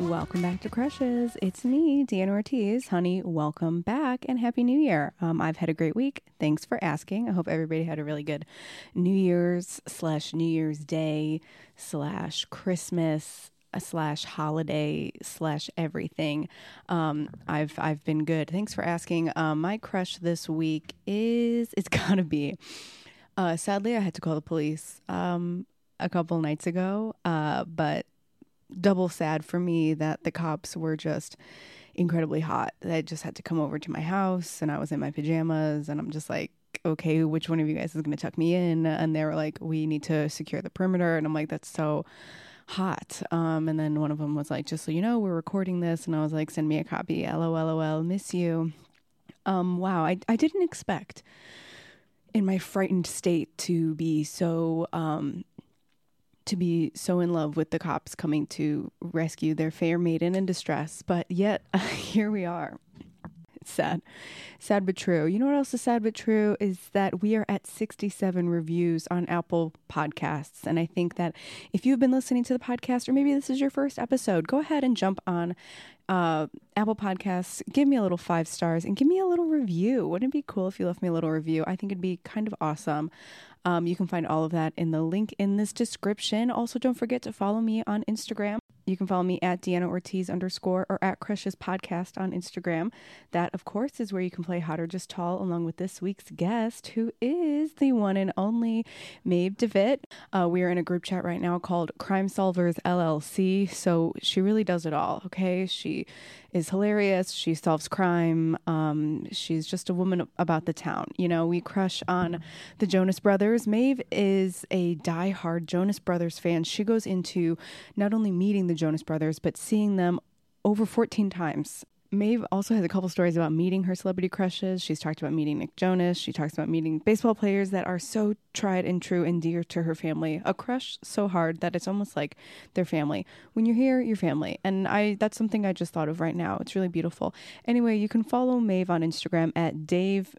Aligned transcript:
Welcome 0.00 0.42
back 0.42 0.60
to 0.60 0.68
Crushes. 0.68 1.36
It's 1.42 1.64
me, 1.64 2.04
Deanna 2.04 2.28
Ortiz. 2.28 2.86
Honey, 2.86 3.20
welcome 3.24 3.80
back 3.80 4.24
and 4.28 4.38
Happy 4.38 4.62
New 4.62 4.78
Year. 4.78 5.12
Um, 5.20 5.40
I've 5.40 5.56
had 5.56 5.68
a 5.68 5.74
great 5.74 5.96
week. 5.96 6.22
Thanks 6.38 6.64
for 6.64 6.78
asking. 6.82 7.28
I 7.28 7.32
hope 7.32 7.48
everybody 7.48 7.82
had 7.82 7.98
a 7.98 8.04
really 8.04 8.22
good 8.22 8.46
New 8.94 9.14
Year's 9.14 9.80
slash 9.88 10.32
New 10.32 10.46
Year's 10.46 10.78
Day 10.78 11.40
slash 11.74 12.44
Christmas 12.44 13.50
uh, 13.74 13.80
slash 13.80 14.24
holiday 14.24 15.10
slash 15.20 15.68
everything. 15.76 16.48
Um, 16.88 17.28
I've 17.48 17.76
I've 17.76 18.04
been 18.04 18.24
good. 18.24 18.48
Thanks 18.50 18.72
for 18.72 18.84
asking. 18.84 19.32
Um, 19.34 19.60
my 19.60 19.78
crush 19.78 20.18
this 20.18 20.48
week 20.48 20.94
is 21.08 21.74
it's 21.76 21.88
gotta 22.08 22.22
be. 22.22 22.56
Uh, 23.36 23.56
sadly, 23.56 23.96
I 23.96 24.00
had 24.00 24.14
to 24.14 24.20
call 24.20 24.36
the 24.36 24.42
police 24.42 25.00
um, 25.08 25.66
a 25.98 26.08
couple 26.08 26.40
nights 26.40 26.68
ago, 26.68 27.16
uh, 27.24 27.64
but 27.64 28.06
double 28.80 29.08
sad 29.08 29.44
for 29.44 29.58
me 29.58 29.94
that 29.94 30.24
the 30.24 30.30
cops 30.30 30.76
were 30.76 30.96
just 30.96 31.36
incredibly 31.94 32.40
hot. 32.40 32.74
They 32.80 33.02
just 33.02 33.22
had 33.22 33.34
to 33.36 33.42
come 33.42 33.58
over 33.60 33.78
to 33.78 33.90
my 33.90 34.00
house 34.00 34.62
and 34.62 34.70
I 34.70 34.78
was 34.78 34.92
in 34.92 35.00
my 35.00 35.10
pajamas 35.10 35.88
and 35.88 35.98
I'm 35.98 36.10
just 36.10 36.30
like, 36.30 36.52
okay, 36.84 37.24
which 37.24 37.48
one 37.48 37.60
of 37.60 37.68
you 37.68 37.74
guys 37.74 37.94
is 37.94 38.02
going 38.02 38.16
to 38.16 38.20
tuck 38.20 38.38
me 38.38 38.54
in? 38.54 38.86
And 38.86 39.14
they 39.14 39.24
were 39.24 39.34
like, 39.34 39.58
we 39.60 39.86
need 39.86 40.02
to 40.04 40.28
secure 40.28 40.62
the 40.62 40.70
perimeter. 40.70 41.16
And 41.16 41.26
I'm 41.26 41.34
like, 41.34 41.48
that's 41.48 41.68
so 41.68 42.04
hot. 42.68 43.22
Um, 43.30 43.68
and 43.68 43.80
then 43.80 44.00
one 44.00 44.10
of 44.10 44.18
them 44.18 44.34
was 44.34 44.50
like, 44.50 44.66
just 44.66 44.84
so 44.84 44.92
you 44.92 45.02
know, 45.02 45.18
we're 45.18 45.34
recording 45.34 45.80
this. 45.80 46.06
And 46.06 46.14
I 46.14 46.22
was 46.22 46.32
like, 46.32 46.50
send 46.50 46.68
me 46.68 46.78
a 46.78 46.84
copy. 46.84 47.26
LOL, 47.26 48.02
miss 48.02 48.32
you. 48.32 48.72
Um, 49.46 49.78
wow, 49.78 50.04
I, 50.04 50.18
I 50.28 50.36
didn't 50.36 50.62
expect 50.62 51.22
in 52.34 52.44
my 52.44 52.58
frightened 52.58 53.06
state 53.06 53.56
to 53.58 53.94
be 53.94 54.22
so 54.22 54.86
um, 54.92 55.44
to 56.48 56.56
be 56.56 56.92
so 56.94 57.20
in 57.20 57.32
love 57.32 57.56
with 57.56 57.70
the 57.70 57.78
cops 57.78 58.14
coming 58.14 58.46
to 58.48 58.90
rescue 59.00 59.54
their 59.54 59.70
fair 59.70 59.98
maiden 59.98 60.34
in 60.34 60.46
distress, 60.46 61.02
but 61.02 61.26
yet 61.30 61.62
here 61.94 62.30
we 62.30 62.44
are. 62.44 62.78
Sad. 63.68 64.02
Sad 64.58 64.86
but 64.86 64.96
true. 64.96 65.26
You 65.26 65.38
know 65.38 65.46
what 65.46 65.54
else 65.54 65.74
is 65.74 65.82
sad 65.82 66.02
but 66.02 66.14
true 66.14 66.56
is 66.58 66.90
that 66.92 67.22
we 67.22 67.36
are 67.36 67.44
at 67.48 67.66
67 67.66 68.48
reviews 68.48 69.06
on 69.10 69.26
Apple 69.26 69.72
Podcasts. 69.90 70.66
And 70.66 70.78
I 70.78 70.86
think 70.86 71.16
that 71.16 71.34
if 71.72 71.86
you've 71.86 72.00
been 72.00 72.10
listening 72.10 72.44
to 72.44 72.52
the 72.52 72.58
podcast, 72.58 73.08
or 73.08 73.12
maybe 73.12 73.32
this 73.32 73.50
is 73.50 73.60
your 73.60 73.70
first 73.70 73.98
episode, 73.98 74.48
go 74.48 74.58
ahead 74.58 74.84
and 74.84 74.96
jump 74.96 75.20
on 75.26 75.54
uh, 76.08 76.46
Apple 76.76 76.96
Podcasts, 76.96 77.62
give 77.70 77.86
me 77.86 77.96
a 77.96 78.02
little 78.02 78.18
five 78.18 78.48
stars 78.48 78.84
and 78.84 78.96
give 78.96 79.06
me 79.06 79.18
a 79.18 79.26
little 79.26 79.44
review. 79.44 80.08
Wouldn't 80.08 80.30
it 80.30 80.32
be 80.32 80.44
cool 80.46 80.66
if 80.66 80.80
you 80.80 80.86
left 80.86 81.02
me 81.02 81.08
a 81.08 81.12
little 81.12 81.30
review? 81.30 81.64
I 81.66 81.76
think 81.76 81.92
it'd 81.92 82.00
be 82.00 82.18
kind 82.24 82.46
of 82.46 82.54
awesome. 82.60 83.10
Um, 83.64 83.86
you 83.86 83.94
can 83.94 84.06
find 84.06 84.26
all 84.26 84.44
of 84.44 84.52
that 84.52 84.72
in 84.76 84.90
the 84.90 85.02
link 85.02 85.34
in 85.38 85.56
this 85.58 85.72
description. 85.72 86.50
Also, 86.50 86.78
don't 86.78 86.94
forget 86.94 87.22
to 87.22 87.32
follow 87.32 87.60
me 87.60 87.82
on 87.86 88.02
Instagram. 88.08 88.58
You 88.88 88.96
can 88.96 89.06
follow 89.06 89.22
me 89.22 89.38
at 89.42 89.60
Deanna 89.60 89.86
Ortiz 89.86 90.30
underscore 90.30 90.86
or 90.88 90.98
at 91.02 91.20
Crushes 91.20 91.54
Podcast 91.54 92.18
on 92.18 92.32
Instagram. 92.32 92.90
That, 93.32 93.52
of 93.52 93.66
course, 93.66 94.00
is 94.00 94.14
where 94.14 94.22
you 94.22 94.30
can 94.30 94.42
play 94.42 94.60
Hot 94.60 94.80
or 94.80 94.86
Just 94.86 95.10
Tall 95.10 95.42
along 95.42 95.66
with 95.66 95.76
this 95.76 96.00
week's 96.00 96.30
guest, 96.30 96.88
who 96.88 97.12
is 97.20 97.74
the 97.74 97.92
one 97.92 98.16
and 98.16 98.32
only 98.38 98.86
Maeve 99.26 99.58
Devitt. 99.58 100.06
Uh, 100.32 100.48
we 100.50 100.62
are 100.62 100.70
in 100.70 100.78
a 100.78 100.82
group 100.82 101.04
chat 101.04 101.22
right 101.22 101.40
now 101.40 101.58
called 101.58 101.92
Crime 101.98 102.28
Solvers 102.28 102.78
LLC. 102.82 103.70
So 103.70 104.14
she 104.22 104.40
really 104.40 104.64
does 104.64 104.86
it 104.86 104.94
all, 104.94 105.20
okay? 105.26 105.66
She 105.66 106.06
is 106.52 106.70
hilarious. 106.70 107.32
She 107.32 107.54
solves 107.54 107.88
crime. 107.88 108.56
Um, 108.66 109.26
she's 109.32 109.66
just 109.66 109.90
a 109.90 109.94
woman 109.94 110.26
about 110.38 110.64
the 110.64 110.72
town. 110.72 111.06
You 111.16 111.28
know, 111.28 111.46
we 111.46 111.60
crush 111.60 112.02
on 112.08 112.42
the 112.78 112.86
Jonas 112.86 113.20
Brothers. 113.20 113.66
Maeve 113.66 114.00
is 114.10 114.64
a 114.70 114.94
die-hard 114.96 115.66
Jonas 115.66 115.98
Brothers 115.98 116.38
fan. 116.38 116.64
She 116.64 116.84
goes 116.84 117.06
into 117.06 117.58
not 117.96 118.14
only 118.14 118.30
meeting 118.30 118.66
the 118.66 118.74
Jonas 118.74 119.02
Brothers, 119.02 119.38
but 119.38 119.56
seeing 119.56 119.96
them 119.96 120.20
over 120.64 120.86
14 120.86 121.30
times. 121.30 121.84
Maeve 122.10 122.44
also 122.50 122.74
has 122.74 122.84
a 122.84 122.88
couple 122.88 123.08
stories 123.10 123.36
about 123.36 123.52
meeting 123.52 123.84
her 123.84 123.94
celebrity 123.94 124.28
crushes. 124.28 124.82
She's 124.82 124.98
talked 124.98 125.20
about 125.20 125.34
meeting 125.34 125.58
Nick 125.58 125.76
Jonas. 125.76 126.16
She 126.16 126.32
talks 126.32 126.54
about 126.54 126.68
meeting 126.68 127.00
baseball 127.00 127.34
players 127.34 127.70
that 127.70 127.86
are 127.86 127.98
so 127.98 128.34
tried 128.54 128.86
and 128.86 129.02
true 129.02 129.24
and 129.24 129.42
dear 129.42 129.62
to 129.64 129.82
her 129.82 129.94
family. 129.94 130.40
A 130.44 130.54
crush 130.54 130.98
so 131.02 131.28
hard 131.28 131.60
that 131.60 131.76
it's 131.76 131.86
almost 131.86 132.16
like 132.16 132.36
their 132.74 132.86
family. 132.86 133.26
When 133.52 133.66
you're 133.66 133.76
here, 133.76 134.00
you're 134.00 134.16
family. 134.16 134.58
And 134.64 134.88
I 134.88 135.14
that's 135.20 135.36
something 135.36 135.66
I 135.66 135.74
just 135.74 135.92
thought 135.92 136.08
of 136.08 136.20
right 136.20 136.36
now. 136.36 136.56
It's 136.60 136.74
really 136.74 136.88
beautiful. 136.88 137.34
Anyway, 137.66 137.96
you 137.96 138.08
can 138.08 138.24
follow 138.24 138.58
Maeve 138.58 138.88
on 138.88 139.02
Instagram 139.02 139.52
at 139.54 139.86
Dave 139.86 140.34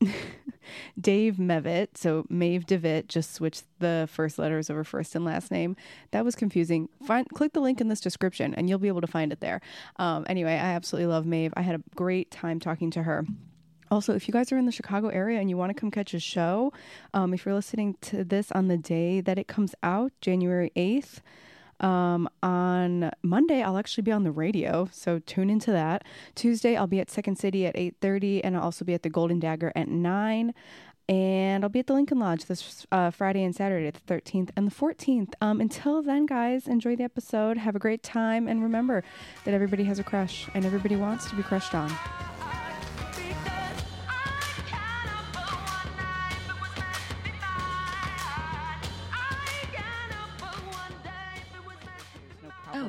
Dave 1.00 1.36
Mevitt, 1.36 1.96
so 1.96 2.26
Maeve 2.28 2.66
Devitt, 2.66 3.08
just 3.08 3.34
switched 3.34 3.64
the 3.78 4.08
first 4.10 4.38
letters 4.38 4.70
over 4.70 4.84
first 4.84 5.14
and 5.14 5.24
last 5.24 5.50
name. 5.50 5.76
That 6.10 6.24
was 6.24 6.34
confusing. 6.34 6.88
Find, 7.06 7.28
click 7.30 7.52
the 7.52 7.60
link 7.60 7.80
in 7.80 7.88
this 7.88 8.00
description 8.00 8.54
and 8.54 8.68
you'll 8.68 8.78
be 8.78 8.88
able 8.88 9.00
to 9.00 9.06
find 9.06 9.32
it 9.32 9.40
there. 9.40 9.60
Um, 9.96 10.26
anyway, 10.28 10.52
I 10.52 10.74
absolutely 10.74 11.06
love 11.06 11.26
Maeve. 11.26 11.52
I 11.56 11.62
had 11.62 11.76
a 11.76 11.82
great 11.94 12.30
time 12.30 12.60
talking 12.60 12.90
to 12.92 13.02
her. 13.02 13.24
Also, 13.90 14.14
if 14.14 14.28
you 14.28 14.32
guys 14.32 14.52
are 14.52 14.58
in 14.58 14.66
the 14.66 14.72
Chicago 14.72 15.08
area 15.08 15.40
and 15.40 15.48
you 15.48 15.56
want 15.56 15.70
to 15.70 15.74
come 15.74 15.90
catch 15.90 16.12
a 16.12 16.20
show, 16.20 16.72
um, 17.14 17.32
if 17.32 17.46
you're 17.46 17.54
listening 17.54 17.96
to 18.02 18.22
this 18.22 18.52
on 18.52 18.68
the 18.68 18.76
day 18.76 19.20
that 19.22 19.38
it 19.38 19.48
comes 19.48 19.74
out, 19.82 20.12
January 20.20 20.70
8th, 20.76 21.20
um, 21.80 22.28
on 22.42 23.10
Monday, 23.22 23.62
I'll 23.62 23.78
actually 23.78 24.02
be 24.02 24.12
on 24.12 24.24
the 24.24 24.30
radio, 24.30 24.88
so 24.92 25.18
tune 25.20 25.50
into 25.50 25.70
that. 25.72 26.04
Tuesday, 26.34 26.76
I'll 26.76 26.86
be 26.86 27.00
at 27.00 27.10
Second 27.10 27.36
City 27.36 27.66
at 27.66 27.74
8.30, 27.74 28.40
and 28.44 28.56
I'll 28.56 28.62
also 28.62 28.84
be 28.84 28.94
at 28.94 29.02
the 29.02 29.10
Golden 29.10 29.38
Dagger 29.38 29.72
at 29.74 29.88
9 29.88 30.54
and 31.08 31.64
I'll 31.64 31.70
be 31.70 31.78
at 31.78 31.86
the 31.86 31.94
Lincoln 31.94 32.18
Lodge 32.18 32.44
this 32.44 32.86
uh, 32.92 33.10
Friday 33.10 33.42
and 33.42 33.56
Saturday, 33.56 33.90
the 33.90 34.14
13th 34.14 34.50
and 34.56 34.66
the 34.66 34.74
14th. 34.74 35.32
Um, 35.40 35.60
until 35.60 36.02
then, 36.02 36.26
guys, 36.26 36.68
enjoy 36.68 36.96
the 36.96 37.04
episode. 37.04 37.56
Have 37.56 37.74
a 37.74 37.78
great 37.78 38.02
time. 38.02 38.46
And 38.46 38.62
remember 38.62 39.02
that 39.44 39.54
everybody 39.54 39.84
has 39.84 39.98
a 39.98 40.04
crush 40.04 40.48
and 40.54 40.66
everybody 40.66 40.96
wants 40.96 41.30
to 41.30 41.36
be 41.36 41.42
crushed 41.42 41.74
on. 41.74 41.90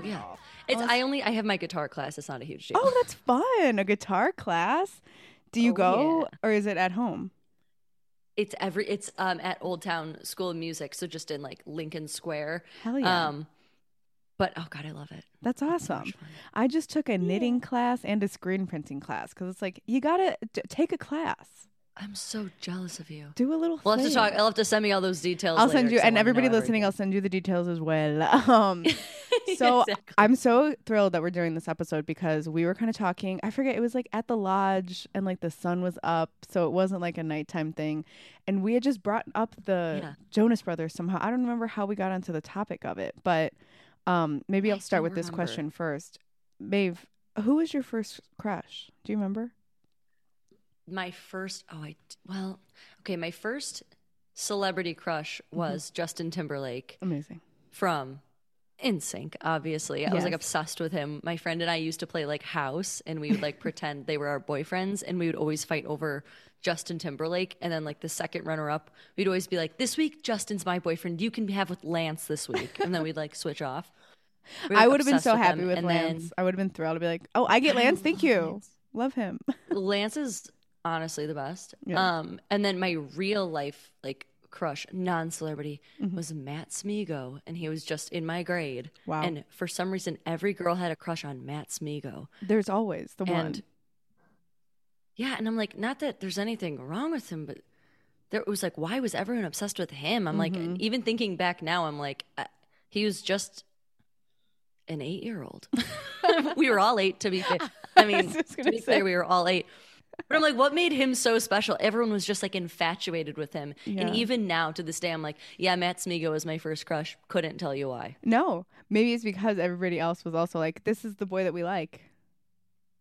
Yeah. 0.09 0.23
It's 0.67 0.81
I 0.81 1.01
only 1.01 1.23
I 1.23 1.31
have 1.31 1.45
my 1.45 1.57
guitar 1.57 1.87
class. 1.89 2.17
It's 2.17 2.29
not 2.29 2.41
a 2.41 2.45
huge 2.45 2.67
deal. 2.67 2.77
Oh, 2.79 2.93
that's 3.01 3.13
fun. 3.15 3.79
A 3.79 3.83
guitar 3.83 4.31
class. 4.31 5.01
Do 5.51 5.61
you 5.61 5.71
Oh, 5.71 5.75
go 5.75 6.19
yeah. 6.31 6.37
or 6.43 6.51
is 6.51 6.65
it 6.67 6.77
at 6.77 6.91
home? 6.91 7.31
It's 8.37 8.53
every 8.59 8.87
it's 8.87 9.11
um 9.17 9.39
at 9.41 9.57
Old 9.61 9.81
Town 9.81 10.17
School 10.23 10.51
of 10.51 10.55
Music, 10.57 10.93
so 10.93 11.07
just 11.07 11.31
in 11.31 11.41
like 11.41 11.61
Lincoln 11.65 12.07
Square. 12.07 12.63
Hell 12.83 12.99
yeah. 12.99 13.27
Um 13.27 13.47
but 14.37 14.53
oh 14.55 14.67
god, 14.69 14.85
I 14.85 14.91
love 14.91 15.11
it. 15.11 15.25
That's 15.41 15.61
awesome. 15.61 16.13
I 16.53 16.67
just 16.67 16.89
took 16.89 17.09
a 17.09 17.17
knitting 17.17 17.59
class 17.59 18.05
and 18.05 18.23
a 18.23 18.27
screen 18.27 18.67
printing 18.67 18.99
class 18.99 19.33
because 19.33 19.49
it's 19.49 19.61
like 19.61 19.81
you 19.87 19.99
gotta 19.99 20.37
take 20.69 20.91
a 20.93 20.97
class, 20.97 21.67
I'm 22.01 22.15
so 22.15 22.49
jealous 22.61 22.99
of 22.99 23.09
you. 23.09 23.27
do 23.35 23.53
a 23.53 23.57
little. 23.57 23.79
We'll 23.83 23.97
have 23.97 24.07
to 24.07 24.13
talk. 24.13 24.33
I'll 24.33 24.45
have 24.45 24.53
to 24.55 24.63
send 24.65 24.83
me 24.83 24.91
all 24.93 25.01
those 25.01 25.21
details. 25.21 25.59
I'll 25.59 25.67
later, 25.67 25.79
send 25.79 25.91
you, 25.91 25.99
and 25.99 26.17
everybody 26.17 26.47
know 26.47 26.57
listening, 26.57 26.85
I'll 26.85 26.91
send 26.93 27.13
you 27.13 27.19
the 27.21 27.29
details 27.29 27.67
as 27.67 27.79
well. 27.81 28.21
Um, 28.49 28.85
so 29.57 29.81
Exactly. 29.81 30.13
I'm 30.17 30.35
so 30.35 30.75
thrilled 30.85 31.13
that 31.13 31.21
we're 31.21 31.29
doing 31.29 31.53
this 31.55 31.67
episode 31.67 32.05
because 32.05 32.47
we 32.49 32.65
were 32.65 32.73
kind 32.73 32.89
of 32.89 32.95
talking. 32.95 33.39
I 33.43 33.51
forget 33.51 33.75
it 33.75 33.79
was 33.79 33.93
like 33.93 34.07
at 34.13 34.27
the 34.27 34.37
lodge 34.37 35.07
and 35.13 35.25
like 35.25 35.41
the 35.41 35.51
sun 35.51 35.81
was 35.81 35.99
up, 36.03 36.31
so 36.49 36.65
it 36.65 36.71
wasn't 36.71 37.01
like 37.01 37.17
a 37.17 37.23
nighttime 37.23 37.73
thing. 37.73 38.05
And 38.47 38.63
we 38.63 38.73
had 38.73 38.83
just 38.83 39.03
brought 39.03 39.25
up 39.35 39.55
the 39.65 39.99
Yeah. 40.01 40.13
Jonas 40.31 40.61
Brothers 40.61 40.93
somehow. 40.93 41.17
I 41.21 41.29
don't 41.29 41.41
remember 41.41 41.67
how 41.67 41.85
we 41.85 41.95
got 41.95 42.11
onto 42.11 42.31
the 42.31 42.41
topic 42.41 42.85
of 42.85 42.97
it, 42.97 43.13
but 43.23 43.53
um, 44.07 44.41
maybe 44.47 44.71
I 44.71 44.75
I'll 44.75 44.79
start 44.81 44.99
don't 45.01 45.09
with 45.11 45.15
this 45.15 45.29
question 45.29 45.69
first. 45.69 46.17
Maeve, 46.59 47.05
who 47.43 47.55
was 47.55 47.73
your 47.73 47.83
first 47.83 48.21
crush? 48.37 48.89
Do 49.03 49.11
you 49.11 49.17
remember? 49.17 49.51
My 50.91 51.11
first 51.11 51.63
oh 51.71 51.77
I 51.83 51.95
well 52.27 52.59
okay 53.01 53.15
my 53.15 53.31
first 53.31 53.83
celebrity 54.33 54.93
crush 54.93 55.41
Mm-hmm. 55.51 55.57
was 55.57 55.89
Justin 55.91 56.31
Timberlake 56.31 56.97
Amazing. 57.01 57.41
from 57.71 58.21
NSYNC. 58.83 59.35
Obviously, 59.41 60.05
I 60.07 60.13
was 60.13 60.23
like 60.23 60.33
obsessed 60.33 60.79
with 60.79 60.93
him. 60.93 61.19
My 61.23 61.35
friend 61.35 61.61
and 61.61 61.69
I 61.69 61.75
used 61.75 61.99
to 61.99 62.07
play 62.07 62.25
like 62.25 62.43
house, 62.43 63.01
and 63.05 63.19
we 63.19 63.31
would 63.31 63.41
like 63.41 63.59
pretend 63.65 64.05
they 64.07 64.17
were 64.17 64.27
our 64.27 64.39
boyfriends, 64.39 65.03
and 65.05 65.19
we 65.19 65.25
would 65.25 65.35
always 65.35 65.65
fight 65.65 65.85
over 65.85 66.23
Justin 66.61 66.97
Timberlake. 66.97 67.57
And 67.61 67.73
then 67.73 67.83
like 67.83 67.99
the 67.99 68.07
second 68.07 68.45
runner 68.45 68.69
up, 68.69 68.89
we'd 69.17 69.27
always 69.27 69.47
be 69.47 69.57
like, 69.57 69.77
"This 69.77 69.97
week 69.97 70.23
Justin's 70.23 70.65
my 70.65 70.79
boyfriend. 70.79 71.19
You 71.19 71.29
can 71.29 71.45
have 71.49 71.69
with 71.69 71.83
Lance 71.83 72.25
this 72.27 72.47
week," 72.47 72.79
and 72.79 72.95
then 72.95 73.03
we'd 73.03 73.17
like 73.17 73.35
switch 73.35 73.61
off. 73.61 73.91
We 74.69 74.77
I 74.77 74.87
would 74.87 75.01
have 75.01 75.07
been 75.07 75.19
so 75.19 75.35
happy 75.35 75.59
them. 75.59 75.67
with 75.67 75.77
and 75.79 75.87
Lance. 75.87 76.31
I 76.37 76.43
would 76.43 76.53
have 76.53 76.57
been 76.57 76.69
thrilled 76.69 76.95
to 76.95 76.99
be 77.01 77.05
like, 77.05 77.27
oh, 77.35 77.45
I 77.47 77.59
get 77.59 77.75
Lance. 77.75 77.99
Thank 77.99 78.23
you. 78.23 78.39
Lance. 78.39 78.69
Love 78.93 79.13
him. 79.13 79.39
Then 79.45 79.57
Lance 79.71 80.15
is 80.15 80.49
honestly 80.85 81.25
the 81.25 81.33
best. 81.35 81.75
Yeah. 81.85 82.19
Um, 82.19 82.39
and 82.49 82.63
then 82.63 82.79
my 82.79 82.91
real 83.15 83.49
life 83.49 83.91
like 84.03 84.25
crush, 84.49 84.85
non 84.91 85.29
celebrity, 85.31 85.81
Mm-hmm. 86.01 86.15
was 86.15 86.33
Matt 86.33 86.69
Smigo, 86.69 87.39
and 87.45 87.55
he 87.57 87.69
was 87.69 87.83
just 87.83 88.11
in 88.11 88.25
my 88.25 88.41
grade. 88.43 88.89
Wow. 89.05 89.21
And 89.23 89.43
for 89.49 89.67
some 89.67 89.91
reason, 89.91 90.17
every 90.25 90.53
girl 90.53 90.75
had 90.75 90.91
a 90.91 90.95
crush 90.95 91.23
on 91.23 91.45
Matt 91.45 91.69
Smigo. 91.69 92.27
There's 92.41 92.69
always 92.69 93.13
the 93.17 93.25
one. 93.25 93.61
Yeah, 95.15 95.35
and 95.37 95.47
I'm 95.47 95.57
like, 95.57 95.77
not 95.77 95.99
that 95.99 96.19
there's 96.21 96.37
anything 96.39 96.79
wrong 96.81 97.11
with 97.11 97.29
him, 97.29 97.45
but 97.45 97.57
there 98.29 98.41
it 98.41 98.47
was 98.47 98.63
like, 98.63 98.77
why 98.77 98.99
was 99.01 99.13
everyone 99.13 99.43
obsessed 99.45 99.77
with 99.79 99.91
him? 99.91 100.27
I'm 100.27 100.37
Mm-hmm. 100.37 100.71
like, 100.71 100.79
even 100.81 101.01
thinking 101.01 101.35
back 101.35 101.61
now, 101.61 101.85
I'm 101.85 101.99
like, 101.99 102.25
uh, 102.37 102.45
he 102.89 103.03
was 103.05 103.21
just 103.21 103.65
an 104.87 105.01
eight 105.01 105.23
year 105.23 105.43
old. 105.43 105.67
we 106.55 106.69
were 106.69 106.79
all 106.79 106.99
eight, 106.99 107.19
to 107.21 107.29
be 107.29 107.41
fair. 107.41 107.57
I 107.97 108.05
mean, 108.05 108.31
just 108.31 108.57
to 108.57 108.63
be 108.63 108.77
say. 108.79 108.93
fair, 108.93 109.03
we 109.03 109.13
were 109.13 109.25
all 109.25 109.47
eight. 109.47 109.65
But 110.27 110.35
I'm 110.35 110.41
like, 110.41 110.55
what 110.57 110.73
made 110.73 110.91
him 110.91 111.15
so 111.15 111.39
special? 111.39 111.77
Everyone 111.79 112.11
was 112.11 112.25
just 112.25 112.43
like 112.43 112.55
infatuated 112.55 113.37
with 113.37 113.53
him. 113.53 113.73
Yeah. 113.85 114.01
And 114.01 114.15
even 114.15 114.47
now, 114.47 114.71
to 114.71 114.83
this 114.83 114.99
day, 114.99 115.11
I'm 115.11 115.21
like, 115.21 115.37
yeah, 115.57 115.75
Matt 115.75 115.97
Smigo 115.97 116.31
was 116.31 116.45
my 116.45 116.57
first 116.57 116.85
crush. 116.85 117.17
Couldn't 117.27 117.57
tell 117.57 117.73
you 117.73 117.89
why. 117.89 118.17
No, 118.23 118.65
maybe 118.89 119.13
it's 119.13 119.23
because 119.23 119.57
everybody 119.57 119.99
else 119.99 120.25
was 120.25 120.35
also 120.35 120.59
like, 120.59 120.83
"This 120.83 121.05
is 121.05 121.15
the 121.15 121.25
boy 121.25 121.43
that 121.43 121.53
we 121.53 121.63
like." 121.63 122.01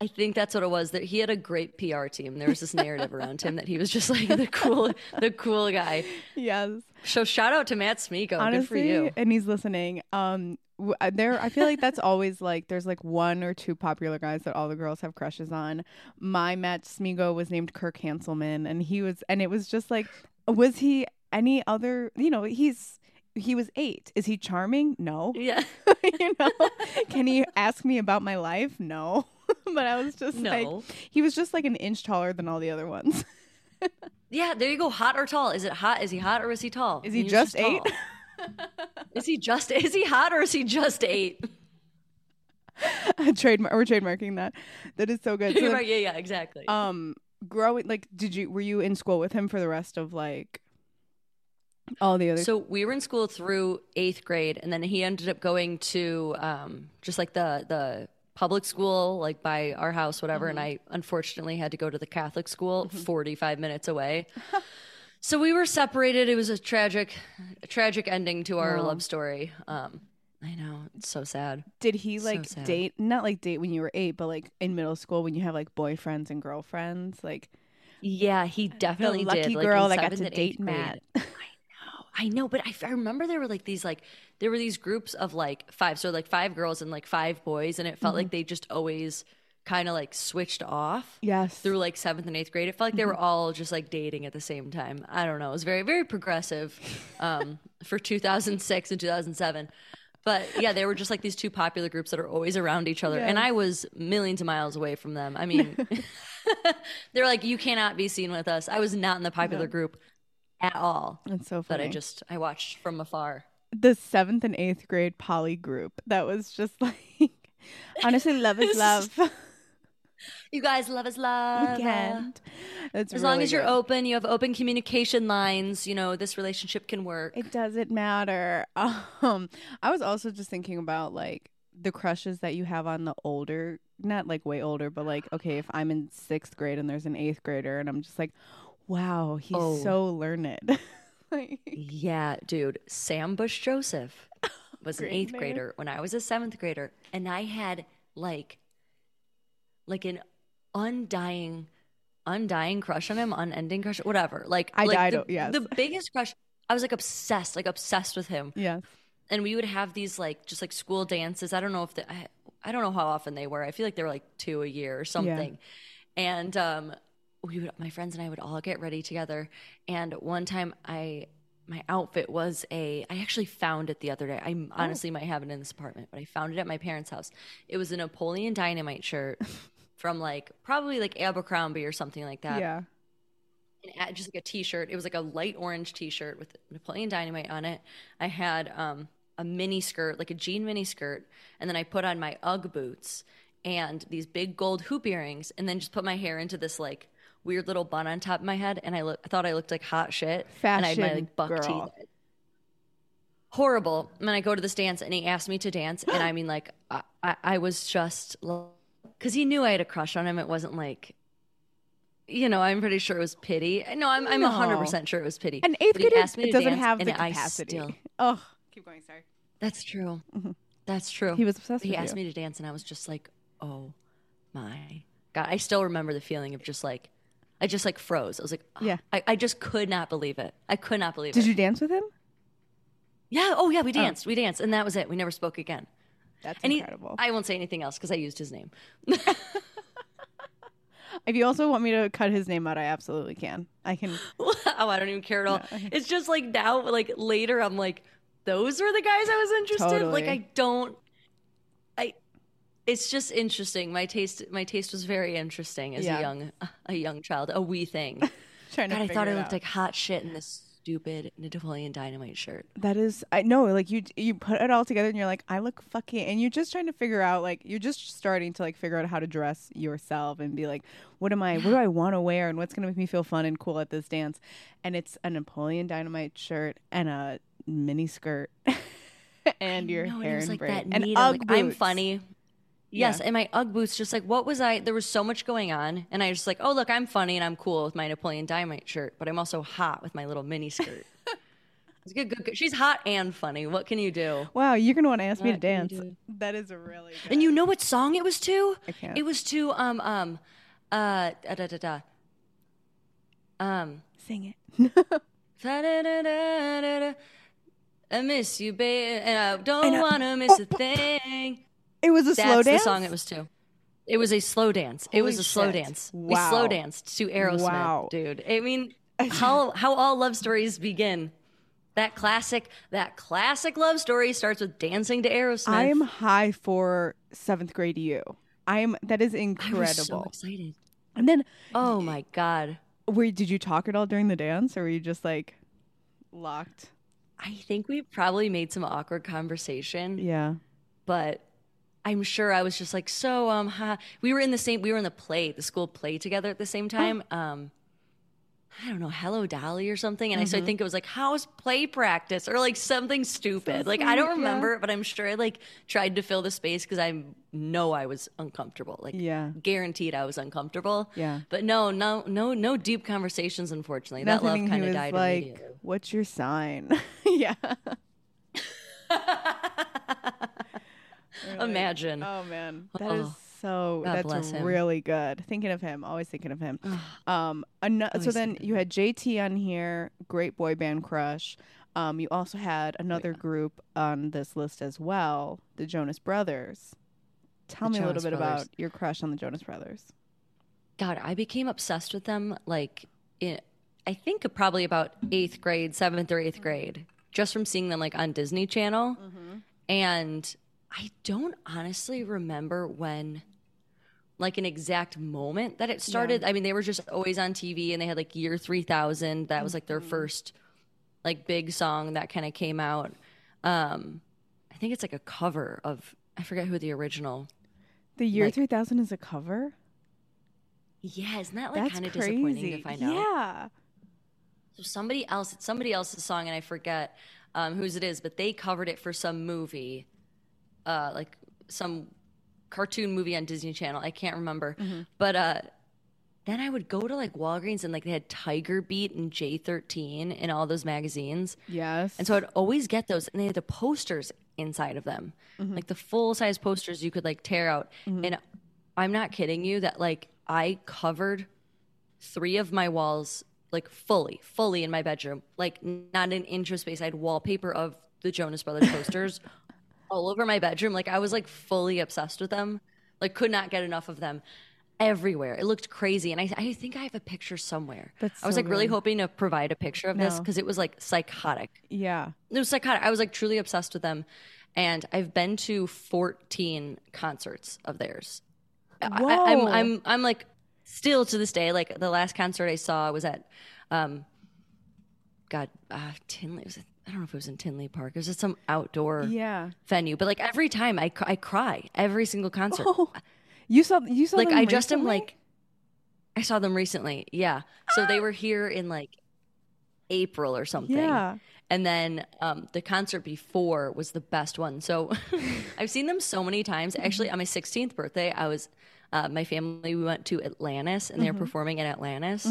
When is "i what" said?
271.43-271.65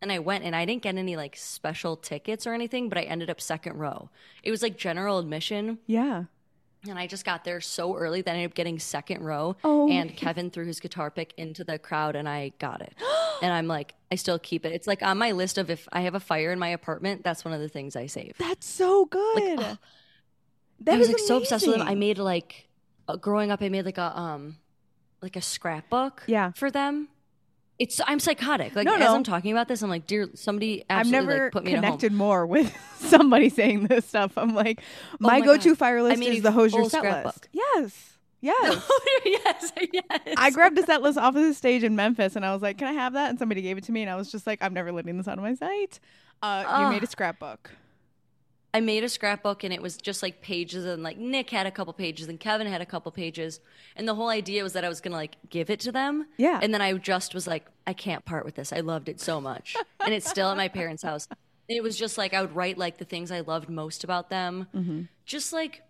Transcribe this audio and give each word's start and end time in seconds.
And 0.00 0.12
I 0.12 0.20
went 0.20 0.44
and 0.44 0.54
I 0.54 0.64
didn't 0.64 0.82
get 0.82 0.96
any 0.96 1.16
like 1.16 1.34
special 1.36 1.96
tickets 1.96 2.46
or 2.46 2.54
anything, 2.54 2.88
but 2.88 2.98
I 2.98 3.02
ended 3.02 3.30
up 3.30 3.40
second 3.40 3.78
row. 3.78 4.10
It 4.42 4.50
was 4.50 4.62
like 4.62 4.76
general 4.76 5.18
admission. 5.18 5.78
Yeah. 5.86 6.24
And 6.88 6.96
I 6.96 7.08
just 7.08 7.24
got 7.24 7.44
there 7.44 7.60
so 7.60 7.96
early 7.96 8.22
that 8.22 8.30
I 8.30 8.34
ended 8.34 8.50
up 8.52 8.54
getting 8.54 8.78
second 8.78 9.24
row. 9.24 9.56
Oh. 9.64 9.90
And 9.90 10.16
Kevin 10.16 10.50
threw 10.50 10.64
his 10.64 10.78
guitar 10.78 11.10
pick 11.10 11.34
into 11.36 11.64
the 11.64 11.78
crowd 11.78 12.14
and 12.14 12.28
I 12.28 12.52
got 12.60 12.80
it. 12.80 12.94
and 13.42 13.52
I'm 13.52 13.66
like, 13.66 13.94
I 14.12 14.14
still 14.14 14.38
keep 14.38 14.64
it. 14.64 14.72
It's 14.72 14.86
like 14.86 15.02
on 15.02 15.18
my 15.18 15.32
list 15.32 15.58
of 15.58 15.70
if 15.70 15.88
I 15.92 16.02
have 16.02 16.14
a 16.14 16.20
fire 16.20 16.52
in 16.52 16.58
my 16.60 16.68
apartment, 16.68 17.24
that's 17.24 17.44
one 17.44 17.52
of 17.52 17.60
the 17.60 17.68
things 17.68 17.96
I 17.96 18.06
save. 18.06 18.34
That's 18.38 18.66
so 18.66 19.06
good. 19.06 19.20
oh, 19.58 19.78
That 20.80 20.94
I 20.94 20.98
was 20.98 21.08
like 21.08 21.18
so 21.18 21.38
obsessed 21.38 21.66
with 21.66 21.76
them. 21.78 21.86
I 21.88 21.96
made 21.96 22.18
like 22.18 22.68
uh, 23.08 23.16
growing 23.16 23.50
up. 23.50 23.60
I 23.62 23.68
made 23.68 23.84
like 23.84 23.98
a 23.98 24.16
um 24.16 24.56
like 25.20 25.34
a 25.34 25.42
scrapbook. 25.42 26.22
Yeah. 26.28 26.52
For 26.52 26.70
them, 26.70 27.08
it's 27.78 28.00
I'm 28.06 28.18
psychotic. 28.18 28.74
Like 28.74 28.86
No, 28.86 28.94
as 28.94 29.00
no. 29.00 29.14
I'm 29.14 29.22
talking 29.24 29.52
about 29.52 29.68
this, 29.68 29.82
I'm 29.82 29.90
like, 29.90 30.06
dear, 30.06 30.28
somebody 30.34 30.84
I've 30.90 31.00
absolutely 31.00 31.26
never 31.28 31.44
like, 31.44 31.52
put 31.52 31.64
me 31.64 31.74
connected 31.74 32.12
more 32.12 32.46
with 32.46 32.76
somebody 32.98 33.48
saying 33.48 33.86
this 33.86 34.06
stuff. 34.06 34.36
I'm 34.36 34.54
like, 34.54 34.80
my, 35.20 35.36
Oh 35.36 35.40
my 35.40 35.46
go-to 35.46 35.70
God. 35.70 35.78
fire 35.78 36.02
list 36.02 36.18
made 36.20 36.32
is 36.32 36.38
a 36.40 36.42
the 36.42 36.52
Hozier 36.52 36.80
full 36.80 36.90
set 36.90 37.02
list. 37.02 37.12
scrapbook. 37.20 37.48
Yes. 37.52 38.04
Yes. 38.40 38.88
yes, 39.24 39.72
yes. 39.92 40.04
I 40.36 40.50
grabbed 40.50 40.78
a 40.78 40.82
set 40.84 41.02
list 41.02 41.18
off 41.18 41.34
of 41.34 41.42
the 41.42 41.54
stage 41.54 41.82
in 41.82 41.96
Memphis 41.96 42.36
and 42.36 42.44
I 42.44 42.52
was 42.52 42.62
like, 42.62 42.78
can 42.78 42.86
I 42.88 42.92
have 42.92 43.12
that? 43.14 43.30
And 43.30 43.38
somebody 43.38 43.62
gave 43.62 43.78
it 43.78 43.84
to 43.84 43.92
me 43.92 44.02
and 44.02 44.10
I 44.10 44.14
was 44.16 44.30
just 44.30 44.46
like, 44.46 44.62
I'm 44.62 44.74
never 44.74 44.92
letting 44.92 45.16
this 45.16 45.26
out 45.26 45.38
of 45.38 45.44
my 45.44 45.54
sight. 45.54 45.98
Uh, 46.42 46.62
you 46.66 46.84
Ugh. 46.86 46.92
made 46.92 47.02
a 47.02 47.06
scrapbook. 47.08 47.70
I 48.74 48.80
made 48.80 49.02
a 49.02 49.08
scrapbook 49.08 49.64
and 49.64 49.72
it 49.72 49.80
was 49.80 49.96
just 49.96 50.22
like 50.22 50.42
pages 50.42 50.84
and 50.84 51.02
like 51.02 51.16
Nick 51.16 51.48
had 51.50 51.66
a 51.66 51.70
couple 51.70 51.92
pages 51.94 52.28
and 52.28 52.38
Kevin 52.38 52.66
had 52.66 52.82
a 52.82 52.86
couple 52.86 53.10
pages 53.10 53.60
and 53.96 54.06
the 54.06 54.14
whole 54.14 54.28
idea 54.28 54.62
was 54.62 54.74
that 54.74 54.84
I 54.84 54.88
was 54.88 55.00
gonna 55.00 55.16
like 55.16 55.36
give 55.48 55.70
it 55.70 55.80
to 55.80 55.92
them. 55.92 56.26
Yeah. 56.36 56.58
And 56.62 56.74
then 56.74 56.82
I 56.82 56.92
just 56.94 57.34
was 57.34 57.46
like, 57.46 57.66
I 57.86 57.94
can't 57.94 58.24
part 58.24 58.44
with 58.44 58.56
this. 58.56 58.72
I 58.72 58.80
loved 58.80 59.08
it 59.08 59.20
so 59.20 59.40
much. 59.40 59.74
and 60.00 60.12
it's 60.12 60.28
still 60.28 60.50
at 60.50 60.56
my 60.56 60.68
parents' 60.68 61.02
house. 61.02 61.26
And 61.30 61.76
it 61.76 61.82
was 61.82 61.96
just 61.96 62.18
like 62.18 62.34
I 62.34 62.42
would 62.42 62.54
write 62.54 62.76
like 62.76 62.98
the 62.98 63.04
things 63.06 63.32
I 63.32 63.40
loved 63.40 63.70
most 63.70 64.04
about 64.04 64.28
them. 64.28 64.66
Mm-hmm. 64.74 65.02
Just 65.24 65.52
like 65.52 65.82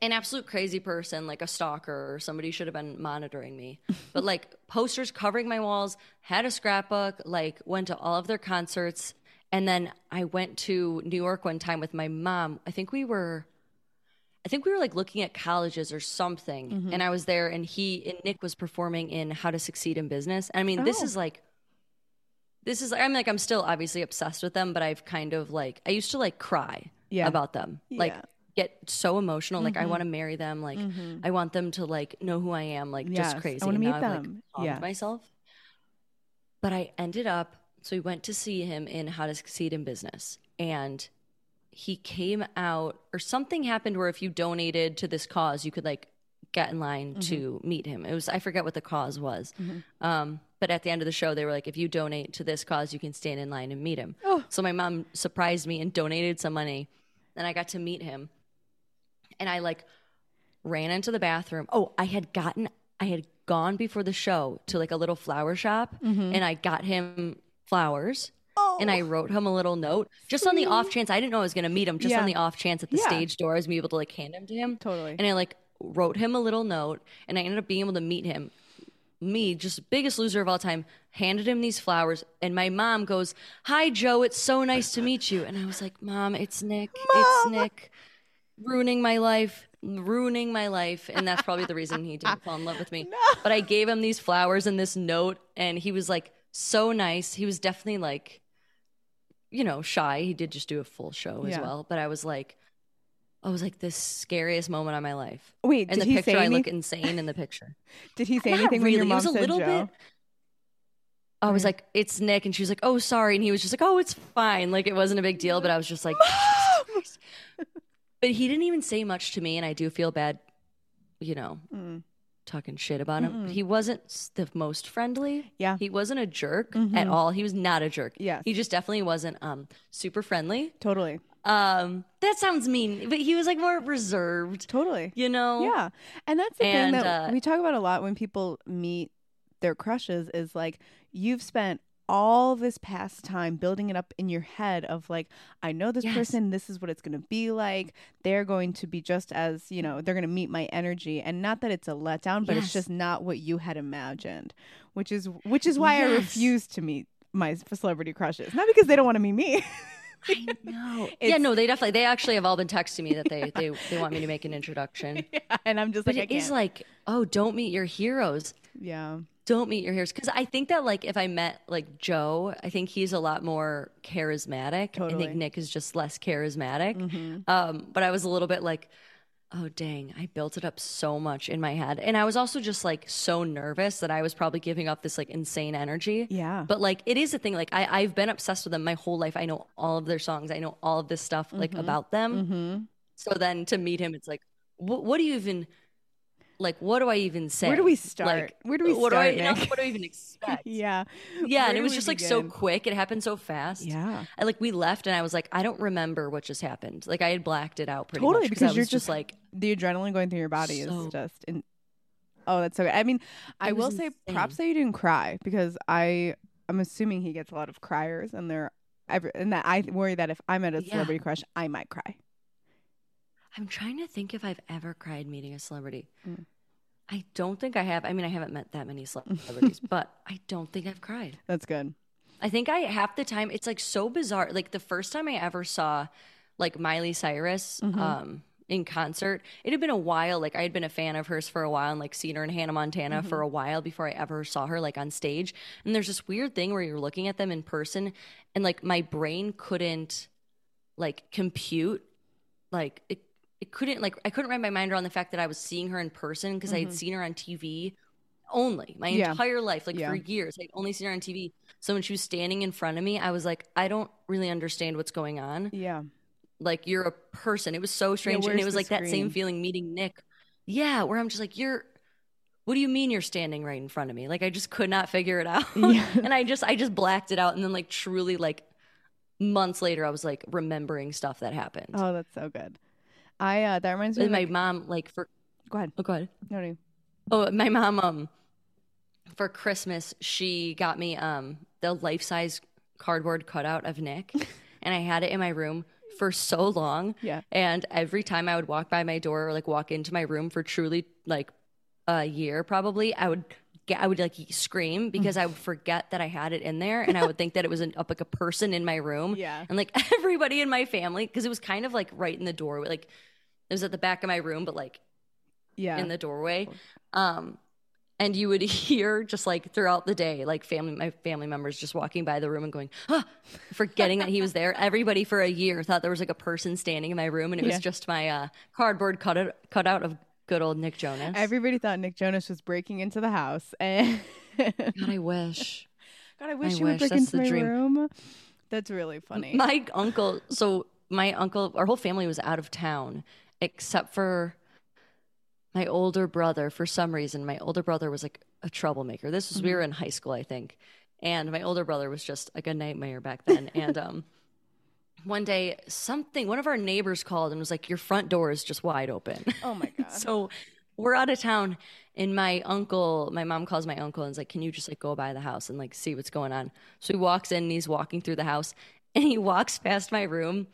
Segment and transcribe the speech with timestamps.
[0.00, 3.80] an absolute crazy person, like a stalker or somebody should have been monitoring me.
[4.12, 8.38] But like posters covering my walls, had a scrapbook, like went to all of their
[8.38, 9.14] concerts.
[9.52, 12.60] And then I went to New York one time with my mom.
[12.66, 13.46] I think we were
[14.44, 16.70] I think we were like looking at colleges or something.
[16.70, 16.92] Mm-hmm.
[16.94, 20.08] And I was there and he and Nick was performing in How to Succeed in
[20.08, 20.50] Business.
[20.54, 21.04] I mean, this Oh.
[21.04, 21.42] is like
[22.64, 25.80] this is I'm like I'm still obviously obsessed with them, but I've kind of like
[25.86, 27.26] I used to like cry Yeah.
[27.26, 27.80] about them.
[27.90, 28.18] Like Yeah.
[28.18, 28.24] Mm-hmm.
[28.56, 29.62] get so emotional.
[29.62, 30.62] Like I want to marry them.
[30.62, 30.78] Like
[31.24, 32.90] I want them to like know who I am.
[32.90, 33.64] Like Yes, just I crazy.
[33.66, 34.42] wanna And meet now I've, like, them.
[34.62, 34.80] Yes.
[34.80, 35.20] myself.
[36.62, 39.84] But I ended up so we went to see him in How to Succeed in
[39.84, 40.38] Business.
[40.58, 41.08] And
[41.70, 45.84] he came out or something happened where if you donated to this cause, you could
[45.84, 46.08] like
[46.52, 47.20] get in line Mm-hmm.
[47.20, 48.04] to meet him.
[48.04, 49.54] It was I forget what the cause was.
[50.00, 52.44] Um, but at the end of the show, they were like, if you donate to
[52.44, 54.16] this cause, you can stand in line and meet him.
[54.24, 54.44] Oh.
[54.48, 56.88] So my mom surprised me and donated some money,
[57.36, 58.28] and I got to meet him.
[59.38, 59.84] And I like
[60.64, 61.66] ran into the bathroom.
[61.72, 62.68] Oh, I had gotten,
[62.98, 66.84] I had gone before the show to like a little flower shop, and I got
[66.84, 67.38] him
[67.70, 68.32] flowers.
[68.78, 69.06] And I oh.
[69.06, 71.08] wrote him a little note just on the off chance.
[71.08, 71.98] I didn't know I was going to meet him.
[71.98, 72.20] Just Yeah.
[72.20, 73.06] on the off chance at the Yeah.
[73.06, 74.76] stage door, I was be able to like hand him to him.
[74.76, 75.16] Totally.
[75.18, 78.00] And I like wrote him a little note, and I ended up being able to
[78.02, 78.50] meet him.
[79.20, 83.34] Me, just biggest loser of all time, handed him these flowers, and my mom goes,
[83.64, 84.22] "Hi, Joe.
[84.22, 86.90] It's so nice to meet you." And I was like, "Mom, it's Nick.
[87.14, 87.90] It's Nick,
[88.62, 92.66] ruining my life." Ruining my life, and that's probably the reason he didn't fall in
[92.66, 93.06] love with me.
[93.42, 97.34] But I gave him these flowers and this note, and he was like so nice.
[97.34, 98.40] He was definitely like,
[99.50, 100.20] you know, shy.
[100.22, 101.62] He did just do a full show as Yeah.
[101.62, 101.86] well.
[101.88, 102.56] But I was like,
[103.42, 105.52] I was like the scariest moment of my life.
[105.64, 107.74] Wait, In did the he picture, say I look insane in the picture.
[108.16, 109.08] Did he say Not anything when your really.
[109.08, 109.80] mom it was a little Joe?
[109.86, 109.90] bit.
[111.42, 113.72] I was like, "It's Nick," and she was like, "Oh, sorry," and he was just
[113.72, 116.16] like, "Oh, it's fine." Like it wasn't a big deal, but I was just like,
[118.20, 120.38] but he didn't even say much to me, and I do feel bad,
[121.18, 122.02] you know, Mm.
[122.46, 123.48] Talking shit about him.
[123.48, 125.52] He wasn't s- the most friendly.
[125.58, 125.76] Yeah.
[125.78, 127.30] he wasn't a jerk at all.
[127.30, 128.14] He was not a jerk.
[128.18, 128.42] Yes.
[128.44, 130.72] he just definitely wasn't um super friendly.
[130.80, 131.20] Totally.
[131.44, 134.68] Um, that sounds mean, but he was like more reserved.
[134.68, 135.12] Totally.
[135.14, 135.62] You know?
[135.62, 135.88] Yeah.
[136.26, 139.10] And that's the And, thing that uh, we talk about a lot when people meet
[139.60, 140.78] their crushes is like
[141.12, 141.80] you've spent
[142.12, 145.28] all this past time building it up in your head of like
[145.62, 146.14] I know this Yes.
[146.16, 147.94] person this is what it's going to be like
[148.24, 151.40] they're going to be just as you know they're going to meet my energy and
[151.40, 154.52] not that it's a letdown but it's just not what you had imagined
[154.94, 158.96] which is which is why I refuse to meet my celebrity crushes not because they
[158.96, 159.64] don't want to meet me
[160.28, 161.10] I know.
[161.22, 163.96] yeah, no, they definitely they actually have all been texting me that they they, they
[163.98, 165.24] want me to make an introduction.
[165.32, 168.52] Yeah, and I'm just But like it is like, oh, don't meet your heroes.
[168.78, 169.20] yeah
[169.50, 170.12] Don't meet your heroes.
[170.12, 173.42] Because I think that like if I met like Joe, I think he's a lot
[173.42, 174.72] more charismatic.
[174.74, 175.10] I Totally.
[175.10, 175.18] Mm-hmm.
[175.18, 176.94] think Nick is just less charismatic.
[177.48, 178.88] Um, but I was a little bit like,
[179.52, 181.98] oh dang, I built it up so much in my head.
[181.98, 185.18] And I was also just like so nervous that I was probably giving off this
[185.18, 186.28] like insane energy.
[186.30, 186.64] Yeah.
[186.66, 187.54] But like it is a thing.
[187.54, 189.36] Like I, I've been obsessed with them my whole life.
[189.36, 190.52] I know all of their songs.
[190.52, 191.80] I know all of this stuff like Mm-hmm.
[191.80, 192.88] about them.
[193.16, 194.42] So then to meet him, it's like,
[194.76, 195.66] what, what do you even
[196.60, 196.76] like?
[196.80, 197.68] What do I even say?
[197.68, 198.28] Where do we start?
[198.28, 199.58] Like, Where do we what start, Do I, Nick?
[199.70, 200.62] What do I even expect?
[200.66, 201.04] yeah
[201.44, 202.86] Yeah, Where and it was just like so quick.
[202.86, 203.84] It happened so fast.
[203.84, 204.24] Yeah.
[204.38, 207.06] I like we left, and I was like, I don't remember what just happened.
[207.06, 209.34] Like I had blacked it out pretty Totally, much because you're was just- just like,
[209.52, 211.64] the adrenaline going through your body So- is just in
[212.46, 212.94] oh that's so good.
[212.94, 213.20] i mean
[213.60, 214.34] i will was say insane.
[214.34, 216.34] props that you didn't cry because i
[216.70, 218.70] i'm assuming he gets a lot of criers and they're
[219.10, 220.92] every, and that i worry that if i'm at a Yeah.
[220.92, 222.14] celebrity crush i might cry
[223.56, 226.08] I'm trying to think if I've ever cried meeting a celebrity.
[226.28, 226.46] Mm.
[227.10, 228.04] I don't think I have.
[228.04, 231.38] I mean, I haven't met that many celebrities, but I don't think I've cried.
[231.46, 231.94] that's good
[232.42, 234.48] I think I half the time it's like so bizarre.
[234.50, 236.06] Like the first time I ever saw
[236.58, 238.00] like Miley Cyrus Mm-hmm.
[238.00, 240.38] um in concert, it had been a while.
[240.40, 242.44] Like I had been a fan of hers for a while and like seen her
[242.44, 243.28] in Hannah Montana Mm-hmm.
[243.28, 245.52] for a while before I ever saw her like on stage.
[245.84, 248.12] And there's this weird thing where you're looking at them in person
[248.54, 250.28] and like my brain couldn't
[250.96, 252.04] like compute
[252.70, 253.18] like it
[253.60, 255.88] it couldn't like I couldn't wrap my mind around the fact that I was seeing
[255.90, 257.94] her in person because I had seen her on TV
[258.52, 259.18] only my Mm-hmm.
[259.18, 259.30] Yeah.
[259.30, 260.08] entire life, like Yeah.
[260.08, 260.56] for years.
[260.60, 261.52] I'd only seen her on TV.
[261.78, 264.50] So when she was standing in front of me, I was like, I don't really
[264.50, 265.70] understand what's going on.
[265.72, 266.02] yeah
[266.58, 267.74] Like you're a person.
[267.74, 268.46] It was so strange.
[268.46, 270.20] and it was like that same feeling meeting Nick.
[270.66, 271.84] Yeah, where I'm just like, you're
[272.66, 274.28] what do you mean you're standing right in front of me?
[274.28, 275.64] Like I just could not figure it out.
[275.76, 276.06] Yeah.
[276.22, 278.62] and I just I just blacked it out and then like truly like
[279.38, 281.90] months later I was like remembering stuff that happened.
[281.94, 282.78] oh that's so good
[283.40, 285.28] i uh that reminds me of, my like, mom like for
[285.68, 286.28] go ahead oh go ahead.
[286.50, 286.76] no no
[287.32, 288.28] Oh, my mom um
[289.36, 292.60] for Christmas she got me um the life size
[292.98, 294.32] cardboard cutout of Nick,
[294.82, 295.84] and I had it in my room
[296.18, 297.14] for so long.
[297.22, 297.40] Yeah.
[297.50, 300.50] And every time I would walk by my door or like walk into my room
[300.50, 301.50] for truly like
[302.06, 303.44] a year, probably, I would
[303.92, 307.16] I would like scream because I would forget that I had it in there, and
[307.18, 309.36] I would think that it was an, up like a person in my room.
[309.36, 309.64] Yeah.
[309.68, 312.52] And like everybody in my family, because it was kind of like right in the
[312.52, 313.04] doorway, like
[313.68, 315.00] it was at the back of my room, but like
[315.76, 315.98] Yeah.
[315.98, 316.68] in the doorway.
[317.12, 317.58] Um,
[318.18, 321.94] and you would hear just like throughout the day, like family, my family members just
[321.94, 323.24] walking by the room and going, ah,
[323.72, 324.74] forgetting that he was there.
[324.76, 327.60] Everybody for a year thought there was like a person standing in my room, and
[327.60, 327.74] it Yeah.
[327.74, 330.16] was just my uh, cardboard cutout cutout of
[330.50, 331.32] good old Nick Jonas.
[331.36, 334.20] Everybody thought Nick Jonas was breaking into the house, and
[334.58, 335.88] God, I wish.
[336.40, 337.66] God, I wish I you would break That's into the my dream.
[337.66, 338.08] room.
[338.68, 339.54] That's really funny.
[339.54, 343.22] My uncle, so my uncle, our whole family was out of town
[343.60, 344.56] except for
[345.72, 346.68] my older brother.
[346.68, 349.30] For some reason, my older brother was like a troublemaker.
[349.30, 350.78] This was, we were in high school, I think.
[351.22, 353.70] And my older brother was just like a nightmare back then.
[353.74, 354.24] and, um,
[355.24, 358.64] one day, something, one of our neighbors called and was like, Your front door is
[358.64, 359.44] just wide open.
[359.62, 360.12] oh my god.
[360.12, 360.50] So
[360.96, 361.78] we're out of town,
[362.16, 364.98] and my uncle, my mom calls my uncle and is like, "Can you just like
[364.98, 367.72] go by the house and like see what's going on?" So he walks in and
[367.72, 368.74] he's walking through the house,
[369.14, 370.66] and he walks past my room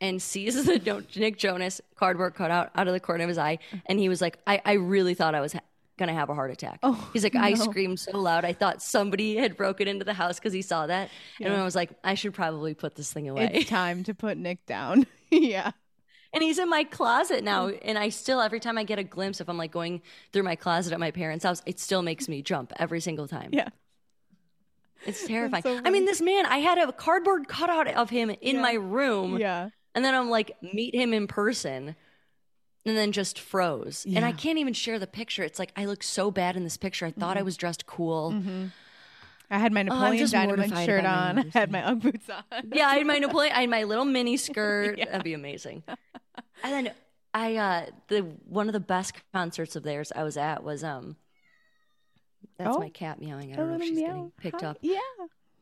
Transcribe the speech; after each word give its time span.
and 0.00 0.20
sees 0.20 0.64
the 0.64 1.04
Nick 1.16 1.38
Jonas 1.38 1.80
cardboard 1.94 2.34
cutout 2.34 2.66
out 2.66 2.70
out 2.74 2.88
of 2.88 2.92
the 2.92 3.00
corner 3.00 3.24
of 3.24 3.28
his 3.28 3.38
eye, 3.38 3.58
and 3.86 3.98
he 3.98 4.08
was 4.08 4.20
like, 4.20 4.38
"I, 4.46 4.60
I 4.64 4.72
really 4.74 5.14
thought 5.14 5.34
I 5.34 5.40
was." 5.40 5.52
Ha- 5.52 5.60
Gonna 5.98 6.14
have 6.14 6.30
a 6.30 6.34
heart 6.34 6.50
attack. 6.50 6.78
Oh, 6.82 7.10
He's 7.12 7.24
like, 7.24 7.34
I 7.34 7.54
screamed 7.54 7.98
so 8.00 8.16
loud, 8.18 8.44
I 8.44 8.52
thought 8.52 8.80
somebody 8.80 9.36
had 9.36 9.56
broken 9.56 9.88
into 9.88 10.04
the 10.04 10.14
house 10.14 10.38
because 10.38 10.52
he 10.52 10.62
saw 10.62 10.86
that. 10.86 11.10
And 11.40 11.52
I 11.52 11.64
was 11.64 11.74
like, 11.74 11.90
I 12.04 12.14
should 12.14 12.32
probably 12.34 12.72
put 12.74 12.94
this 12.94 13.12
thing 13.12 13.28
away. 13.28 13.50
it's 13.52 13.68
time 13.84 14.04
to 14.04 14.14
put 14.14 14.38
Nick 14.38 14.64
down. 14.64 15.06
yeah. 15.30 15.72
And 16.32 16.42
he's 16.42 16.58
in 16.58 16.68
my 16.68 16.84
closet 16.84 17.42
now. 17.42 17.68
Mm. 17.68 17.78
And 17.82 17.98
I 17.98 18.10
still, 18.10 18.40
every 18.40 18.60
time 18.60 18.78
I 18.78 18.84
get 18.84 18.98
a 18.98 19.02
glimpse, 19.02 19.40
if 19.40 19.48
I'm 19.48 19.56
like 19.58 19.72
going 19.72 20.02
through 20.32 20.42
my 20.44 20.56
closet 20.56 20.92
at 20.92 21.00
my 21.00 21.10
parents' 21.10 21.44
house, 21.44 21.62
it 21.66 21.80
still 21.80 22.02
makes 22.02 22.28
me 22.28 22.42
jump 22.42 22.72
every 22.78 23.00
single 23.00 23.26
time. 23.26 23.50
Yeah. 23.52 23.68
It's 25.06 25.26
terrifying. 25.26 25.62
so 25.62 25.80
I 25.84 25.90
mean, 25.90 26.04
this 26.04 26.20
man, 26.20 26.44
I 26.46 26.58
had 26.58 26.78
a 26.78 26.92
cardboard 26.92 27.48
cutout 27.48 27.88
of 27.88 28.10
him 28.10 28.30
in 28.30 28.56
Yeah. 28.56 28.62
my 28.62 28.72
room. 28.74 29.38
Yeah. 29.38 29.70
And 29.94 30.04
then 30.04 30.14
I'm 30.14 30.28
like, 30.28 30.52
meet 30.62 30.94
him 30.94 31.12
in 31.14 31.26
person. 31.26 31.96
And 32.86 32.96
then 32.96 33.12
just 33.12 33.38
froze. 33.38 34.06
And 34.06 34.24
I 34.24 34.32
can't 34.32 34.58
even 34.58 34.72
share 34.72 34.98
the 34.98 35.06
picture. 35.06 35.42
It's 35.42 35.58
like, 35.58 35.72
I 35.76 35.84
look 35.84 36.02
so 36.02 36.30
bad 36.30 36.56
in 36.56 36.64
this 36.64 36.76
picture. 36.78 37.04
I 37.06 37.10
thought 37.10 37.36
I 37.36 37.42
was 37.42 37.56
dressed 37.56 37.84
cool. 37.86 38.34
I 39.50 39.58
had 39.58 39.72
my 39.72 39.82
Napoleon 39.82 40.24
Oh, 40.24 40.26
Dynamite 40.26 40.86
shirt 40.86 41.04
on. 41.04 41.38
I 41.54 41.58
had 41.58 41.70
my 41.72 41.82
Ugg 41.82 42.00
boots 42.02 42.28
on. 42.30 42.70
Yeah, 42.72 42.86
I 42.88 42.96
had 42.98 43.06
my 43.06 43.18
Napoleon, 43.18 43.52
I 43.54 43.60
had 43.62 43.70
my 43.70 43.82
little 43.84 44.04
mini 44.04 44.36
skirt. 44.36 44.98
That'd 44.98 45.22
be 45.24 45.34
amazing. 45.34 45.82
And 46.64 46.72
then 46.86 46.94
I 47.34 47.54
uh 47.56 47.86
the 48.08 48.20
one 48.48 48.66
of 48.68 48.72
the 48.72 48.80
best 48.80 49.14
concerts 49.32 49.76
of 49.76 49.84
theirs 49.84 50.10
I 50.14 50.24
was 50.24 50.36
at 50.36 50.64
was 50.64 50.82
um 50.82 51.14
that's 52.58 52.76
Oh. 52.76 52.80
my 52.80 52.88
cat 52.90 53.20
meowing. 53.20 53.52
I 53.52 53.56
don't 53.56 53.68
know 53.70 53.76
if 53.76 53.82
she's 53.82 53.96
meow. 53.96 54.06
getting 54.08 54.32
picked 54.38 54.60
Hi- 54.62 54.66
up. 54.68 54.78
Yeah. 54.80 54.98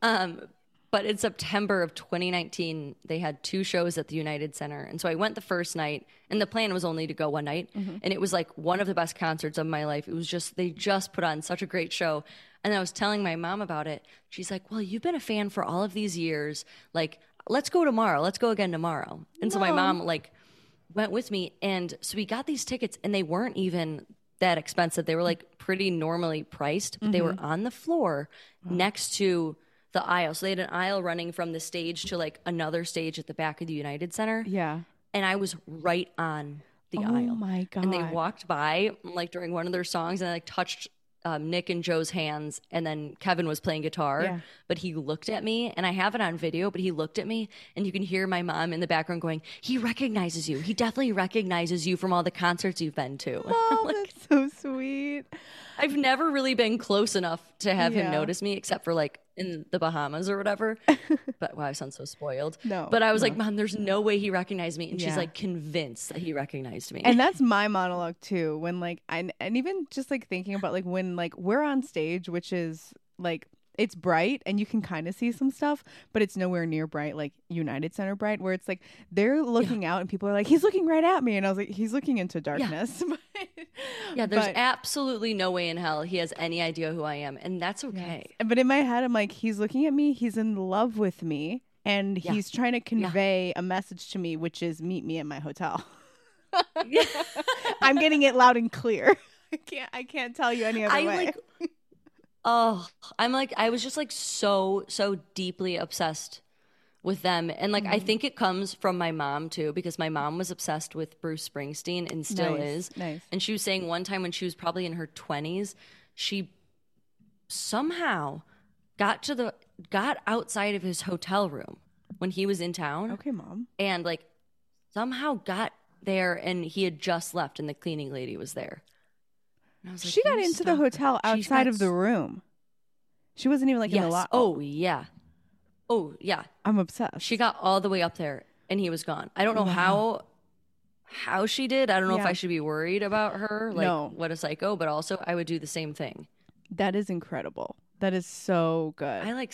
Um 0.01 0.41
but 0.89 1.05
in 1.05 1.17
September 1.17 1.81
of 1.81 1.93
2019, 1.95 2.95
they 3.05 3.19
had 3.19 3.43
two 3.43 3.63
shows 3.63 3.97
at 3.97 4.07
the 4.07 4.15
United 4.15 4.55
Center. 4.55 4.79
And 4.79 5.01
so 5.01 5.09
I 5.09 5.15
went 5.15 5.35
the 5.35 5.41
first 5.41 5.75
night, 5.75 6.07
and 6.29 6.41
the 6.41 6.47
plan 6.47 6.73
was 6.73 6.85
only 6.85 7.07
to 7.07 7.13
go 7.13 7.29
one 7.29 7.45
night. 7.45 7.69
Mm-hmm. 7.75 7.97
And 8.01 8.13
it 8.13 8.21
was 8.21 8.31
like 8.31 8.49
one 8.57 8.79
of 8.79 8.87
the 8.87 8.93
best 8.93 9.17
concerts 9.17 9.57
of 9.57 9.67
my 9.67 9.85
life. 9.85 10.07
It 10.07 10.13
was 10.13 10.27
just, 10.27 10.55
they 10.55 10.69
just 10.69 11.11
put 11.11 11.25
on 11.25 11.41
such 11.41 11.61
a 11.61 11.65
great 11.65 11.91
show. 11.91 12.23
And 12.63 12.73
I 12.73 12.79
was 12.79 12.91
telling 12.91 13.21
my 13.21 13.35
mom 13.35 13.61
about 13.61 13.87
it. 13.87 14.05
She's 14.29 14.49
like, 14.49 14.71
Well, 14.71 14.81
you've 14.81 15.01
been 15.01 15.15
a 15.15 15.19
fan 15.19 15.49
for 15.49 15.63
all 15.63 15.83
of 15.83 15.93
these 15.93 16.17
years. 16.17 16.63
Like, 16.93 17.19
let's 17.49 17.69
go 17.69 17.83
tomorrow. 17.83 18.21
Let's 18.21 18.37
go 18.37 18.49
again 18.49 18.71
tomorrow. 18.71 19.25
And 19.41 19.51
so 19.51 19.59
my 19.59 19.71
mom, 19.71 19.99
like, 20.05 20.31
went 20.93 21.11
with 21.11 21.31
me. 21.31 21.53
And 21.61 21.93
so 22.01 22.15
we 22.15 22.25
got 22.25 22.45
these 22.45 22.63
tickets, 22.65 22.97
and 23.03 23.13
they 23.13 23.23
weren't 23.23 23.57
even 23.57 24.05
that 24.39 24.57
expensive. 24.57 25.05
They 25.05 25.15
were 25.15 25.23
like 25.23 25.57
pretty 25.57 25.91
normally 25.91 26.43
priced, 26.43 26.99
but 26.99 27.11
they 27.11 27.21
were 27.21 27.35
on 27.39 27.63
the 27.63 27.71
floor 27.71 28.29
next 28.63 29.15
to 29.15 29.55
the 29.97 30.05
aisle. 30.05 30.33
So 30.33 30.45
they 30.45 30.51
had 30.51 30.59
an 30.59 30.69
aisle 30.69 31.01
running 31.01 31.31
from 31.31 31.51
the 31.53 31.59
stage 31.59 32.03
to 32.09 32.17
like 32.17 32.39
another 32.45 32.83
stage 32.85 33.17
at 33.19 33.27
the 33.27 33.33
back 33.33 33.61
of 33.61 33.67
the 33.67 33.73
United 33.73 34.13
Center. 34.13 34.43
Yeah. 34.47 34.81
And 35.13 35.25
I 35.25 35.35
was 35.35 35.55
right 35.67 36.09
on 36.17 36.61
the 36.91 36.99
Oh 36.99 37.15
aisle. 37.15 37.29
Oh 37.31 37.35
my 37.35 37.67
god. 37.71 37.83
And 37.83 37.93
they 37.93 38.03
walked 38.03 38.47
by 38.47 38.91
like 39.03 39.31
during 39.31 39.51
one 39.51 39.65
of 39.65 39.71
their 39.73 39.83
songs 39.83 40.21
and 40.21 40.29
I 40.29 40.33
like 40.33 40.45
touched 40.45 40.87
um, 41.25 41.49
Nick 41.49 41.69
and 41.69 41.83
Joe's 41.83 42.11
hands, 42.11 42.61
and 42.71 42.85
then 42.85 43.17
Kevin 43.19 43.47
was 43.49 43.59
playing 43.59 43.81
guitar. 43.81 44.21
Yeah. 44.23 44.39
But 44.69 44.77
he 44.77 44.93
looked 44.93 45.27
at 45.27 45.43
me, 45.43 45.73
and 45.75 45.85
I 45.85 45.91
have 45.91 46.15
it 46.15 46.21
on 46.21 46.37
video. 46.37 46.71
But 46.71 46.79
he 46.79 46.91
looked 46.91 47.19
at 47.19 47.27
me, 47.27 47.49
and 47.75 47.85
you 47.85 47.91
can 47.91 48.01
hear 48.03 48.27
my 48.27 48.41
mom 48.43 48.71
in 48.71 48.79
the 48.79 48.87
background 48.87 49.21
going, 49.21 49.41
"He 49.59 49.77
recognizes 49.77 50.47
you. 50.47 50.59
He 50.59 50.73
definitely 50.73 51.11
recognizes 51.11 51.85
you 51.85 51.97
from 51.97 52.13
all 52.13 52.23
the 52.23 52.31
concerts 52.31 52.79
you've 52.79 52.95
been 52.95 53.17
to." 53.17 53.41
Oh, 53.79 53.91
that's 53.93 54.27
so 54.29 54.47
sweet. 54.47 55.25
I've 55.77 55.97
never 55.97 56.31
really 56.31 56.53
been 56.53 56.77
close 56.77 57.13
enough 57.15 57.41
to 57.59 57.73
have 57.73 57.93
Yeah. 57.93 58.03
him 58.05 58.11
notice 58.11 58.41
me, 58.41 58.53
except 58.53 58.85
for 58.85 58.93
like 58.93 59.19
in 59.37 59.65
the 59.71 59.79
Bahamas 59.79 60.29
or 60.29 60.37
whatever. 60.37 60.77
but 61.39 61.55
wow, 61.55 61.65
I 61.65 61.71
sound 61.73 61.93
so 61.93 62.03
spoiled. 62.05 62.57
No, 62.63 62.87
but 62.91 63.03
I 63.03 63.13
was 63.13 63.21
like, 63.21 63.37
Mom, 63.37 63.55
there's 63.55 63.75
no 63.77 64.01
way 64.01 64.17
he 64.19 64.29
recognized 64.29 64.77
me, 64.79 64.89
and 64.91 64.99
Yeah. 64.99 65.07
she's 65.09 65.17
like 65.17 65.33
convinced 65.33 66.09
that 66.09 66.17
he 66.17 66.33
recognized 66.33 66.91
me. 66.93 67.01
and 67.05 67.19
that's 67.19 67.39
my 67.57 67.67
monologue 67.67 68.15
too 68.21 68.57
when 68.57 68.79
like 68.79 69.01
I, 69.07 69.29
and 69.39 69.55
even 69.57 69.85
just 69.91 70.11
like 70.11 70.27
thinking 70.27 70.55
about 70.55 70.73
like 70.73 70.85
when 70.85 71.15
like 71.15 71.37
we're 71.37 71.61
on 71.61 71.83
stage 71.83 72.27
which 72.29 72.51
is 72.51 72.93
like 73.19 73.47
it's 73.77 73.93
bright 73.95 74.41
and 74.45 74.59
you 74.59 74.65
can 74.65 74.81
kind 74.81 75.07
of 75.07 75.13
see 75.15 75.31
some 75.31 75.51
stuff 75.51 75.83
but 76.13 76.21
it's 76.21 76.35
nowhere 76.35 76.65
near 76.65 76.87
bright 76.87 77.15
like 77.15 77.31
united 77.49 77.93
center 77.93 78.15
bright 78.15 78.41
where 78.41 78.53
it's 78.53 78.67
like 78.67 78.81
they're 79.11 79.43
looking 79.43 79.85
out 79.85 80.01
and 80.01 80.09
people 80.09 80.27
are 80.27 80.33
like 80.33 80.47
he's 80.47 80.63
looking 80.63 80.85
right 80.87 81.03
at 81.03 81.23
me 81.23 81.37
and 81.37 81.45
i 81.45 81.49
was 81.49 81.57
like 81.57 81.69
he's 81.69 81.93
looking 81.93 82.17
into 82.17 82.41
darkness. 82.41 83.03
Yeah, 84.15 84.25
there's 84.25 84.47
but- 84.47 84.55
absolutely 84.57 85.35
no 85.35 85.51
way 85.51 85.69
in 85.69 85.77
hell 85.77 86.01
he 86.01 86.17
has 86.17 86.33
any 86.37 86.61
idea 86.63 86.91
who 86.93 87.03
I 87.03 87.15
am, 87.15 87.37
and 87.39 87.61
that's 87.61 87.83
okay. 87.83 88.25
but 88.43 88.57
in 88.57 88.65
my 88.65 88.77
head 88.77 89.03
i'm 89.03 89.13
like 89.13 89.31
he's 89.31 89.59
looking 89.59 89.85
at 89.85 89.93
me 89.93 90.13
he's 90.13 90.35
in 90.37 90.55
love 90.55 90.97
with 90.97 91.21
me 91.21 91.61
and 91.85 92.17
Yeah. 92.23 92.31
he's 92.33 92.49
trying 92.49 92.71
to 92.73 92.79
convey 92.79 93.53
a 93.55 93.61
message 93.61 94.09
to 94.11 94.17
me 94.19 94.35
which 94.35 94.63
is 94.63 94.81
meet 94.81 95.05
me 95.05 95.19
at 95.19 95.25
my 95.27 95.39
hotel. 95.39 95.85
I'm 97.81 97.97
getting 97.97 98.23
it 98.23 98.35
loud 98.35 98.57
and 98.57 98.71
clear. 98.71 99.15
I 99.53 99.57
can't 99.57 99.89
i 99.93 100.03
can't 100.03 100.35
tell 100.35 100.51
you 100.51 100.65
any 100.65 100.83
other 100.83 100.93
I 100.95 101.05
way. 101.05 101.25
like 101.61 101.71
oh 102.49 102.87
i'm 103.19 103.31
like 103.33 103.53
i 103.57 103.69
was 103.69 103.83
just 103.83 103.97
like 103.97 104.11
so 104.11 104.83
so 104.87 105.17
deeply 105.35 105.75
obsessed 105.75 106.39
with 107.03 107.21
them 107.21 107.51
and 107.57 107.71
like 107.71 107.83
Mm-hmm. 107.83 107.93
i 107.93 107.99
think 107.99 108.23
it 108.23 108.35
comes 108.35 108.73
from 108.73 108.97
my 108.97 109.11
mom 109.11 109.49
too 109.49 109.73
because 109.73 109.99
my 109.99 110.07
mom 110.09 110.37
was 110.37 110.49
obsessed 110.49 110.95
with 110.95 111.19
bruce 111.21 111.47
springsteen 111.47 112.09
and 112.11 112.25
still 112.25 112.57
Nice, 112.57 112.63
is 112.89 112.97
nice. 112.97 113.21
and 113.31 113.43
she 113.43 113.51
was 113.51 113.61
saying 113.61 113.87
one 113.87 114.03
time 114.03 114.21
when 114.21 114.31
she 114.31 114.45
was 114.45 114.55
probably 114.55 114.85
in 114.85 114.93
her 114.93 115.07
20s 115.07 115.75
she 116.15 116.49
somehow 117.47 118.41
got 118.97 119.23
to 119.23 119.35
the 119.35 119.53
got 119.89 120.17
outside 120.25 120.75
of 120.75 120.81
his 120.81 121.01
hotel 121.03 121.49
room 121.49 121.77
when 122.17 122.31
he 122.31 122.45
was 122.45 122.61
in 122.61 122.73
town 122.73 123.11
okay 123.11 123.31
mom 123.31 123.67
and 123.77 124.03
like 124.03 124.21
somehow 124.93 125.35
got 125.45 125.73
there 126.03 126.33
and 126.33 126.65
he 126.65 126.83
had 126.83 126.99
just 126.99 127.33
left 127.33 127.59
and 127.59 127.67
the 127.69 127.73
cleaning 127.73 128.11
lady 128.11 128.37
was 128.37 128.53
there 128.53 128.81
and 128.81 128.81
I 128.81 128.81
was 128.81 128.83
like, 129.91 129.99
she 130.13 130.21
got 130.23 130.39
into 130.39 130.63
the 130.63 130.75
hotel 130.75 131.19
outside 131.23 131.65
got 131.65 131.67
of 131.67 131.79
the 131.79 131.91
room. 131.91 132.41
She 133.35 133.47
wasn't 133.47 133.69
even 133.69 133.79
like 133.79 133.91
in 133.91 134.01
the 134.01 134.07
lot. 134.09 134.29
Oh 134.31 134.59
yeah. 134.59 135.05
Oh 135.89 136.15
yeah. 136.19 136.43
I'm 136.65 136.79
obsessed. 136.79 137.21
She 137.21 137.37
got 137.37 137.55
all 137.61 137.79
the 137.81 137.89
way 137.89 138.01
up 138.01 138.17
there 138.17 138.45
and 138.69 138.79
he 138.79 138.89
was 138.89 139.03
gone. 139.03 139.29
I 139.35 139.43
don't 139.43 139.55
know 139.55 139.65
how 139.65 140.25
how 141.03 141.45
she 141.45 141.67
did. 141.67 141.89
I 141.89 141.99
don't 141.99 142.09
know 142.09 142.17
if 142.19 142.25
I 142.25 142.33
should 142.33 142.49
be 142.49 142.59
worried 142.59 143.03
about 143.03 143.35
her. 143.37 143.71
Like 143.73 143.85
No. 143.85 144.11
what 144.15 144.31
a 144.31 144.35
psycho, 144.35 144.75
but 144.75 144.87
also 144.87 145.21
I 145.25 145.35
would 145.35 145.47
do 145.47 145.59
the 145.59 145.67
same 145.67 145.93
thing. 145.93 146.27
that 146.71 146.95
is 146.95 147.09
incredible. 147.09 147.75
That 147.99 148.13
is 148.13 148.25
so 148.25 148.93
good. 148.97 149.23
I 149.23 149.33
like 149.33 149.53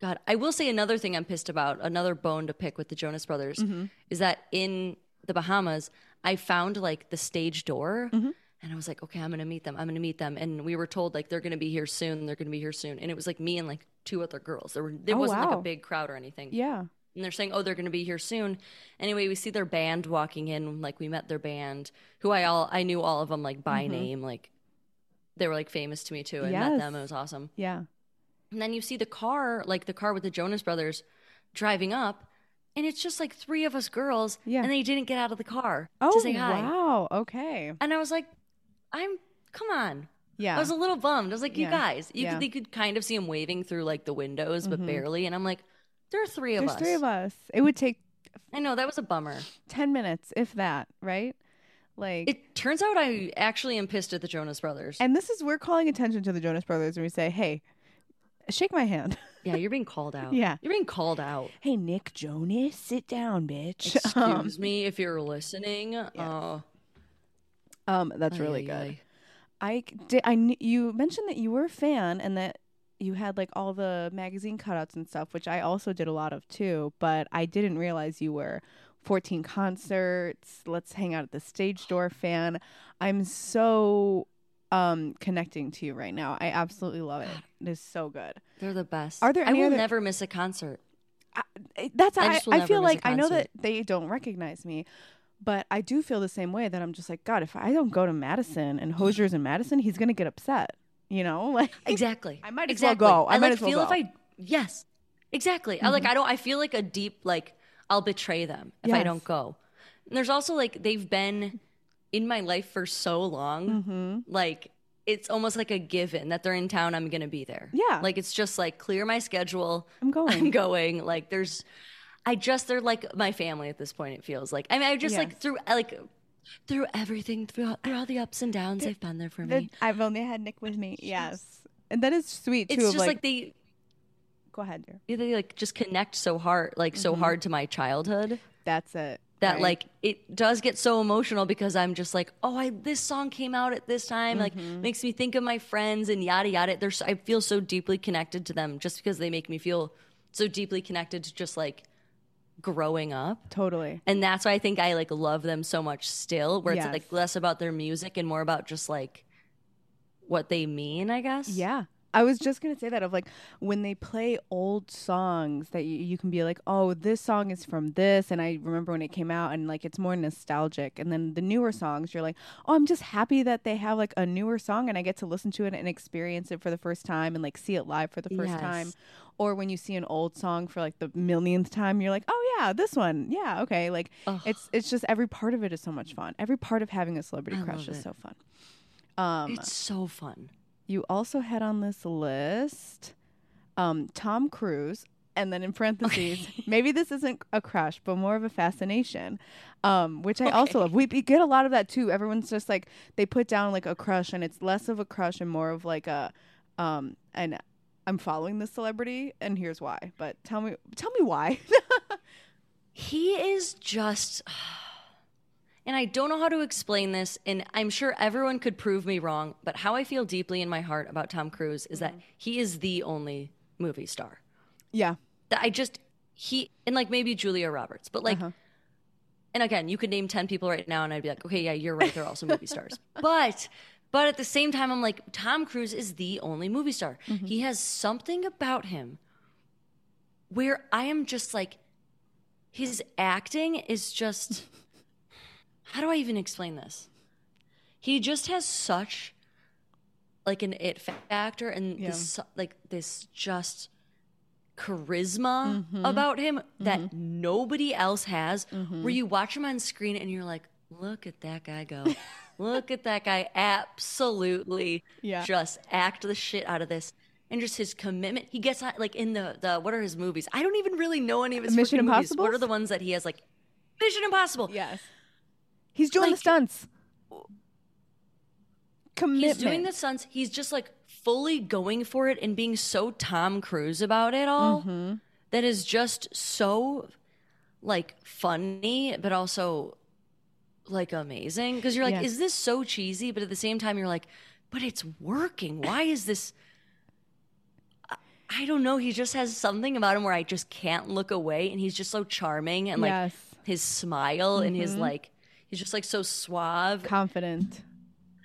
God, 0.00 0.18
I 0.26 0.34
will 0.34 0.52
say 0.52 0.68
another 0.68 0.98
thing 0.98 1.16
I'm 1.16 1.24
pissed 1.24 1.48
about, 1.48 1.78
another 1.80 2.14
bone 2.16 2.48
to 2.48 2.54
pick 2.54 2.76
with 2.76 2.88
the 2.88 2.96
Jonas 2.96 3.24
Brothers 3.26 3.58
Mm-hmm. 3.58 3.84
is 4.10 4.18
that 4.18 4.40
in 4.52 4.96
the 5.26 5.32
Bahamas, 5.34 5.90
I 6.24 6.34
found 6.36 6.76
like 6.76 7.10
the 7.10 7.16
stage 7.16 7.64
door 7.64 8.10
Mm-hmm. 8.12 8.30
And 8.62 8.72
I 8.72 8.76
was 8.76 8.86
like, 8.88 9.02
okay, 9.02 9.20
I'm 9.20 9.30
going 9.30 9.40
to 9.40 9.44
meet 9.44 9.64
them. 9.64 9.76
I'm 9.76 9.86
going 9.86 9.94
to 9.96 10.00
meet 10.00 10.18
them. 10.18 10.36
And 10.36 10.64
we 10.64 10.76
were 10.76 10.86
told 10.86 11.14
like 11.14 11.28
they're 11.28 11.40
going 11.40 11.50
to 11.52 11.56
be 11.56 11.70
here 11.70 11.86
soon. 11.86 12.26
They're 12.26 12.36
going 12.36 12.46
to 12.46 12.52
be 12.52 12.60
here 12.60 12.72
soon. 12.72 12.98
And 12.98 13.10
it 13.10 13.14
was 13.14 13.26
like 13.26 13.40
me 13.40 13.58
and 13.58 13.66
like 13.66 13.86
two 14.04 14.22
other 14.22 14.38
girls. 14.38 14.72
There 14.74 14.82
were, 14.82 14.92
there 14.92 15.16
Oh, 15.16 15.18
wasn't 15.18 15.40
like 15.40 15.58
a 15.58 15.62
big 15.62 15.82
crowd 15.82 16.10
or 16.10 16.16
anything. 16.16 16.50
yeah. 16.52 16.78
and 17.14 17.22
they're 17.24 17.30
saying, 17.30 17.52
"Oh, 17.52 17.62
they're 17.62 17.74
going 17.74 17.86
to 17.86 17.90
be 17.90 18.04
here 18.04 18.18
soon." 18.18 18.58
Anyway, 19.00 19.28
we 19.28 19.34
see 19.34 19.50
their 19.50 19.64
band 19.66 20.06
walking 20.06 20.48
in. 20.48 20.80
Like 20.80 20.98
we 21.00 21.08
met 21.08 21.28
their 21.28 21.38
band, 21.38 21.90
who 22.20 22.30
I 22.30 22.44
all 22.44 22.68
I 22.72 22.84
knew 22.84 23.02
all 23.02 23.20
of 23.20 23.28
them 23.28 23.42
like 23.42 23.62
by 23.62 23.82
mm-hmm. 23.82 23.92
name. 23.92 24.22
Like 24.22 24.48
they 25.36 25.48
were 25.48 25.54
like 25.54 25.68
famous 25.70 26.04
to 26.04 26.14
me 26.14 26.22
too. 26.22 26.44
I 26.44 26.50
met 26.50 26.78
them. 26.78 26.94
It 26.94 27.02
was 27.02 27.12
awesome. 27.12 27.50
Yeah. 27.56 27.82
And 28.50 28.60
then 28.62 28.72
you 28.74 28.80
see 28.82 28.96
the 28.96 29.06
car, 29.06 29.62
like 29.66 29.86
the 29.86 29.94
car 29.94 30.12
with 30.12 30.22
the 30.22 30.30
Jonas 30.30 30.62
Brothers, 30.62 31.02
driving 31.54 31.92
up, 31.94 32.24
and 32.76 32.84
it's 32.86 33.02
just 33.02 33.18
like 33.18 33.34
three 33.34 33.64
of 33.64 33.74
us 33.74 33.88
girls, 33.88 34.38
Yeah. 34.44 34.62
and 34.62 34.70
they 34.70 34.82
didn't 34.82 35.04
get 35.06 35.18
out 35.18 35.32
of 35.32 35.38
the 35.38 35.44
car 35.44 35.88
Oh 36.02 36.12
to 36.12 36.20
say 36.20 36.32
hi. 36.34 36.60
wow. 36.62 37.08
Okay. 37.10 37.72
And 37.80 37.92
I 37.94 37.96
was 37.96 38.10
like, 38.10 38.26
"I'm 38.92 39.18
come 39.52 39.70
on." 39.70 40.08
Yeah. 40.38 40.56
I 40.56 40.58
was 40.58 40.70
a 40.70 40.74
little 40.74 40.96
bummed. 40.96 41.30
I 41.30 41.34
was 41.34 41.42
like, 41.42 41.56
"You 41.56 41.64
Yeah. 41.66 41.70
guys, 41.70 42.10
you 42.14 42.24
Yeah. 42.24 42.32
Could, 42.32 42.42
they 42.42 42.48
could 42.48 42.72
kind 42.72 42.96
of 42.96 43.04
see 43.04 43.14
him 43.14 43.26
waving 43.26 43.64
through 43.64 43.84
like 43.84 44.04
the 44.04 44.14
windows, 44.14 44.66
but 44.66 44.84
barely." 44.84 45.26
And 45.26 45.34
I'm 45.34 45.44
like, 45.44 45.60
"There 46.10 46.22
are 46.22 46.26
three 46.26 46.56
of 46.56 46.64
us. 46.64 46.70
There's 46.70 46.76
us." 46.76 46.82
three 46.82 46.94
of 46.94 47.04
us. 47.04 47.34
It 47.54 47.60
would 47.62 47.76
take 47.76 48.00
I 48.52 48.58
know 48.60 48.74
that 48.74 48.86
was 48.86 48.98
a 48.98 49.02
bummer. 49.02 49.38
ten 49.68 49.92
minutes, 49.92 50.32
if 50.36 50.52
that. 50.54 50.88
Right. 51.00 51.34
Like. 51.96 52.28
It 52.28 52.54
turns 52.54 52.82
out 52.82 52.96
I 52.96 53.30
actually 53.36 53.76
am 53.78 53.86
pissed 53.86 54.12
at 54.14 54.20
the 54.22 54.28
Jonas 54.28 54.60
Brothers. 54.60 54.96
and 55.00 55.14
this 55.14 55.28
is 55.30 55.42
we're 55.44 55.58
calling 55.58 55.88
attention 55.88 56.22
to 56.24 56.32
the 56.32 56.40
Jonas 56.40 56.64
Brothers, 56.64 56.96
and 56.96 57.04
we 57.04 57.10
say, 57.10 57.28
"Hey, 57.30 57.60
shake 58.48 58.72
my 58.72 58.84
hand." 58.84 59.18
yeah, 59.44 59.56
you're 59.56 59.70
being 59.70 59.84
called 59.84 60.16
out. 60.16 60.32
Yeah. 60.32 60.56
you're 60.62 60.72
being 60.72 60.86
called 60.86 61.20
out. 61.20 61.50
hey, 61.60 61.76
Nick 61.76 62.12
Jonas, 62.14 62.74
sit 62.76 63.06
down, 63.06 63.46
bitch. 63.46 63.96
Um, 64.16 64.32
Excuse 64.32 64.58
me 64.58 64.84
if 64.86 64.98
you're 64.98 65.20
listening. 65.20 65.96
Uh, 65.96 66.60
um, 67.86 68.12
that's 68.16 68.38
really 68.38 68.62
ay, 68.62 68.66
good. 68.66 68.90
ay. 68.90 69.00
I 69.60 69.84
did. 70.08 70.20
I 70.24 70.34
kn- 70.34 70.56
you 70.60 70.92
mentioned 70.92 71.28
that 71.28 71.36
you 71.36 71.50
were 71.52 71.64
a 71.64 71.68
fan 71.68 72.20
and 72.20 72.36
that 72.36 72.58
you 72.98 73.14
had 73.14 73.36
like 73.36 73.50
all 73.54 73.72
the 73.74 74.10
magazine 74.12 74.58
cutouts 74.58 74.94
and 74.94 75.06
stuff, 75.06 75.32
which 75.32 75.46
I 75.48 75.60
also 75.60 75.92
did 75.92 76.08
a 76.08 76.12
lot 76.12 76.32
of 76.32 76.46
too. 76.48 76.92
But 76.98 77.26
I 77.32 77.46
didn't 77.46 77.78
realize 77.78 78.20
you 78.20 78.32
were 78.32 78.60
14 79.02 79.42
concerts. 79.42 80.62
Let's 80.66 80.92
hang 80.94 81.14
out 81.14 81.24
at 81.24 81.32
the 81.32 81.40
stage 81.40 81.86
door 81.88 82.10
fan. 82.10 82.60
I'm 83.00 83.24
so 83.24 84.26
um 84.70 85.14
connecting 85.20 85.70
to 85.72 85.86
you 85.86 85.94
right 85.94 86.14
now. 86.14 86.36
I 86.40 86.46
absolutely 86.48 87.02
love 87.02 87.22
it. 87.22 87.28
It 87.60 87.68
is 87.68 87.80
so 87.80 88.08
good. 88.08 88.34
They're 88.60 88.72
the 88.74 88.84
best. 88.84 89.22
Are 89.22 89.32
there 89.32 89.46
I 89.46 89.52
will 89.52 89.66
other- 89.66 89.76
never 89.76 90.00
miss 90.00 90.22
a 90.22 90.26
concert. 90.26 90.80
I- 91.34 91.90
That's 91.94 92.18
I 92.18 92.34
I, 92.34 92.40
I, 92.52 92.66
feel 92.66 92.82
like 92.82 93.00
I 93.04 93.14
know 93.14 93.28
that 93.28 93.48
they 93.58 93.82
don't 93.82 94.08
recognize 94.08 94.64
me, 94.66 94.84
but 95.42 95.66
I 95.70 95.80
do 95.80 96.02
feel 96.02 96.20
the 96.20 96.28
same 96.28 96.52
way 96.52 96.68
that 96.68 96.80
I'm 96.82 96.92
just 96.92 97.08
like 97.08 97.24
God. 97.24 97.42
If 97.42 97.56
I 97.56 97.72
don't 97.72 97.90
go 97.90 98.06
to 98.06 98.12
Madison 98.12 98.78
and 98.78 98.92
Hozier's 98.94 99.34
in 99.34 99.42
Madison, 99.42 99.78
he's 99.78 99.98
gonna 99.98 100.12
get 100.12 100.26
upset. 100.26 100.76
You 101.08 101.24
know, 101.24 101.46
like 101.54 101.72
Exactly. 101.86 102.40
I 102.42 102.50
might 102.50 102.70
as 102.70 102.80
well 102.80 102.92
exactly. 102.92 103.06
go. 103.08 103.26
I 103.28 103.38
might 103.38 103.48
like 103.48 103.52
as 103.52 103.60
well 103.60 103.70
feel 103.70 103.78
go. 103.80 103.84
Mm-hmm. 103.86 104.00
if 104.00 104.06
I 104.06 104.12
yes, 104.38 104.84
exactly. 105.32 105.80
I 105.82 105.88
like 105.88 106.06
I 106.06 106.14
don't. 106.14 106.28
I 106.28 106.36
feel 106.36 106.58
like 106.58 106.74
a 106.74 106.82
deep 106.82 107.20
like 107.24 107.54
I'll 107.90 108.00
betray 108.00 108.46
them 108.46 108.72
if 108.84 108.92
I 108.92 109.02
don't 109.02 109.24
go. 109.24 109.56
And 110.08 110.16
there's 110.16 110.30
also 110.30 110.54
like 110.54 110.82
they've 110.82 111.08
been 111.08 111.60
in 112.12 112.26
my 112.28 112.40
life 112.40 112.70
for 112.70 112.86
so 112.86 113.22
long. 113.22 113.68
Mm-hmm. 113.68 114.18
Like 114.26 114.70
it's 115.04 115.28
almost 115.28 115.56
like 115.56 115.70
a 115.70 115.78
given 115.78 116.28
that 116.28 116.42
they're 116.42 116.54
in 116.54 116.68
town. 116.68 116.94
I'm 116.94 117.08
gonna 117.08 117.28
be 117.28 117.44
there. 117.44 117.70
Yeah. 117.72 118.00
Like 118.02 118.18
it's 118.18 118.32
just 118.32 118.56
like 118.58 118.78
clear 118.78 119.04
my 119.04 119.18
schedule. 119.18 119.88
I'm 120.00 120.10
going. 120.18 120.32
I'm 120.32 120.50
going. 120.50 121.04
Like 121.04 121.28
there's. 121.30 121.64
I 122.24 122.34
just 122.34 122.68
they're 122.68 122.80
like 122.80 123.14
my 123.16 123.32
family 123.32 123.68
at 123.68 123.78
this 123.78 123.92
point. 123.92 124.18
It 124.18 124.24
feels 124.24 124.52
like 124.52 124.66
I 124.70 124.78
mean 124.78 124.88
I 124.88 124.96
just 124.96 125.16
like 125.16 125.38
through 125.38 125.58
like 125.68 125.98
through 126.66 126.86
everything 126.94 127.46
through 127.46 127.76
through 127.82 127.96
all 127.96 128.06
the 128.06 128.18
ups 128.18 128.42
and 128.42 128.52
downs 128.52 128.84
they've 128.84 128.98
been 128.98 129.18
there 129.18 129.30
for 129.30 129.46
The- 129.46 129.62
me. 129.62 129.70
I've 129.80 130.00
only 130.00 130.22
had 130.22 130.40
Nick 130.40 130.60
with 130.60 130.76
me. 130.76 130.96
Yes, 131.00 131.44
and 131.90 132.02
that 132.02 132.12
is 132.12 132.26
sweet 132.26 132.68
too. 132.68 132.74
It's 132.74 132.84
just 132.84 132.98
like, 132.98 133.08
like 133.08 133.22
they 133.22 133.54
go 134.52 134.62
ahead, 134.62 134.84
dear. 134.86 135.16
they 135.16 135.34
like 135.34 135.56
just 135.56 135.74
connect 135.74 136.14
so 136.14 136.38
hard 136.38 136.74
like 136.76 136.96
so 136.96 137.12
mm-hmm. 137.12 137.22
hard 137.22 137.42
to 137.42 137.48
my 137.48 137.66
childhood 137.66 138.38
That's 138.64 138.94
it. 138.94 139.20
that 139.40 139.54
right? 139.54 139.62
like 139.62 139.84
it 140.02 140.36
does 140.36 140.60
get 140.60 140.78
so 140.78 141.00
emotional 141.00 141.46
because 141.46 141.74
I'm 141.74 141.94
just 141.94 142.14
like 142.14 142.32
oh 142.42 142.56
I 142.56 142.70
this 142.70 143.00
song 143.00 143.30
came 143.30 143.54
out 143.54 143.72
at 143.72 143.86
this 143.86 144.06
time 144.06 144.38
like 144.38 144.54
mm-hmm. 144.54 144.82
makes 144.82 145.02
me 145.02 145.12
think 145.12 145.34
of 145.34 145.42
my 145.42 145.58
friends 145.58 146.08
and 146.08 146.22
yada 146.22 146.50
yada 146.50 146.76
there's 146.76 147.02
I 147.02 147.14
feel 147.14 147.40
so 147.40 147.60
deeply 147.60 147.98
connected 147.98 148.46
to 148.46 148.52
them 148.52 148.78
just 148.78 148.98
because 148.98 149.18
they 149.18 149.30
make 149.30 149.48
me 149.48 149.58
feel 149.58 149.92
so 150.30 150.46
deeply 150.46 150.82
connected 150.82 151.24
to 151.24 151.34
just 151.34 151.56
like 151.56 151.82
growing 152.60 153.12
up 153.12 153.38
totally. 153.50 154.00
and 154.06 154.22
that's 154.22 154.44
why 154.44 154.52
I 154.52 154.58
think 154.58 154.78
I 154.78 154.94
like 154.94 155.10
love 155.10 155.42
them 155.42 155.62
so 155.64 155.82
much 155.82 156.08
still 156.08 156.62
where 156.62 156.74
it's 156.74 156.84
like 156.86 157.10
less 157.10 157.34
about 157.34 157.58
their 157.58 157.72
music 157.72 158.16
and 158.16 158.28
more 158.28 158.40
about 158.40 158.66
just 158.66 158.88
like 158.88 159.24
what 160.26 160.48
they 160.48 160.66
mean 160.66 161.10
I 161.10 161.20
guess 161.20 161.48
Yeah. 161.48 161.84
I 162.14 162.24
was 162.24 162.38
just 162.38 162.60
gonna 162.60 162.78
say 162.78 162.90
that 162.90 163.02
of 163.02 163.10
like 163.10 163.26
when 163.58 163.80
they 163.80 163.94
play 163.94 164.38
old 164.50 164.90
songs 164.90 165.70
that 165.70 165.84
you, 165.86 165.96
you 165.98 166.18
can 166.18 166.28
be 166.28 166.44
like, 166.44 166.60
oh, 166.66 166.92
this 166.92 167.22
song 167.22 167.50
is 167.50 167.64
from 167.64 167.92
this, 167.92 168.30
and 168.30 168.42
I 168.42 168.58
remember 168.62 168.92
when 168.92 169.00
it 169.00 169.12
came 169.12 169.30
out, 169.30 169.54
and 169.54 169.66
like 169.66 169.82
it's 169.86 169.98
more 169.98 170.14
nostalgic. 170.14 170.98
And 170.98 171.10
then 171.10 171.32
the 171.32 171.40
newer 171.40 171.72
songs, 171.72 172.12
you're 172.12 172.22
like, 172.22 172.36
oh, 172.68 172.74
I'm 172.74 172.84
just 172.84 173.00
happy 173.00 173.42
that 173.44 173.64
they 173.64 173.76
have 173.76 173.96
like 173.96 174.12
a 174.18 174.26
newer 174.26 174.58
song, 174.58 174.90
and 174.90 174.98
I 174.98 175.00
get 175.00 175.16
to 175.18 175.26
listen 175.26 175.50
to 175.52 175.64
it 175.64 175.72
and 175.72 175.88
experience 175.88 176.50
it 176.52 176.60
for 176.60 176.68
the 176.70 176.76
first 176.76 177.06
time, 177.06 177.34
and 177.34 177.42
like 177.42 177.56
see 177.56 177.76
it 177.76 177.86
live 177.86 178.10
for 178.10 178.20
the 178.20 178.28
first 178.28 178.50
Yes. 178.52 178.60
time. 178.60 178.92
Or 179.42 179.54
when 179.54 179.68
you 179.68 179.76
see 179.76 179.96
an 179.96 180.04
old 180.04 180.36
song 180.36 180.68
for 180.68 180.80
like 180.80 180.98
the 180.98 181.10
millionth 181.14 181.70
time, 181.70 182.00
you're 182.00 182.10
like, 182.10 182.24
oh 182.28 182.56
yeah, 182.58 182.72
this 182.72 182.94
one, 182.94 183.28
yeah, 183.30 183.62
okay. 183.62 183.90
Like 183.90 184.10
Ugh. 184.26 184.40
it's 184.44 184.68
it's 184.72 184.88
just 184.88 185.04
every 185.08 185.26
part 185.26 185.54
of 185.54 185.64
it 185.64 185.72
is 185.72 185.80
so 185.80 185.92
much 185.92 186.14
fun. 186.14 186.34
Every 186.38 186.56
part 186.56 186.82
of 186.82 186.90
having 186.90 187.18
a 187.18 187.22
celebrity 187.22 187.60
I 187.60 187.64
crush 187.64 187.88
is 187.88 187.98
it. 187.98 188.02
so 188.02 188.14
fun. 188.14 188.34
Um, 189.18 189.52
it's 189.54 189.72
so 189.72 190.06
fun 190.06 190.50
you 190.86 191.04
also 191.08 191.40
had 191.40 191.62
on 191.62 191.80
this 191.80 192.04
list 192.04 193.14
um, 193.76 194.08
Tom 194.12 194.50
Cruise, 194.50 195.04
and 195.34 195.50
then 195.50 195.62
in 195.62 195.72
parentheses, 195.72 196.46
maybe 196.66 196.92
this 196.92 197.10
isn't 197.10 197.42
a 197.52 197.60
crush, 197.62 198.00
but 198.04 198.16
more 198.16 198.36
of 198.36 198.44
a 198.44 198.50
fascination, 198.50 199.38
um, 199.82 200.20
which 200.20 200.42
I 200.42 200.50
also 200.50 200.80
love. 200.80 200.92
We, 200.92 201.06
we 201.06 201.22
get 201.22 201.40
a 201.40 201.46
lot 201.46 201.64
of 201.64 201.70
that 201.72 201.88
too. 201.88 202.10
Everyone's 202.10 202.50
just 202.50 202.68
like 202.68 202.86
they 203.16 203.24
put 203.24 203.48
down 203.48 203.72
like 203.72 203.86
a 203.86 203.94
crush, 203.94 204.34
and 204.34 204.44
it's 204.44 204.60
less 204.60 204.90
of 204.90 205.00
a 205.00 205.06
crush 205.06 205.40
and 205.40 205.48
more 205.48 205.70
of 205.70 205.86
like 205.86 206.06
a, 206.06 206.32
um, 206.76 207.16
and 207.34 207.58
I'm 208.06 208.18
following 208.18 208.58
this 208.58 208.70
celebrity, 208.70 209.32
and 209.40 209.58
here's 209.58 209.80
why. 209.80 210.12
But 210.18 210.42
tell 210.44 210.60
me, 210.60 210.74
tell 210.96 211.10
me 211.12 211.24
why. 211.24 211.58
He 212.92 213.32
is 213.32 213.74
just. 213.74 214.42
And 215.84 215.96
I 215.96 216.04
don't 216.04 216.28
know 216.28 216.38
how 216.38 216.48
to 216.48 216.60
explain 216.60 217.10
this, 217.10 217.38
and 217.44 217.64
I'm 217.74 217.90
sure 217.90 218.14
everyone 218.16 218.60
could 218.60 218.78
prove 218.78 219.04
me 219.04 219.18
wrong, 219.18 219.56
but 219.64 219.74
how 219.78 219.96
I 219.96 220.04
feel 220.04 220.24
deeply 220.24 220.62
in 220.62 220.68
my 220.68 220.80
heart 220.80 221.10
about 221.10 221.28
Tom 221.28 221.50
Cruise 221.50 221.86
is 221.86 221.98
that 221.98 222.12
mm-hmm. 222.12 222.20
he 222.36 222.60
is 222.60 222.78
the 222.78 223.02
only 223.02 223.50
movie 223.80 224.06
star. 224.06 224.38
yeah, 224.92 225.16
That 225.48 225.58
I 225.60 225.70
just, 225.70 225.98
he, 226.34 226.70
and 226.86 226.94
like 226.94 227.10
maybe 227.10 227.34
Julia 227.34 227.68
Roberts, 227.68 228.08
but 228.08 228.22
like, 228.22 228.38
uh-huh. 228.38 228.52
and 229.54 229.62
again, 229.64 229.88
you 229.88 229.98
could 229.98 230.10
name 230.10 230.28
10 230.28 230.46
people 230.46 230.68
right 230.70 230.86
now, 230.86 231.02
and 231.02 231.12
I'd 231.12 231.24
be 231.24 231.30
like, 231.30 231.44
okay, 231.44 231.62
yeah, 231.62 231.72
you're 231.72 231.96
right, 231.96 232.14
they're 232.14 232.26
also 232.26 232.46
movie 232.46 232.66
stars. 232.66 233.00
But, 233.20 233.66
but 234.12 234.28
at 234.28 234.36
the 234.36 234.44
same 234.44 234.70
time, 234.70 234.92
I'm 234.92 235.02
like, 235.02 235.20
Tom 235.32 235.64
Cruise 235.66 235.92
is 235.94 236.14
the 236.14 236.38
only 236.40 236.68
movie 236.68 236.92
star. 236.92 237.18
He 237.26 237.60
has 237.60 237.80
something 237.80 238.44
about 238.44 238.86
him 238.86 239.18
where 240.48 240.84
I 240.92 241.04
am 241.04 241.24
just 241.26 241.54
like, 241.54 241.78
his 242.70 243.02
acting 243.18 243.76
is 243.76 244.12
just 244.12 244.64
how 245.82 246.00
do 246.00 246.10
I 246.10 246.16
even 246.16 246.36
explain 246.36 246.76
this? 246.76 247.08
He 248.00 248.20
just 248.20 248.46
has 248.48 248.64
such 248.64 249.34
like 250.46 250.62
an 250.62 250.74
it 250.80 251.00
factor 251.00 251.68
and 251.68 251.98
Yeah. 251.98 252.08
this 252.10 252.38
like 252.56 252.74
this 252.88 253.28
just 253.32 253.88
charisma 254.76 255.84
Mm-hmm. 255.92 256.04
about 256.04 256.38
him 256.38 256.60
that 256.80 257.12
nobody 257.12 257.94
else 257.94 258.24
has 258.24 258.66
Mm-hmm. 258.72 259.02
where 259.02 259.12
you 259.12 259.26
watch 259.26 259.56
him 259.56 259.64
on 259.64 259.78
screen 259.78 260.16
and 260.16 260.30
you're 260.30 260.44
like 260.44 260.62
look 260.90 261.26
at 261.26 261.40
that 261.42 261.64
guy 261.64 261.84
go 261.84 262.04
look 262.58 262.90
at 262.90 263.04
that 263.04 263.24
guy 263.24 263.48
absolutely 263.54 265.02
Yeah. 265.22 265.44
just 265.44 265.78
act 265.90 266.22
the 266.22 266.34
shit 266.34 266.66
out 266.66 266.82
of 266.82 266.88
this 266.88 267.12
and 267.50 267.60
just 267.60 267.76
his 267.76 267.92
commitment 267.94 268.46
he 268.50 268.58
gets 268.58 268.82
on 268.82 268.92
like 268.98 269.14
in 269.14 269.32
the 269.32 269.56
the 269.60 269.78
what 269.80 269.92
are 269.94 270.00
his 270.02 270.16
movies 270.16 270.48
i 270.52 270.62
don't 270.62 270.76
even 270.76 270.94
really 270.94 271.20
know 271.20 271.42
any 271.44 271.56
of 271.58 271.64
his 271.64 271.74
Mission 271.76 271.98
Impossible. 271.98 272.36
movies. 272.36 272.36
what 272.38 272.54
are 272.54 272.58
the 272.58 272.66
ones 272.66 272.88
that 272.88 273.00
he 273.00 273.10
has 273.12 273.24
like 273.24 273.38
mission 274.00 274.22
impossible 274.24 274.68
yes, 274.72 275.00
he's 275.92 276.10
doing 276.10 276.30
the 276.32 276.36
stunts. 276.36 276.86
Commitment. 279.14 279.44
he's 279.44 279.56
doing 279.62 279.82
the 279.82 279.92
stunts 279.92 280.26
he's 280.30 280.48
just 280.50 280.72
like 280.72 280.90
fully 281.06 281.60
going 281.60 282.02
for 282.04 282.28
it 282.28 282.38
and 282.40 282.56
being 282.56 282.74
so 282.76 283.10
tom 283.12 283.60
cruise 283.60 284.00
about 284.00 284.32
it 284.34 284.48
all 284.48 284.80
Mm-hmm. 284.80 285.14
that 285.50 285.62
is 285.64 285.84
just 285.84 286.28
so 286.34 287.08
like 287.82 288.14
funny 288.24 289.14
but 289.20 289.30
also 289.32 289.96
like 290.88 291.12
amazing 291.12 291.76
because 291.76 291.94
you're 291.94 292.04
like 292.04 292.14
Yes. 292.14 292.24
is 292.32 292.38
this 292.38 292.52
so 292.54 292.82
cheesy 292.84 293.30
but 293.30 293.42
at 293.42 293.48
the 293.48 293.56
same 293.56 293.78
time 293.78 293.96
you're 293.98 294.08
like 294.08 294.26
but 294.70 294.82
it's 294.82 295.04
working 295.20 295.80
why 295.80 296.02
is 296.02 296.24
this 296.24 296.52
I- 298.50 298.66
don't 298.66 298.82
know. 298.82 298.98
He 298.98 299.12
just 299.12 299.32
has 299.32 299.56
something 299.56 299.96
about 299.96 300.14
him 300.16 300.24
where 300.24 300.34
I 300.34 300.42
just 300.42 300.68
can't 300.68 301.08
look 301.08 301.30
away, 301.30 301.70
and 301.70 301.80
he's 301.80 301.94
just 301.94 302.10
so 302.10 302.22
charming, 302.22 302.90
and 302.90 303.00
like 303.00 303.08
Yes. 303.10 303.34
his 303.64 303.80
smile 303.80 304.58
and 304.58 304.74
Mm-hmm. 304.76 304.82
his 304.82 304.94
like, 304.94 305.30
he's 305.70 305.78
just 305.78 305.94
like 305.94 306.04
so 306.04 306.20
suave. 306.22 307.02
confident. 307.02 307.80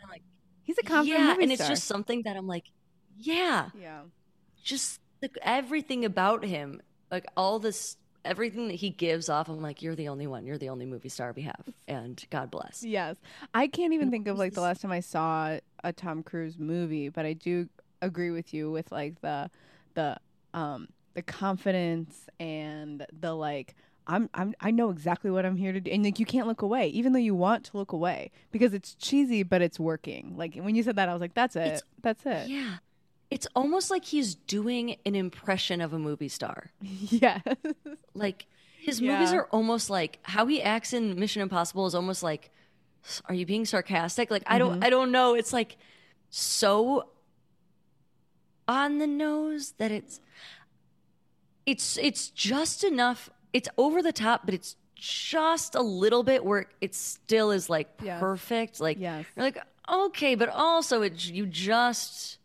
Like, 0.09 0.21
He's 0.63 0.77
a 0.77 0.83
confident 0.83 1.19
yeah, 1.19 1.35
and 1.41 1.51
it's 1.51 1.67
just 1.67 1.83
something 1.83 2.21
that 2.23 2.37
I'm 2.37 2.47
like, 2.47 2.65
yeah, 3.17 3.69
yeah. 3.77 4.01
just 4.63 5.01
the, 5.19 5.29
everything 5.41 6.05
about 6.05 6.45
him, 6.45 6.81
like 7.11 7.25
all 7.35 7.59
this, 7.59 7.97
everything 8.27 8.67
that 8.67 8.75
he 8.75 8.89
gives 8.89 9.29
off. 9.29 9.49
I'm 9.49 9.61
like, 9.61 9.81
you're 9.81 9.95
the 9.95 10.07
only 10.09 10.27
one. 10.27 10.45
You're 10.45 10.57
the 10.57 10.69
only 10.69 10.85
movie 10.85 11.09
star 11.09 11.33
we 11.35 11.43
have, 11.43 11.63
and 11.87 12.23
God 12.29 12.51
bless. 12.51 12.83
Yes. 12.83 13.15
I 13.53 13.67
can't 13.67 13.93
even 13.93 14.11
think 14.11 14.27
of 14.27 14.37
like 14.37 14.53
the 14.53 14.61
last 14.61 14.81
time 14.81 14.91
I 14.91 14.99
saw 14.99 15.57
a 15.83 15.93
Tom 15.93 16.23
Cruise 16.23 16.57
movie, 16.59 17.09
but 17.09 17.25
I 17.25 17.33
do 17.33 17.67
agree 18.01 18.29
with 18.31 18.53
you 18.53 18.69
with 18.71 18.91
like 18.91 19.19
the 19.21 19.49
the 19.95 20.17
um 20.53 20.87
the 21.15 21.21
confidence 21.23 22.27
and 22.39 23.05
the 23.19 23.33
like 23.33 23.75
I'm 24.05 24.29
I'm 24.33 24.53
I 24.61 24.71
know 24.71 24.89
exactly 24.89 25.31
what 25.31 25.45
I'm 25.45 25.55
here 25.57 25.73
to 25.73 25.79
do. 25.81 25.91
And 25.91 26.03
like 26.03 26.19
you 26.19 26.25
can't 26.25 26.47
look 26.47 26.61
away, 26.61 26.87
even 26.89 27.11
though 27.13 27.19
you 27.19 27.35
want 27.35 27.65
to 27.65 27.77
look 27.77 27.91
away. 27.91 28.31
Because 28.51 28.73
it's 28.73 28.93
cheesy 28.95 29.43
but 29.43 29.61
it's 29.61 29.79
working. 29.79 30.35
Like 30.37 30.55
when 30.55 30.75
you 30.75 30.83
said 30.83 30.95
that 30.95 31.09
I 31.09 31.13
was 31.13 31.21
like, 31.21 31.33
That's 31.33 31.55
it. 31.55 31.59
It's- 31.65 31.81
That's 32.01 32.25
it. 32.25 32.47
Yeah. 32.49 32.75
It's 33.29 33.47
almost 33.55 33.91
like 33.91 34.05
he's 34.05 34.35
doing 34.35 34.95
an 35.05 35.15
impression 35.15 35.81
of 35.81 35.93
a 35.93 35.99
movie 35.99 36.29
star. 36.29 36.71
Yeah. 36.81 37.41
Like 38.13 38.45
his 38.79 39.01
movies 39.01 39.33
are 39.33 39.47
almost 39.51 39.89
like 39.89 40.19
how 40.23 40.45
he 40.47 40.61
acts 40.61 40.93
in 40.93 41.19
Mission 41.19 41.41
Impossible 41.41 41.85
is 41.85 41.93
almost 41.95 42.23
like 42.23 42.51
are 43.25 43.35
you 43.35 43.45
being 43.45 43.65
sarcastic? 43.65 44.31
Like 44.31 44.43
I 44.47 44.57
don't 44.57 44.75
mm-hmm. 44.75 44.83
I 44.83 44.89
don't 44.89 45.11
know. 45.11 45.33
It's 45.35 45.53
like 45.53 45.77
so 46.29 47.09
on 48.67 48.97
the 48.97 49.07
nose 49.07 49.73
that 49.77 49.91
it's 49.91 50.19
it's 51.65 51.97
it's 51.97 52.29
just 52.29 52.83
enough. 52.83 53.29
It's 53.53 53.69
over 53.77 54.01
the 54.01 54.13
top, 54.13 54.45
but 54.45 54.53
it's 54.53 54.75
just 54.95 55.75
a 55.75 55.81
little 55.81 56.23
bit 56.23 56.43
where 56.43 56.65
it 56.81 56.95
still 56.95 57.51
is 57.51 57.69
like 57.69 57.89
Yes. 58.01 58.19
perfect. 58.19 58.79
Like 58.79 58.97
Yes. 58.99 59.25
you're 59.35 59.45
like 59.45 59.59
okay, 59.89 60.35
but 60.35 60.49
also 60.49 61.01
it 61.01 61.25
you 61.25 61.45
just 61.45 62.37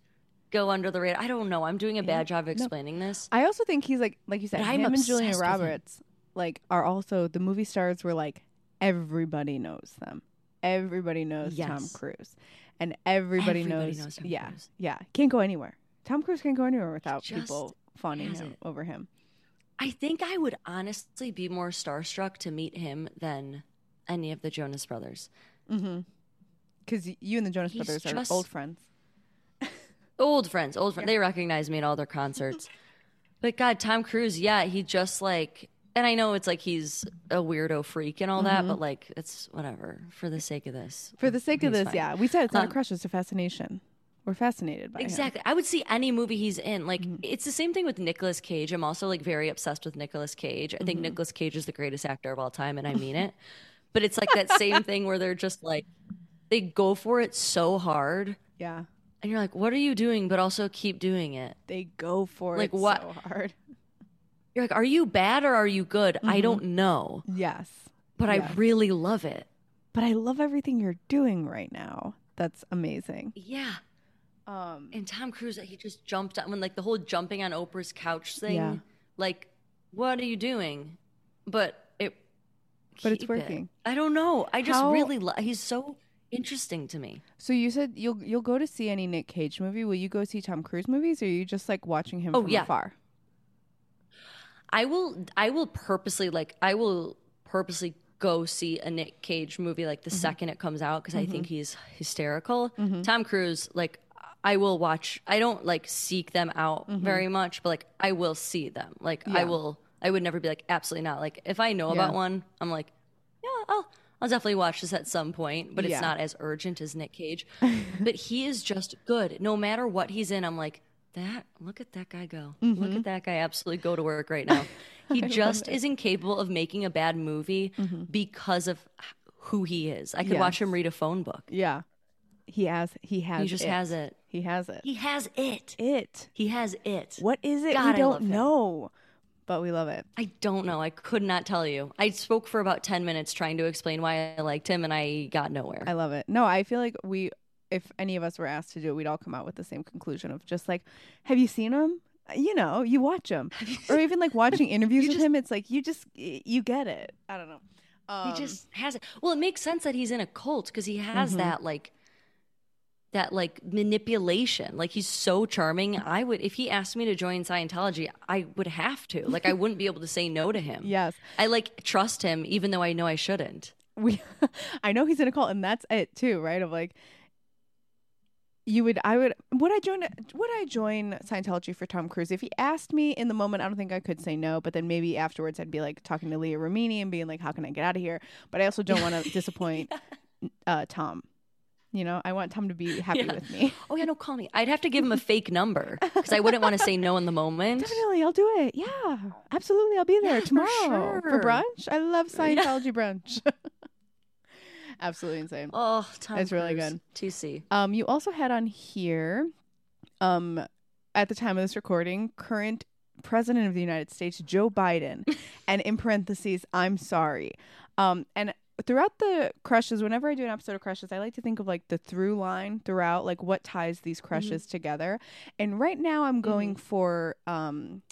go 0.53 0.71
under 0.71 0.91
the 0.91 1.01
radar. 1.01 1.21
I 1.23 1.27
don't 1.27 1.49
know. 1.49 1.65
I'm 1.65 1.79
doing 1.79 1.99
a 1.99 2.03
bad 2.03 2.27
job 2.29 2.45
of 2.45 2.49
explaining 2.49 3.01
this. 3.01 3.29
I 3.33 3.45
also 3.47 3.65
think 3.65 3.85
he's 3.85 3.99
like 4.01 4.19
like 4.29 4.41
you 4.43 4.49
said, 4.49 4.61
But 4.61 4.69
I'm 4.69 4.81
him 4.81 4.95
and 4.95 5.05
Julia 5.05 5.31
him. 5.31 5.41
Roberts 5.41 6.01
like 6.35 6.61
are 6.71 6.85
also 6.85 7.27
the 7.29 7.41
movie 7.41 7.65
stars 7.65 8.05
were 8.05 8.15
like 8.15 8.45
everybody 8.81 9.59
knows 9.59 9.95
them. 9.99 10.23
Everybody 10.63 11.25
knows 11.25 11.57
Tom 11.57 11.89
Cruise. 11.93 12.37
And 12.79 12.97
everybody, 13.07 13.61
Everybody 13.61 13.65
knows, 13.91 13.99
knows 13.99 14.17
Tom 14.17 14.27
yeah, 14.27 14.49
Cruise. 14.49 14.69
yeah. 14.79 14.99
Can't 15.13 15.31
go 15.31 15.39
anywhere. 15.41 15.77
Tom 16.05 16.23
Cruise 16.23 16.43
can't 16.43 16.57
go 16.57 16.65
anywhere 16.65 16.93
without 16.93 17.23
Just 17.23 17.43
people 17.43 17.77
fawning 17.97 18.35
him, 18.35 18.57
over 18.63 18.83
him. 18.85 19.07
I 19.79 19.91
think 19.91 20.21
I 20.23 20.37
would 20.37 20.57
honestly 20.67 21.31
be 21.31 21.49
more 21.49 21.71
starstruck 21.71 22.39
to 22.39 22.51
meet 22.51 22.77
him 22.77 23.09
than 23.21 23.63
any 24.09 24.33
of 24.33 24.41
the 24.43 24.51
Jonas 24.51 24.85
Brothers. 24.87 25.31
Mm-hmm. 25.71 26.01
Because 26.85 27.09
you 27.21 27.39
and 27.39 27.47
the 27.47 27.51
Jonas 27.51 27.73
He's 27.73 27.85
Brothers 27.87 28.03
just- 28.03 28.31
are 28.31 28.35
old 28.35 28.47
friends. 28.49 28.81
Old 30.19 30.51
friends, 30.51 30.77
old 30.77 30.95
friends. 30.95 31.07
They 31.07 31.19
recognize 31.19 31.69
me 31.71 31.79
at 31.79 31.85
all 31.85 31.97
their 31.97 32.07
concerts. 32.07 32.69
but 33.41 33.57
God, 33.57 33.81
Tom 33.81 34.03
Cruise, 34.03 34.39
yeah, 34.39 34.65
he 34.65 34.83
just 34.83 35.21
like, 35.23 35.69
and 35.95 36.07
I 36.07 36.15
know 36.15 36.35
it's 36.35 36.47
like 36.47 36.61
he's 36.61 37.05
a 37.31 37.37
weirdo 37.37 37.85
freak 37.85 38.21
and 38.21 38.31
all 38.31 38.43
that, 38.45 38.61
mm-hmm. 38.61 38.69
but 38.69 38.81
like, 38.81 39.13
it's 39.17 39.49
whatever 39.53 40.01
for 40.11 40.31
the 40.31 40.41
sake 40.41 40.67
of 40.67 40.75
this. 40.75 41.13
For 41.19 41.31
the 41.31 41.41
sake 41.41 41.63
of 41.65 41.73
this, 41.73 41.85
fine. 41.85 41.95
yeah. 41.95 42.15
We 42.15 42.29
said 42.29 42.45
it's 42.45 42.55
not 42.55 42.65
Um, 42.65 42.71
a 42.71 42.73
crush, 42.73 42.93
it's 42.93 43.05
a 43.05 43.09
fascination. 43.09 43.81
We're 44.25 44.35
fascinated 44.35 44.93
by 44.93 45.01
him. 45.01 45.07
Exactly. 45.07 45.43
I 45.45 45.53
would 45.53 45.65
see 45.67 45.83
any 45.91 46.13
movie 46.13 46.37
he's 46.37 46.59
in. 46.59 46.87
Like 46.87 47.03
mm-hmm. 47.03 47.17
it's 47.23 47.45
the 47.45 47.51
same 47.51 47.75
thing 47.75 47.85
with 47.85 47.99
Nicolas 47.99 48.41
Cage. 48.41 48.73
I'm 48.73 48.85
also 48.85 49.09
like 49.09 49.21
very 49.21 49.49
obsessed 49.49 49.85
with 49.85 49.97
Nicolas 49.97 50.37
Cage. 50.37 50.75
I 50.75 50.85
think 50.85 50.99
mm-hmm. 50.99 51.03
Nicolas 51.03 51.33
Cage 51.33 51.57
is 51.57 51.67
the 51.67 51.73
greatest 51.73 52.07
actor 52.07 52.31
of 52.31 52.39
all 52.39 52.51
time 52.51 52.79
and 52.79 52.87
I 52.87 52.95
mean 52.95 53.17
it. 53.17 53.35
But 53.95 54.05
it's 54.05 54.17
like 54.17 54.31
that 54.35 54.51
same 54.53 54.85
thing 54.85 55.05
where 55.05 55.19
they're 55.19 55.35
just 55.35 55.63
like 55.63 55.85
they 56.49 56.63
go 56.63 56.95
for 56.95 57.21
it 57.21 57.35
so 57.35 57.79
hard 57.79 58.37
Yeah. 58.59 58.85
And 59.23 59.31
you're 59.31 59.41
like, 59.41 59.55
"What 59.55 59.73
are 59.73 59.77
you 59.77 59.95
doing?" 59.95 60.29
but 60.29 60.39
also 60.39 60.69
keep 60.69 60.99
doing 60.99 61.35
it. 61.35 61.57
They 61.67 61.85
go 61.97 62.27
for 62.27 62.57
Like 62.57 62.73
it 62.75 62.77
what- 62.79 63.03
so 63.03 63.13
hard. 63.13 63.55
You're 64.55 64.65
like, 64.65 64.73
"Are 64.73 64.85
you 64.85 65.07
bad 65.07 65.45
or 65.45 65.55
are 65.55 65.67
you 65.67 65.85
good?" 65.85 66.19
I 66.23 66.43
don't 66.43 66.63
know, 66.77 67.23
Yes. 67.27 67.71
but 68.19 68.29
Yes. 68.29 68.51
I 68.51 68.55
really 68.55 68.91
love 68.91 69.25
it. 69.25 69.47
But 69.95 70.05
I 70.05 70.13
love 70.13 70.41
everything 70.41 70.79
you're 70.79 70.99
doing 71.09 71.47
right 71.49 71.73
now. 71.73 72.15
That's 72.37 72.63
amazing. 72.71 73.33
Yeah. 73.35 73.75
Um 74.47 74.91
And 74.93 75.07
Tom 75.07 75.31
Cruise, 75.31 75.57
he 75.57 75.77
just 75.77 76.05
jumped 76.05 76.39
on 76.39 76.51
when 76.51 76.61
like 76.61 76.75
the 76.75 76.83
whole 76.83 76.99
jumping 76.99 77.43
on 77.43 77.53
Oprah's 77.53 77.93
couch 77.93 78.39
thing. 78.39 78.57
Yeah. 78.57 78.77
Like, 79.17 79.49
what 79.93 80.19
are 80.21 80.25
you 80.25 80.37
doing? 80.37 80.99
But 81.47 81.89
it. 81.99 82.15
But 83.03 83.13
it's 83.13 83.21
keep 83.23 83.31
it. 83.31 83.39
working. 83.39 83.69
I 83.87 83.95
don't 83.95 84.13
know. 84.15 84.47
I 84.53 84.61
just 84.63 84.81
How- 84.81 84.93
really 84.93 85.19
lo- 85.19 85.33
he's 85.39 85.61
so 85.61 85.97
interesting 86.33 86.89
to 86.89 86.99
me. 86.99 87.23
So 87.39 87.53
you 87.53 87.71
said 87.71 87.93
you'll 87.95 88.19
you'll 88.23 88.41
go 88.43 88.59
to 88.59 88.67
see 88.67 88.89
any 88.91 89.07
Nick 89.07 89.29
Cage 89.29 89.61
movie. 89.61 89.85
Will 89.85 89.95
you 89.95 90.09
go 90.09 90.25
see 90.25 90.41
Tom 90.41 90.63
Cruise 90.65 90.89
movies, 90.89 91.23
or 91.23 91.27
are 91.27 91.29
you 91.29 91.45
just 91.45 91.69
like 91.69 91.87
watching 91.87 92.21
him 92.21 92.35
Oh, 92.35 92.43
from 92.43 92.51
yeah. 92.51 92.63
afar? 92.63 92.95
I 94.71 94.87
will. 94.87 95.25
I 95.37 95.51
will 95.51 95.67
purposely 95.67 96.31
like. 96.31 96.57
I 96.63 96.75
will 96.75 97.17
purposely 97.45 97.95
go 98.19 98.45
see 98.45 98.79
a 98.79 98.91
Nick 98.91 99.21
Cage 99.21 99.59
movie 99.59 99.85
like 99.87 100.03
the 100.03 100.11
Mm-hmm. 100.11 100.19
second 100.19 100.49
it 100.49 100.59
comes 100.59 100.81
out 100.81 101.03
because 101.05 101.15
I 101.15 101.27
think 101.27 101.47
he's 101.47 101.77
hysterical. 101.97 102.71
Tom 103.03 103.25
Cruise, 103.25 103.69
like. 103.75 103.99
I 104.45 104.57
will 104.57 104.77
watch. 104.81 105.23
I 105.25 105.39
don't 105.39 105.65
like 105.65 105.85
seek 105.87 106.33
them 106.33 106.51
out 106.57 106.87
very 106.89 107.29
much, 107.29 107.63
but 107.63 107.69
like 107.69 107.87
I 108.01 108.11
will 108.11 108.35
see 108.35 108.71
them. 108.71 108.95
Like 108.99 109.23
I 109.29 109.43
Mm-hmm. 109.43 109.49
Will. 109.51 109.79
I 110.03 110.11
would 110.11 110.25
never 110.25 110.41
be 110.41 110.49
like 110.49 110.65
absolutely 110.69 111.05
not. 111.05 111.21
Like 111.21 111.39
if 111.45 111.61
I 111.61 111.75
know 111.75 111.95
Yeah. 111.95 112.03
about 112.03 112.13
one, 112.15 112.43
I'm 112.61 112.69
like, 112.69 112.89
yeah, 113.45 113.51
I'll 113.69 113.89
I'll 114.23 114.29
definitely 114.29 114.55
watch 114.55 114.81
this 114.81 114.93
at 114.93 115.07
some 115.09 115.33
point. 115.33 115.75
But 115.75 115.85
it's 115.85 115.93
Yeah. 115.93 116.01
not 116.01 116.21
as 116.21 116.35
urgent 116.41 116.81
as 116.81 116.95
Nick 116.95 117.13
Cage. 117.13 117.45
but 118.01 118.15
he 118.15 118.47
is 118.47 118.63
just 118.63 118.95
good. 119.05 119.39
No 119.41 119.57
matter 119.57 119.87
what 119.87 120.11
he's 120.11 120.31
in, 120.31 120.45
I'm 120.45 120.57
like 120.57 120.81
that. 121.15 121.45
Look 121.61 121.81
at 121.81 121.93
that 121.93 122.09
guy 122.09 122.27
go. 122.27 122.55
Mm-hmm. 122.63 122.81
Look 122.83 122.95
at 122.95 123.05
that 123.05 123.25
guy 123.25 123.39
absolutely 123.39 123.83
go 123.83 123.97
to 123.97 124.03
work 124.03 124.31
right 124.31 124.47
now. 124.47 124.65
He 125.09 125.21
just 125.21 125.69
is 125.69 125.85
incapable 125.85 126.39
of 126.39 126.49
making 126.49 126.87
a 126.87 126.91
bad 126.91 127.17
movie 127.17 127.73
because 128.11 128.67
of 128.67 128.79
who 129.37 129.65
he 129.65 129.91
is. 129.91 130.15
I 130.15 130.25
could 130.25 130.39
watch 130.39 130.55
Mm-hmm. 130.55 130.65
Him 130.65 130.73
read 130.73 130.87
a 130.87 130.91
phone 130.91 131.23
book. 131.23 131.43
Yeah, 131.51 131.83
he 132.47 132.65
has. 132.65 132.91
He 133.03 133.21
has. 133.23 133.43
He 133.43 133.49
just 133.49 133.65
it. 133.65 133.69
has 133.69 133.91
it. 133.91 134.17
He 134.29 134.41
has 134.43 134.71
it. 134.71 134.81
He 134.85 134.95
has 134.95 135.29
it. 135.37 135.75
It. 135.79 136.29
He 136.33 136.49
has 136.49 136.77
it. 136.87 137.19
What 137.21 137.41
is 137.43 137.63
it? 137.63 137.75
God, 137.75 137.85
we 137.85 137.91
I 137.91 137.97
don't 137.99 138.23
know, 138.23 138.91
but 139.53 139.63
we 139.63 139.71
love 139.73 139.89
it. 139.89 140.07
I 140.17 140.31
don't 140.41 140.65
know. 140.65 140.81
I 140.81 140.91
could 140.91 141.23
not 141.23 141.45
tell 141.47 141.67
you. 141.67 141.93
I 141.99 142.09
spoke 142.11 142.47
for 142.49 142.61
about 142.61 142.83
10 142.83 143.05
minutes 143.05 143.33
trying 143.33 143.59
to 143.59 143.65
explain 143.67 144.01
why 144.01 144.35
I 144.39 144.41
liked 144.43 144.67
him 144.69 144.83
and 144.85 144.93
I 144.95 145.27
got 145.31 145.53
nowhere. 145.53 145.83
I 145.87 145.93
love 145.93 146.13
it. 146.13 146.25
No, 146.29 146.45
I 146.45 146.63
feel 146.63 146.81
like 146.81 146.97
we, 147.05 147.31
if 147.71 147.91
any 147.99 148.17
of 148.17 148.23
us 148.23 148.39
were 148.39 148.47
asked 148.47 148.73
to 148.73 148.81
do 148.81 148.89
it, 148.91 148.95
we'd 148.95 149.07
all 149.07 149.19
come 149.19 149.35
out 149.35 149.45
with 149.45 149.57
the 149.57 149.65
same 149.65 149.85
conclusion 149.85 150.31
of 150.31 150.47
just 150.47 150.69
like, 150.69 150.83
have 151.25 151.37
you 151.37 151.47
seen 151.47 151.73
him? 151.73 152.01
You 152.35 152.55
know, 152.55 152.83
you 152.83 153.01
watch 153.01 153.29
him, 153.29 153.51
or 153.91 153.99
even 153.99 154.19
like 154.21 154.33
watching 154.43 154.69
interviews 154.69 155.09
with 155.09 155.19
him. 155.19 155.35
It's 155.35 155.51
like 155.51 155.71
you 155.71 155.83
just 155.83 156.07
you 156.15 156.63
get 156.63 156.87
it. 156.87 157.13
I 157.29 157.37
don't 157.37 157.49
know. 157.49 157.61
Um, 158.09 158.31
he 158.33 158.39
just 158.41 158.69
has 158.71 158.95
it. 158.95 159.03
Well, 159.21 159.33
it 159.33 159.39
makes 159.39 159.61
sense 159.61 159.83
that 159.83 159.95
he's 159.95 160.11
in 160.13 160.21
a 160.21 160.27
cult 160.27 160.67
because 160.67 160.87
he 160.87 160.99
has 160.99 161.31
Mm-hmm. 161.31 161.39
that 161.39 161.63
like 161.63 161.93
that 163.13 163.33
like 163.33 163.61
manipulation. 163.63 164.77
Like 164.77 164.91
he's 164.91 165.07
so 165.07 165.47
charming. 165.47 165.99
I 166.01 166.25
would 166.25 166.41
if 166.41 166.55
he 166.55 166.71
asked 166.71 166.97
me 166.97 167.05
to 167.05 167.15
join 167.15 167.45
Scientology, 167.45 168.09
I 168.29 168.47
would 168.57 168.67
have 168.67 169.07
to. 169.09 169.29
Like 169.29 169.47
I 169.47 169.53
wouldn't 169.53 169.79
be 169.79 169.87
able 169.87 170.01
to 170.01 170.07
say 170.07 170.29
no 170.29 170.51
to 170.53 170.61
him. 170.61 170.83
yes, 170.85 171.15
I 171.39 171.47
like 171.47 171.83
trust 171.85 172.23
him 172.23 172.45
even 172.47 172.71
though 172.71 172.83
I 172.83 172.93
know 172.93 173.07
I 173.07 173.17
shouldn't. 173.17 173.75
we. 173.97 174.21
I 174.83 174.93
know 174.93 175.07
he's 175.07 175.21
in 175.21 175.29
a 175.29 175.33
cult, 175.33 175.51
and 175.51 175.63
that's 175.63 175.85
it 175.91 176.15
too, 176.17 176.41
right? 176.41 176.63
Of 176.63 176.73
like, 176.73 176.95
you 178.65 178.85
would, 178.85 178.99
I 179.05 179.19
would, 179.19 179.35
would 179.53 179.73
I 179.73 179.81
join? 179.81 180.01
Would 180.35 180.51
I 180.55 180.65
join 180.67 181.19
Scientology 181.25 181.75
for 181.77 181.85
Tom 181.85 182.09
Cruise? 182.09 182.31
If 182.31 182.41
he 182.41 182.51
asked 182.57 182.93
me 182.93 183.11
in 183.11 183.29
the 183.29 183.35
moment, 183.35 183.63
I 183.63 183.67
don't 183.67 183.77
think 183.77 183.93
I 183.93 184.01
could 184.01 184.21
say 184.21 184.37
no. 184.37 184.61
But 184.61 184.73
then 184.73 184.89
maybe 184.89 185.19
afterwards, 185.19 185.61
I'd 185.61 185.71
be 185.71 185.81
like 185.81 186.03
talking 186.03 186.31
to 186.31 186.39
Leah 186.39 186.59
Remini 186.59 187.03
and 187.03 187.11
being 187.11 187.27
like, 187.27 187.41
"How 187.41 187.53
can 187.53 187.67
I 187.67 187.71
get 187.71 187.85
out 187.85 187.97
of 187.97 188.03
here?" 188.03 188.21
But 188.51 188.63
I 188.63 188.65
also 188.65 188.83
don't 188.83 189.03
want 189.03 189.23
to 189.23 189.31
disappoint 189.33 189.93
uh, 190.67 190.87
Tom. 190.89 191.23
You 191.95 192.05
know, 192.05 192.23
I 192.25 192.33
want 192.33 192.51
Tom 192.53 192.69
to 192.69 192.75
be 192.75 193.01
happy 193.01 193.21
Yeah. 193.25 193.35
with 193.35 193.51
me. 193.51 193.73
Oh 193.91 193.97
yeah, 193.97 194.05
no, 194.07 194.15
call 194.15 194.37
me. 194.37 194.49
I'd 194.55 194.69
have 194.69 194.81
to 194.83 194.89
give 194.91 195.05
him 195.05 195.13
a 195.13 195.17
fake 195.31 195.51
number 195.53 195.99
because 196.01 196.33
I 196.33 196.41
wouldn't 196.41 196.63
want 196.63 196.73
to 196.79 196.83
say 196.83 196.97
no 196.97 197.17
in 197.19 197.27
the 197.27 197.33
moment. 197.33 197.81
Definitely, 197.83 198.23
I'll 198.23 198.33
do 198.33 198.49
it. 198.59 198.75
Yeah, 198.75 199.19
absolutely, 199.51 199.99
I'll 199.99 200.05
be 200.07 200.19
there 200.23 200.35
Yeah, 200.39 200.41
tomorrow 200.41 201.21
for, 201.21 201.31
sure. 201.31 201.41
brunch. 201.43 201.89
I 201.91 201.99
love 201.99 202.29
Scientology 202.29 202.93
brunch. 202.93 203.41
absolutely 205.01 205.41
insane. 205.41 205.71
Oh, 205.73 206.09
Tom 206.21 206.39
It's 206.39 206.53
really 206.53 206.75
good. 206.75 207.01
TC. 207.15 207.63
Um, 207.71 207.93
you 207.95 208.07
also 208.07 208.31
had 208.31 208.51
on 208.51 208.67
here, 208.67 209.51
um, 210.21 210.65
at 211.15 211.29
the 211.29 211.35
time 211.35 211.59
of 211.59 211.65
this 211.65 211.77
recording, 211.77 212.31
current 212.37 212.85
president 213.23 213.67
of 213.67 213.75
the 213.75 213.81
United 213.81 214.11
States, 214.11 214.39
Joe 214.39 214.71
Biden, 214.71 215.25
and 215.69 215.83
in 215.83 215.97
parentheses, 215.97 216.65
I'm 216.73 216.97
sorry. 216.97 217.53
Um, 217.99 218.25
and 218.35 218.55
throughout 218.87 219.19
the 219.19 219.53
crushes, 219.63 220.03
whenever 220.03 220.29
I 220.29 220.35
do 220.35 220.45
an 220.45 220.51
episode 220.51 220.75
of 220.75 220.81
crushes, 220.81 221.13
I 221.13 221.19
like 221.19 221.35
to 221.35 221.41
think 221.41 221.59
of 221.59 221.67
like 221.67 221.89
the 221.89 221.99
through 221.99 222.37
line 222.39 222.81
throughout, 222.85 223.25
like 223.25 223.43
what 223.43 223.65
ties 223.65 224.01
these 224.01 224.21
crushes 224.21 224.67
together. 224.67 225.19
And 225.59 225.79
right 225.81 225.99
now, 225.99 226.25
I'm 226.25 226.41
going 226.41 226.77
for 226.77 227.37
um, 227.47 228.03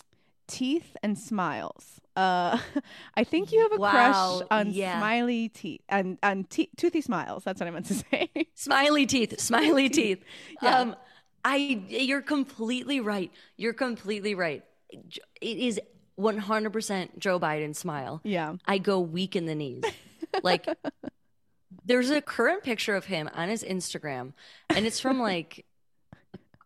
teeth 0.47 0.97
and 1.03 1.19
smiles. 1.19 2.01
Uh, 2.17 2.59
I 3.15 3.25
think 3.25 3.53
you 3.53 3.61
have 3.63 3.73
a 3.73 3.77
Wow, 3.77 3.91
crush 3.91 4.49
on 4.51 4.71
yeah. 4.73 4.99
smiley 4.99 5.49
teeth 5.49 5.81
and 5.89 6.19
on 6.23 6.45
te- 6.45 6.71
toothy 6.77 7.01
smiles. 7.01 7.45
That's 7.45 7.61
what 7.61 7.67
I 7.67 7.71
meant 7.71 7.87
to 7.87 7.95
say. 8.11 8.29
Smiley 8.55 9.07
teeth, 9.07 9.41
smiley 9.41 9.89
teeth. 9.89 10.23
Yeah. 10.63 10.79
Um, 10.79 10.97
I 11.43 11.57
you're 11.89 12.21
completely 12.21 13.01
right. 13.01 13.33
You're 13.57 13.73
completely 13.73 14.35
right. 14.35 14.63
It 14.91 15.57
is 15.59 15.81
100% 16.19 17.19
Joe 17.19 17.41
Biden 17.41 17.75
smile. 17.75 18.21
Yeah. 18.25 18.57
I 18.67 18.77
go 18.79 19.01
weak 19.01 19.37
in 19.37 19.47
the 19.47 19.55
knees. 19.55 19.83
Like, 20.43 20.67
there's 21.85 22.11
a 22.11 22.21
current 22.21 22.63
picture 22.63 22.95
of 22.97 23.07
him 23.07 23.31
on 23.35 23.49
his 23.49 23.63
Instagram, 23.65 24.33
and 24.69 24.87
it's 24.87 25.01
from 25.01 25.21
like 25.21 25.65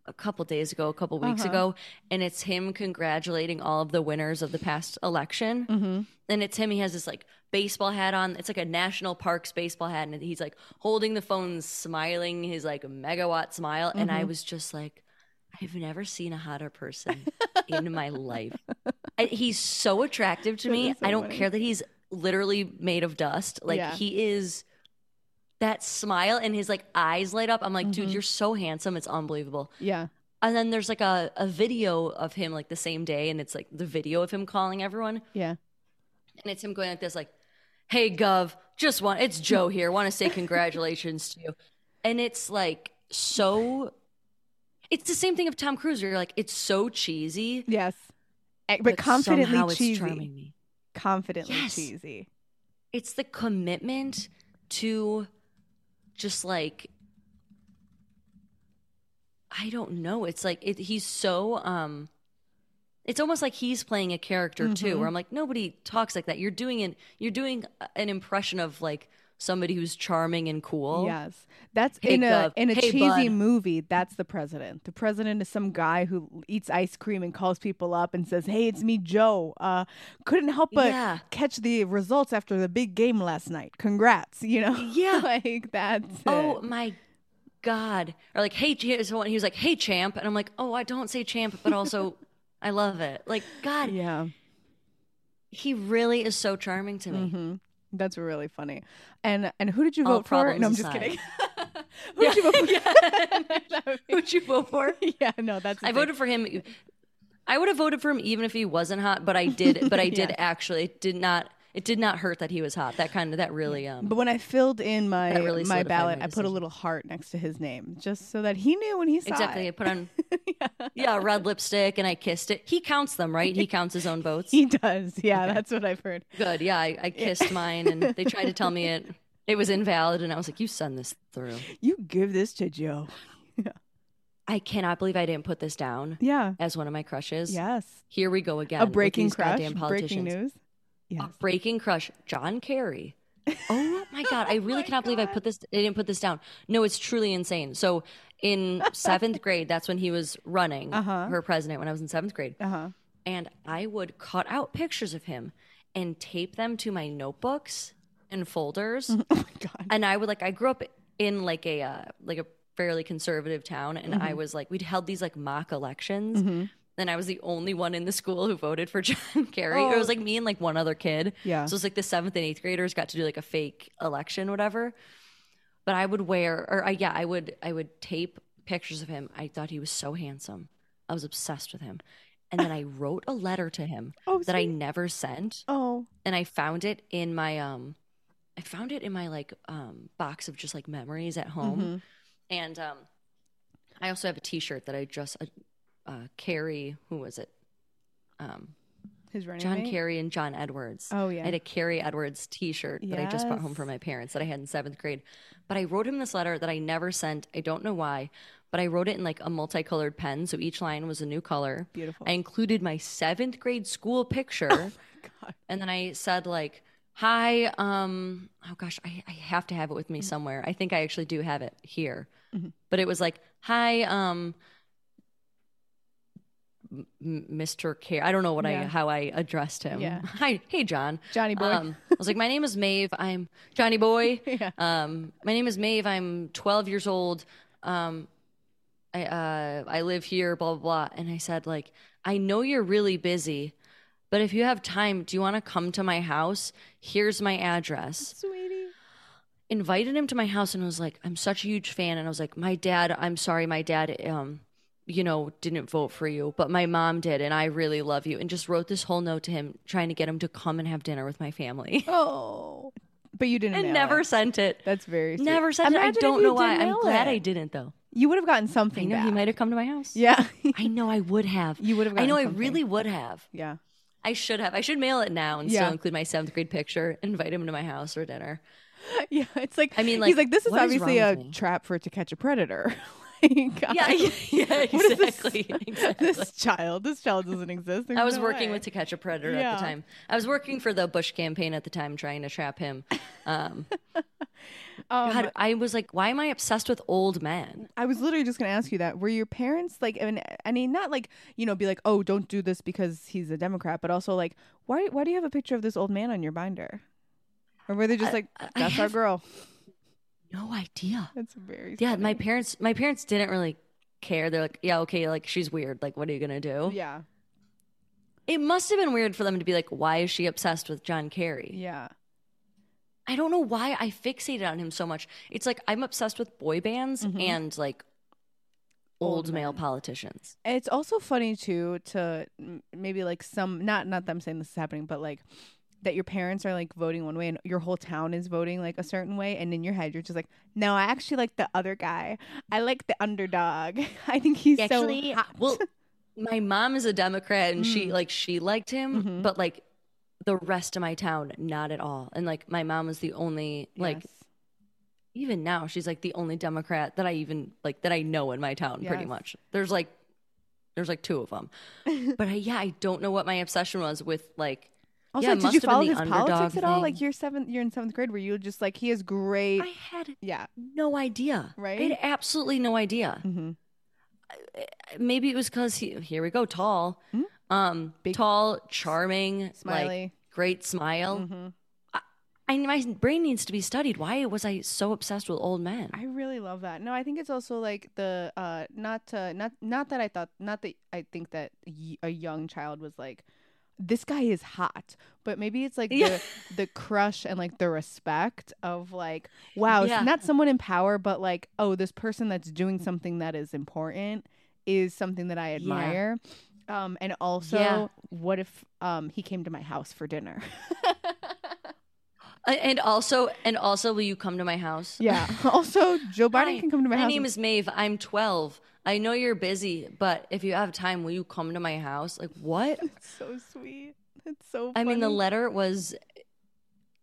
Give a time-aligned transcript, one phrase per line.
[0.07, 1.51] a couple days ago, a couple weeks Uh-huh.
[1.51, 1.75] ago,
[2.11, 5.67] and it's him congratulating all of the winners of the past election.
[5.67, 6.01] Mm-hmm.
[6.29, 6.71] And it's him.
[6.71, 8.37] He has this like baseball hat on.
[8.37, 12.65] It's like a national parks baseball hat, and he's like holding the phone, smiling his
[12.65, 13.93] like megawatt smile.
[13.95, 14.21] And Mm-hmm.
[14.21, 15.03] I was just like,
[15.63, 17.25] I've never seen a hotter person
[17.69, 18.57] in my life.
[19.19, 20.93] I, he's so attractive to That me.
[20.93, 21.37] so I don't funny.
[21.39, 21.83] care that he's
[22.25, 23.61] literally made of dust.
[23.63, 23.95] Like Yeah.
[23.95, 24.65] he is.
[25.61, 27.61] That smile and his like eyes light up.
[27.63, 28.13] I'm like, dude, Mhm.
[28.13, 28.97] you're so handsome.
[28.97, 29.71] It's unbelievable.
[29.79, 30.09] Yeah.
[30.43, 33.55] And then there's like a, a video of him like the same day, and it's
[33.55, 35.51] like the video of him calling everyone, Yeah.
[36.43, 37.33] and it's him going like this, like,
[37.89, 39.91] "Hey, Gov, just want it's Joe here.
[39.91, 41.55] Want to say congratulations to you,"
[42.03, 43.95] and it's like so.
[44.91, 46.03] It's the same thing of Tom Cruise.
[46.03, 47.95] Where you're like, it's so cheesy, Yes.
[48.69, 50.54] Eh, But, confidently somehow it's cheesy.
[50.95, 51.75] Confidently Yes.
[51.75, 52.29] cheesy.
[52.93, 54.29] It's the commitment
[54.71, 55.27] to
[56.17, 56.91] just like
[59.57, 60.25] I don't know.
[60.25, 62.09] It's like it, he's so um
[63.05, 64.99] it's almost like he's playing a character too Mhm.
[64.99, 66.39] where I'm like nobody talks like that.
[66.39, 67.65] You're doing an you're doing
[67.97, 69.09] an impression of like
[69.39, 71.05] somebody who's charming and cool.
[71.07, 73.33] Yes, that's in a in a Hey, cheesy bud.
[73.35, 73.81] movie.
[73.81, 74.85] That's the president.
[74.85, 78.47] The president is some guy who eats ice cream and calls people up and says,
[78.47, 79.55] "Hey, it's me, Joe.
[79.59, 79.85] Uh,
[80.25, 81.19] couldn't help but Yeah.
[81.31, 83.77] catch the results after the big game last night.
[83.79, 85.21] Congrats!" You know, Yeah.
[85.23, 86.65] like that's Oh it.
[86.65, 86.95] my
[87.63, 88.15] god.
[88.35, 90.83] Or like hey he was he was like hey champ and I'm like "Oh, I
[90.83, 92.15] don't say champ but also
[92.63, 94.27] I love it." Like god, yeah.
[95.51, 97.29] he really is so charming to me.
[97.31, 97.55] hmm
[97.97, 98.83] That's really funny.
[99.23, 100.59] And and who did you All vote for?
[100.59, 101.01] No, I'm just aside.
[101.01, 101.19] kidding.
[102.17, 102.67] who did you vote for?
[103.71, 104.95] That would be- Who'd you vote for?
[105.21, 105.95] yeah, no, that's the I thing.
[105.95, 106.63] voted for him.
[107.47, 109.89] I would have voted for him even if he wasn't hot, but I did.
[109.91, 110.93] But I did actually.
[111.01, 111.51] Did not.
[111.75, 112.99] It did not hurt that he was hot.
[112.99, 113.89] That kind of that really.
[113.89, 114.07] Um.
[114.07, 117.05] But when I filled in my really my ballot, my I put a little heart
[117.05, 119.33] next to his name, just so that he knew when he saw it.
[119.33, 119.67] Exactly.
[119.69, 120.09] I put on
[120.95, 122.63] yeah red lipstick and I kissed it.
[122.65, 123.55] He counts them, right?
[123.55, 124.53] He counts his own votes.
[124.53, 125.15] He does.
[125.23, 126.25] Yeah, that's what I've heard.
[126.39, 126.61] Good.
[126.61, 129.07] Yeah, I, I kissed mine, and they tried to tell me it
[129.49, 132.71] it was invalid, and I was like, "You send this through." You give this to
[132.71, 133.09] Joe.
[134.47, 136.53] I cannot believe I didn't put this down Yeah.
[136.61, 137.53] as one of my crushes.
[137.55, 137.87] Yes.
[138.09, 138.83] Here we go again.
[138.83, 139.59] a breaking crush.
[139.59, 140.53] goddamn Breaking news.
[141.09, 141.29] Yes.
[141.39, 143.17] Breaking crush, John Kerry.
[143.71, 146.41] Oh my god, I really cannot believe I put this I didn't put this down.
[146.69, 147.75] No, it's truly insane.
[147.75, 148.05] So
[148.41, 151.29] in 7th grade, that's when he was running Uh-huh.
[151.29, 152.55] for president when I was in 7th grade.
[152.61, 152.89] Uh huh.
[153.27, 155.53] And I would cut out pictures of him
[155.95, 157.93] and tape them to my notebooks
[158.31, 159.11] and folders.
[159.31, 159.87] Oh my god.
[159.91, 160.83] and I would like I grew up
[161.19, 162.47] in like a uh, like a
[162.77, 164.23] fairly conservative town and Mm-hmm.
[164.23, 166.69] I was like we'd held these like mock elections.
[166.97, 169.83] And I was the only one in the school who voted for John Kerry.
[169.83, 169.99] It Oh.
[169.99, 171.33] was like me and like one other kid.
[171.43, 171.67] Yeah.
[171.67, 173.91] So it was like the seventh and eighth graders got to do like a fake
[174.01, 174.95] election, whatever.
[175.85, 179.29] But I would wear, or I, yeah, I would, I would tape pictures of him.
[179.37, 180.69] I thought he was so handsome.
[181.09, 182.01] I was obsessed with him.
[182.51, 186.07] And then I wrote a letter to him Oh, that I never sent, Oh.
[186.25, 187.97] and I found it in my um,
[188.57, 192.03] I found it in my like um box of just like memories at home, Mhm.
[192.51, 192.97] and um,
[194.01, 195.47] I also have a T-shirt that I just uh,
[196.07, 197.49] uh Kerry, who was it?
[198.39, 198.75] Um,
[199.33, 199.91] His running John mate?
[199.91, 201.09] Kerry and John Edwards.
[201.13, 201.43] Oh yeah.
[201.43, 203.77] I had a Kerry Edwards T-shirt that I just brought home Yes.
[203.77, 205.23] from my parents that I had in seventh grade.
[205.69, 207.47] But I wrote him this letter that I never sent.
[207.55, 208.31] I don't know why,
[208.71, 211.41] but I wrote it in like a multicolored pen, so each line was a new
[211.41, 211.87] color.
[211.93, 212.27] Beautiful.
[212.29, 214.93] I included my seventh grade school picture,
[215.41, 215.55] God.
[215.69, 216.83] and then I said like,
[217.15, 220.13] "Hi, um, oh gosh, I, I have to have it with Mm-hmm.
[220.15, 220.63] me somewhere.
[220.67, 222.29] I think I actually do have it here,
[222.91, 224.55] but it was like, "Hi, um."
[227.25, 227.99] Mr.
[227.99, 228.25] Care.
[228.25, 230.01] I don't know what I how I addressed him.
[230.01, 230.21] Yeah.
[230.25, 231.19] Hi, hey John.
[231.33, 231.67] Johnny boy.
[231.67, 233.11] Um, I was like, my name is Maeve.
[233.19, 234.41] I'm Johnny Boy.
[234.47, 234.71] Yeah.
[234.79, 236.07] Um, my name is Maeve.
[236.07, 237.45] I'm 12 years old.
[237.83, 238.29] Um,
[239.13, 240.55] I uh, I live here.
[240.57, 241.09] Blah blah blah.
[241.19, 241.91] And I said like,
[242.25, 243.75] I know you're really busy,
[244.31, 246.73] but if you have time, do you want to come to my house?
[247.01, 248.35] Here's my address.
[248.39, 248.87] Sweetie.
[249.71, 252.19] Invited him to my house and was like, I'm such a huge fan.
[252.19, 253.15] And I was like, my dad.
[253.19, 254.15] I'm sorry, my dad.
[254.27, 254.61] Um,
[255.07, 258.39] you know, didn't vote for you, but my mom did, and I really love you.
[258.39, 260.89] And just wrote this whole note to him, trying to get him to come and
[260.89, 262.05] have dinner with my family.
[262.09, 262.93] Oh.
[263.37, 263.85] But you didn't.
[263.85, 264.27] and never It.
[264.27, 264.81] sent it.
[264.85, 265.37] That's very.
[265.37, 265.45] Sweet.
[265.45, 266.01] Never sent it.
[266.01, 266.77] I don't know why.
[266.77, 267.33] I'm glad it.
[267.33, 267.93] I didn't though.
[268.13, 269.09] You would have gotten I something.
[269.09, 270.15] know he might have come to my house.
[270.15, 270.47] Yeah.
[270.79, 271.81] I know I would have.
[271.81, 273.45] You would have I know I really would have.
[273.51, 273.79] yeah.
[274.23, 274.73] I should have.
[274.73, 275.81] I should mail it now and Yeah.
[275.81, 277.19] still include my seventh grade picture.
[277.25, 278.63] Invite him to my house for dinner.
[279.31, 279.47] Yeah.
[279.57, 279.95] It's like.
[279.99, 282.37] I mean, like, he's like, this is obviously wrong a trap for To Catch a
[282.37, 282.95] Predator.
[283.83, 286.27] like, Yeah, yeah, yeah, is this- exactly, exactly.
[286.27, 288.09] This child, this child doesn't exist.
[288.09, 288.75] There's I was no working way.
[288.75, 290.05] with To Catch a Predator at the time.
[290.29, 293.05] I was working for the Bush campaign at the time, trying to trap him.
[293.47, 293.87] Um,
[295.11, 297.89] Um, God, I was like, why am I obsessed with old men?
[297.97, 299.19] I was literally just going to ask you that.
[299.19, 302.23] Were your parents like, I mean, I mean, not like you know, be like, oh,
[302.23, 305.45] don't do this because he's a Democrat, but also like, why, why do you have
[305.45, 307.03] a picture of this old man on your binder?
[307.89, 309.43] Or were they just like, I that's our have- girl?
[310.55, 311.31] No idea.
[311.35, 313.77] That's very Yeah, my parents, my parents didn't really
[314.21, 314.51] care.
[314.51, 316.01] They're like, yeah, okay, like she's weird.
[316.03, 316.91] Like, what are you gonna do?
[316.95, 317.23] yeah,
[318.47, 321.03] It must have been weird for them to be like, why is she obsessed with
[321.03, 321.71] John Kerry?
[321.75, 322.09] yeah.
[323.27, 325.27] I don't know why I fixated on him so much.
[325.51, 327.41] It's like I'm obsessed with boy bands Mhm.
[327.41, 328.05] and like
[329.21, 330.59] Old old, male politicians.
[330.63, 332.47] It's also funny too to
[332.95, 335.41] maybe like some not not them saying this is happening, but like
[336.05, 338.97] that your parents are like voting one way and your whole town is voting like
[338.99, 341.69] a certain way, and in your head you're just like, no, I actually like the
[341.75, 342.39] other guy.
[342.71, 344.01] I like the underdog.
[344.29, 345.47] I think he's Actually, so hot.
[345.59, 345.79] well,
[346.37, 348.13] my mom is a Democrat and she Mm.
[348.13, 349.43] like she liked him, Mhm.
[349.43, 349.83] but like
[350.45, 352.29] the rest of my town, not at all.
[352.33, 354.27] And like my mom was the only like Yes.
[355.35, 358.61] even now she's like the only Democrat that I even like that I know in
[358.61, 359.57] my town pretty much.
[359.73, 360.09] There's like
[360.95, 361.71] there's like two of them.
[362.39, 364.91] but I, yeah, I don't know what my obsession was with like
[365.35, 367.01] Also, yeah, did you follow his politics at all?
[367.03, 368.31] Like you're seventh, you're in seventh grade.
[368.31, 369.81] Were you just like he is great?
[369.83, 370.67] I had yeah.
[370.77, 371.75] no idea.
[371.77, 371.99] Right?
[372.01, 373.41] I had absolutely no idea.
[373.45, 373.71] Mm-hmm.
[375.19, 377.43] Maybe it was because he, here we go, tall, Hmm?
[377.71, 380.33] um, Big- tall, charming, like Smiley.
[380.51, 381.39] great smile.
[381.39, 381.69] hmm
[382.67, 384.17] I my brain needs to be studied.
[384.17, 386.09] Why was I so obsessed with old men?
[386.15, 387.03] I really love that.
[387.03, 390.49] No, I think it's also like the uh not to, not not that I thought
[390.59, 393.45] not that I think that y- a young child was like
[393.99, 396.39] this guy is hot, but maybe it's like Yeah.
[396.69, 400.23] the the crush and like the respect of like wow, Yeah.
[400.25, 404.47] not someone in power, but like oh, this person that's doing something that is important
[404.87, 406.39] is something that I admire.
[406.89, 408.07] Um and also Yeah.
[408.31, 410.61] what if um he came to my house for dinner?
[412.67, 415.19] And also, and also, will you come to my house?
[415.21, 415.47] yeah.
[415.65, 417.25] also, Joe Biden Hi, can come to my, my house.
[417.25, 417.91] My name is Maeve.
[417.95, 418.81] I'm 12.
[419.07, 422.39] I know you're busy, but if you have time, will you come to my house?
[422.41, 422.99] Like what?
[423.17, 424.15] It's so sweet.
[424.47, 426.15] It's so I mean, the letter was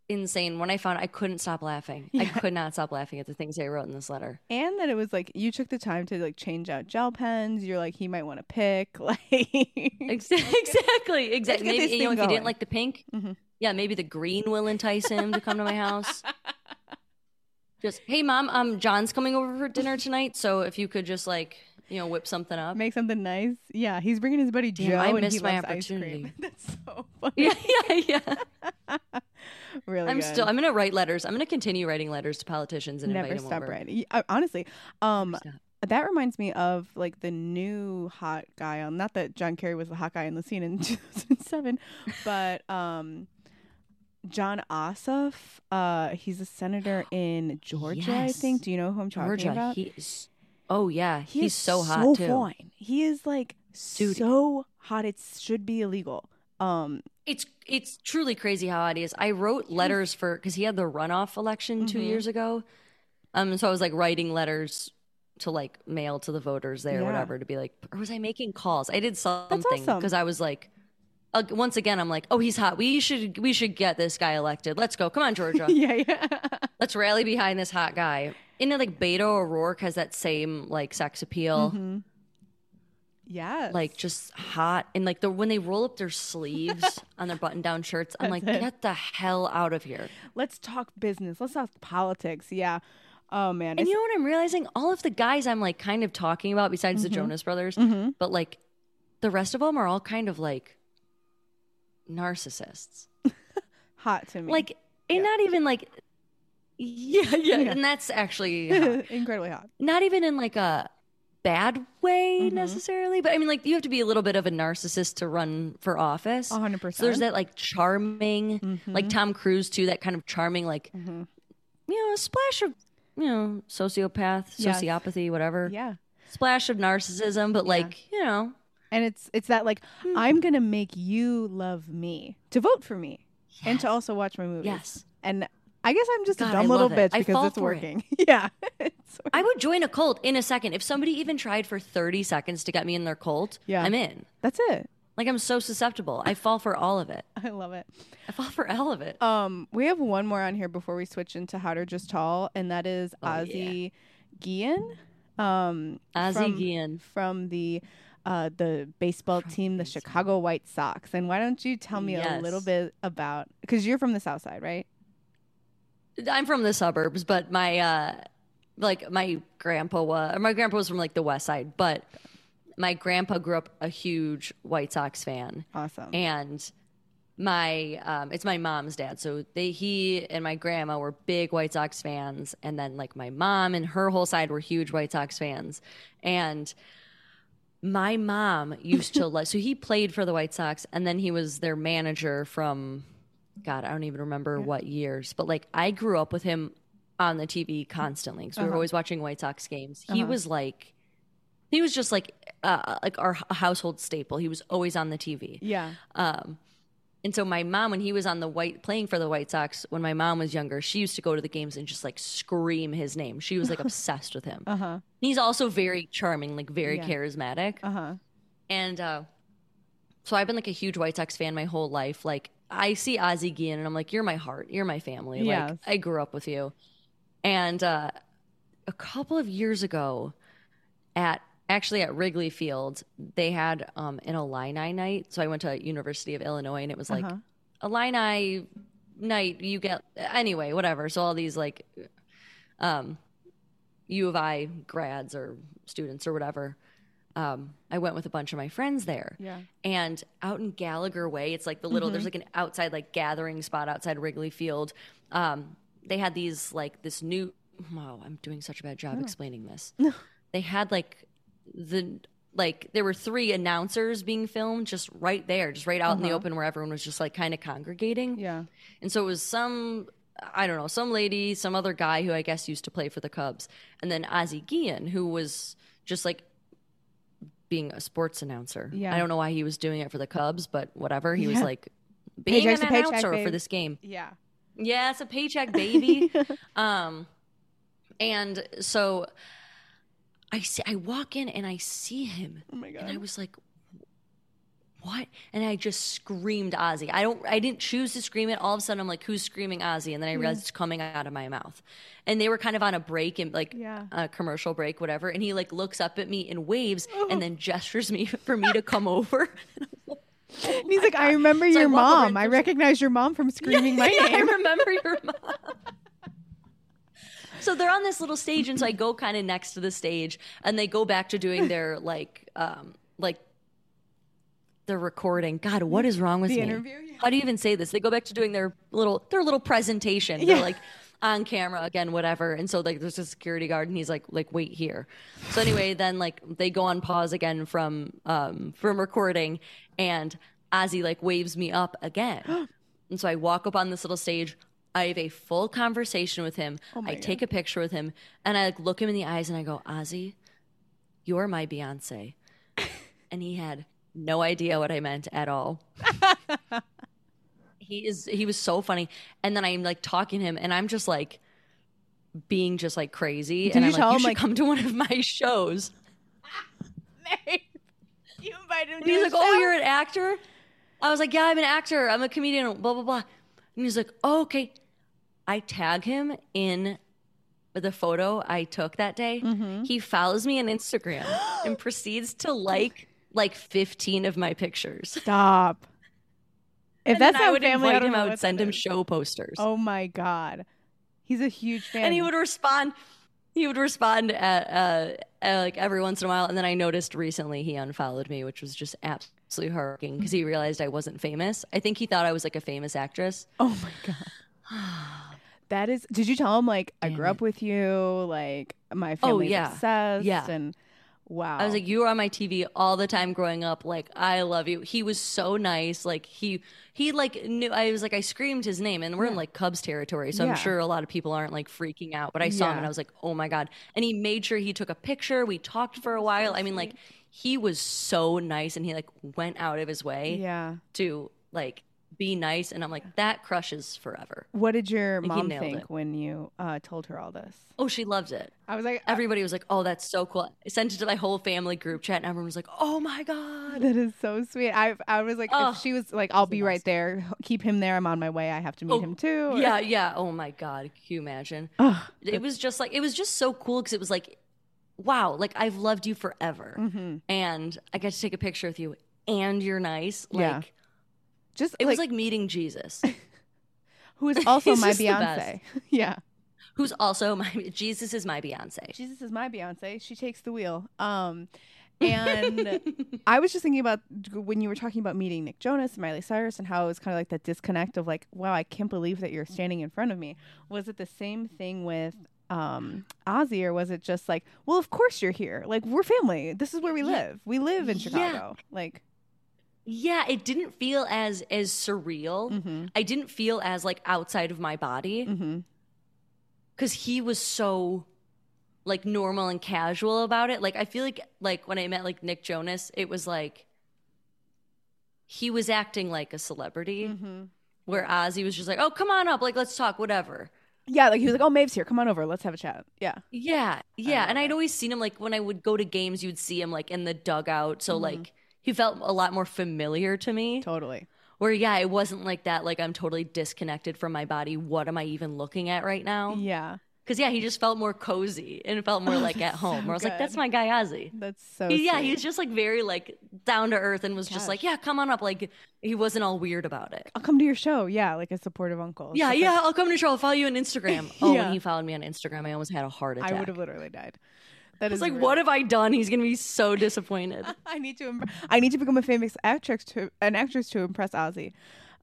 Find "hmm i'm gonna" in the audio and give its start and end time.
130.03-130.61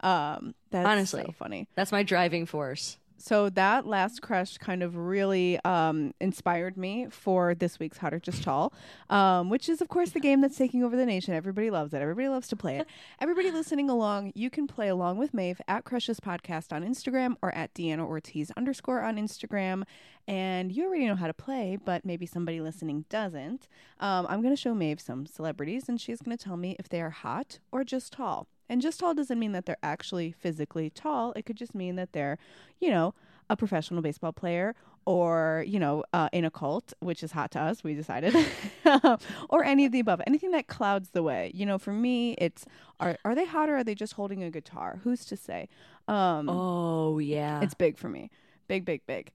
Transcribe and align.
Um, 0.01 0.55
that's 0.71 0.87
Honestly. 0.87 1.25
so 1.27 1.33
funny. 1.33 1.67
That's 1.75 1.91
my 1.91 2.05
driving 2.05 2.47
force. 2.47 2.97
So 3.21 3.51
that 3.51 3.85
last 3.85 4.23
crush 4.23 4.59
kind 4.59 4.83
of 4.83 4.97
really 4.97 5.59
um, 5.65 6.15
inspired 6.21 6.77
me 6.77 7.09
for 7.11 7.53
this 7.55 7.81
week's 7.81 7.99
Hot 7.99 8.15
or 8.15 8.21
Just 8.21 8.45
Tall, 8.45 8.73
um, 9.11 9.51
which 9.51 9.69
is 9.69 9.81
of 9.81 9.89
course 9.89 10.11
the 10.11 10.21
game 10.21 10.41
that's 10.41 10.57
taking 10.57 10.85
over 10.85 10.97
the 10.97 11.05
nation. 11.05 11.35
Everybody 11.35 11.69
loves 11.69 11.93
it. 11.93 12.01
Everybody 12.01 12.29
loves 12.29 12.47
to 12.49 12.57
play 12.57 12.79
it. 12.79 12.87
Everybody 13.21 13.51
listening 13.51 13.91
along, 13.91 14.33
you 14.37 14.51
can 14.51 14.69
play 14.69 14.87
along 14.89 15.19
with 15.19 15.35
Maeve 15.35 15.61
at 15.67 15.85
Crushes 15.85 16.21
Podcast 16.21 16.73
on 16.73 16.85
Instagram 16.85 17.35
or 17.43 17.53
at 17.57 17.75
Deanna 17.75 18.07
Ortiz 18.07 18.53
underscore 18.57 19.03
on 19.03 19.17
Instagram. 19.17 19.83
And 20.29 20.71
you 20.71 20.87
already 20.87 21.07
know 21.07 21.17
how 21.17 21.27
to 21.27 21.35
play, 21.35 21.77
but 21.85 22.05
maybe 22.05 22.25
somebody 22.25 22.61
listening 22.61 23.05
doesn't. 23.09 23.67
Um, 23.99 24.27
I'm 24.29 24.43
going 24.43 24.55
to 24.55 24.61
show 24.61 24.75
Maeve 24.75 25.01
some 25.01 25.27
celebrities, 25.27 25.89
and 25.89 26.01
she's 26.01 26.21
going 26.21 26.37
to 26.37 26.43
tell 26.43 26.57
me 26.57 26.77
if 26.79 26.89
they 26.89 27.01
are 27.01 27.11
hot 27.11 27.59
or 27.73 27.83
just 27.83 28.13
tall. 28.13 28.47
And 28.69 28.81
just 28.83 29.01
tall 29.01 29.15
doesn't 29.15 29.39
mean 29.39 29.53
that 29.53 29.67
they're 29.67 29.77
actually 29.83 30.33
physically 30.33 30.91
tall. 30.91 31.33
It 31.37 31.47
could 31.47 31.57
just 31.57 31.75
mean 31.75 31.97
that 31.97 32.13
they're, 32.13 32.39
you 32.81 32.91
know, 32.91 33.15
a 33.51 33.57
professional 33.57 34.03
baseball 34.03 34.33
player 34.33 34.75
or, 35.07 35.65
you 35.67 35.79
know, 35.79 36.05
uh, 36.13 36.29
in 36.35 36.45
a 36.45 36.51
cult, 36.51 36.93
which 37.01 37.23
is 37.23 37.33
hot 37.33 37.51
to 37.53 37.59
us, 37.61 37.83
we 37.83 37.95
decided, 37.95 38.37
or 39.49 39.65
any 39.65 39.87
of 39.87 39.93
the 39.93 40.01
above. 40.01 40.21
Anything 40.27 40.51
that 40.51 40.67
clouds 40.67 41.11
the 41.11 41.23
way. 41.23 41.51
You 41.55 41.65
know, 41.65 41.79
for 41.79 41.93
me, 41.93 42.33
it's 42.35 42.67
are, 43.01 43.17
are 43.25 43.35
they 43.35 43.47
hot 43.47 43.71
or 43.71 43.77
are 43.77 43.85
they 43.85 43.95
just 43.95 44.13
holding 44.15 44.43
a 44.43 44.51
guitar? 44.51 45.01
Who's 45.05 45.25
to 45.27 45.37
say? 45.37 45.69
Um, 46.09 46.49
Oh 46.51 47.19
yeah. 47.19 47.63
it's 47.63 47.73
big 47.75 47.97
for 47.97 48.11
me. 48.11 48.31
Big, 48.67 48.85
big, 48.85 49.01
big. 49.07 49.33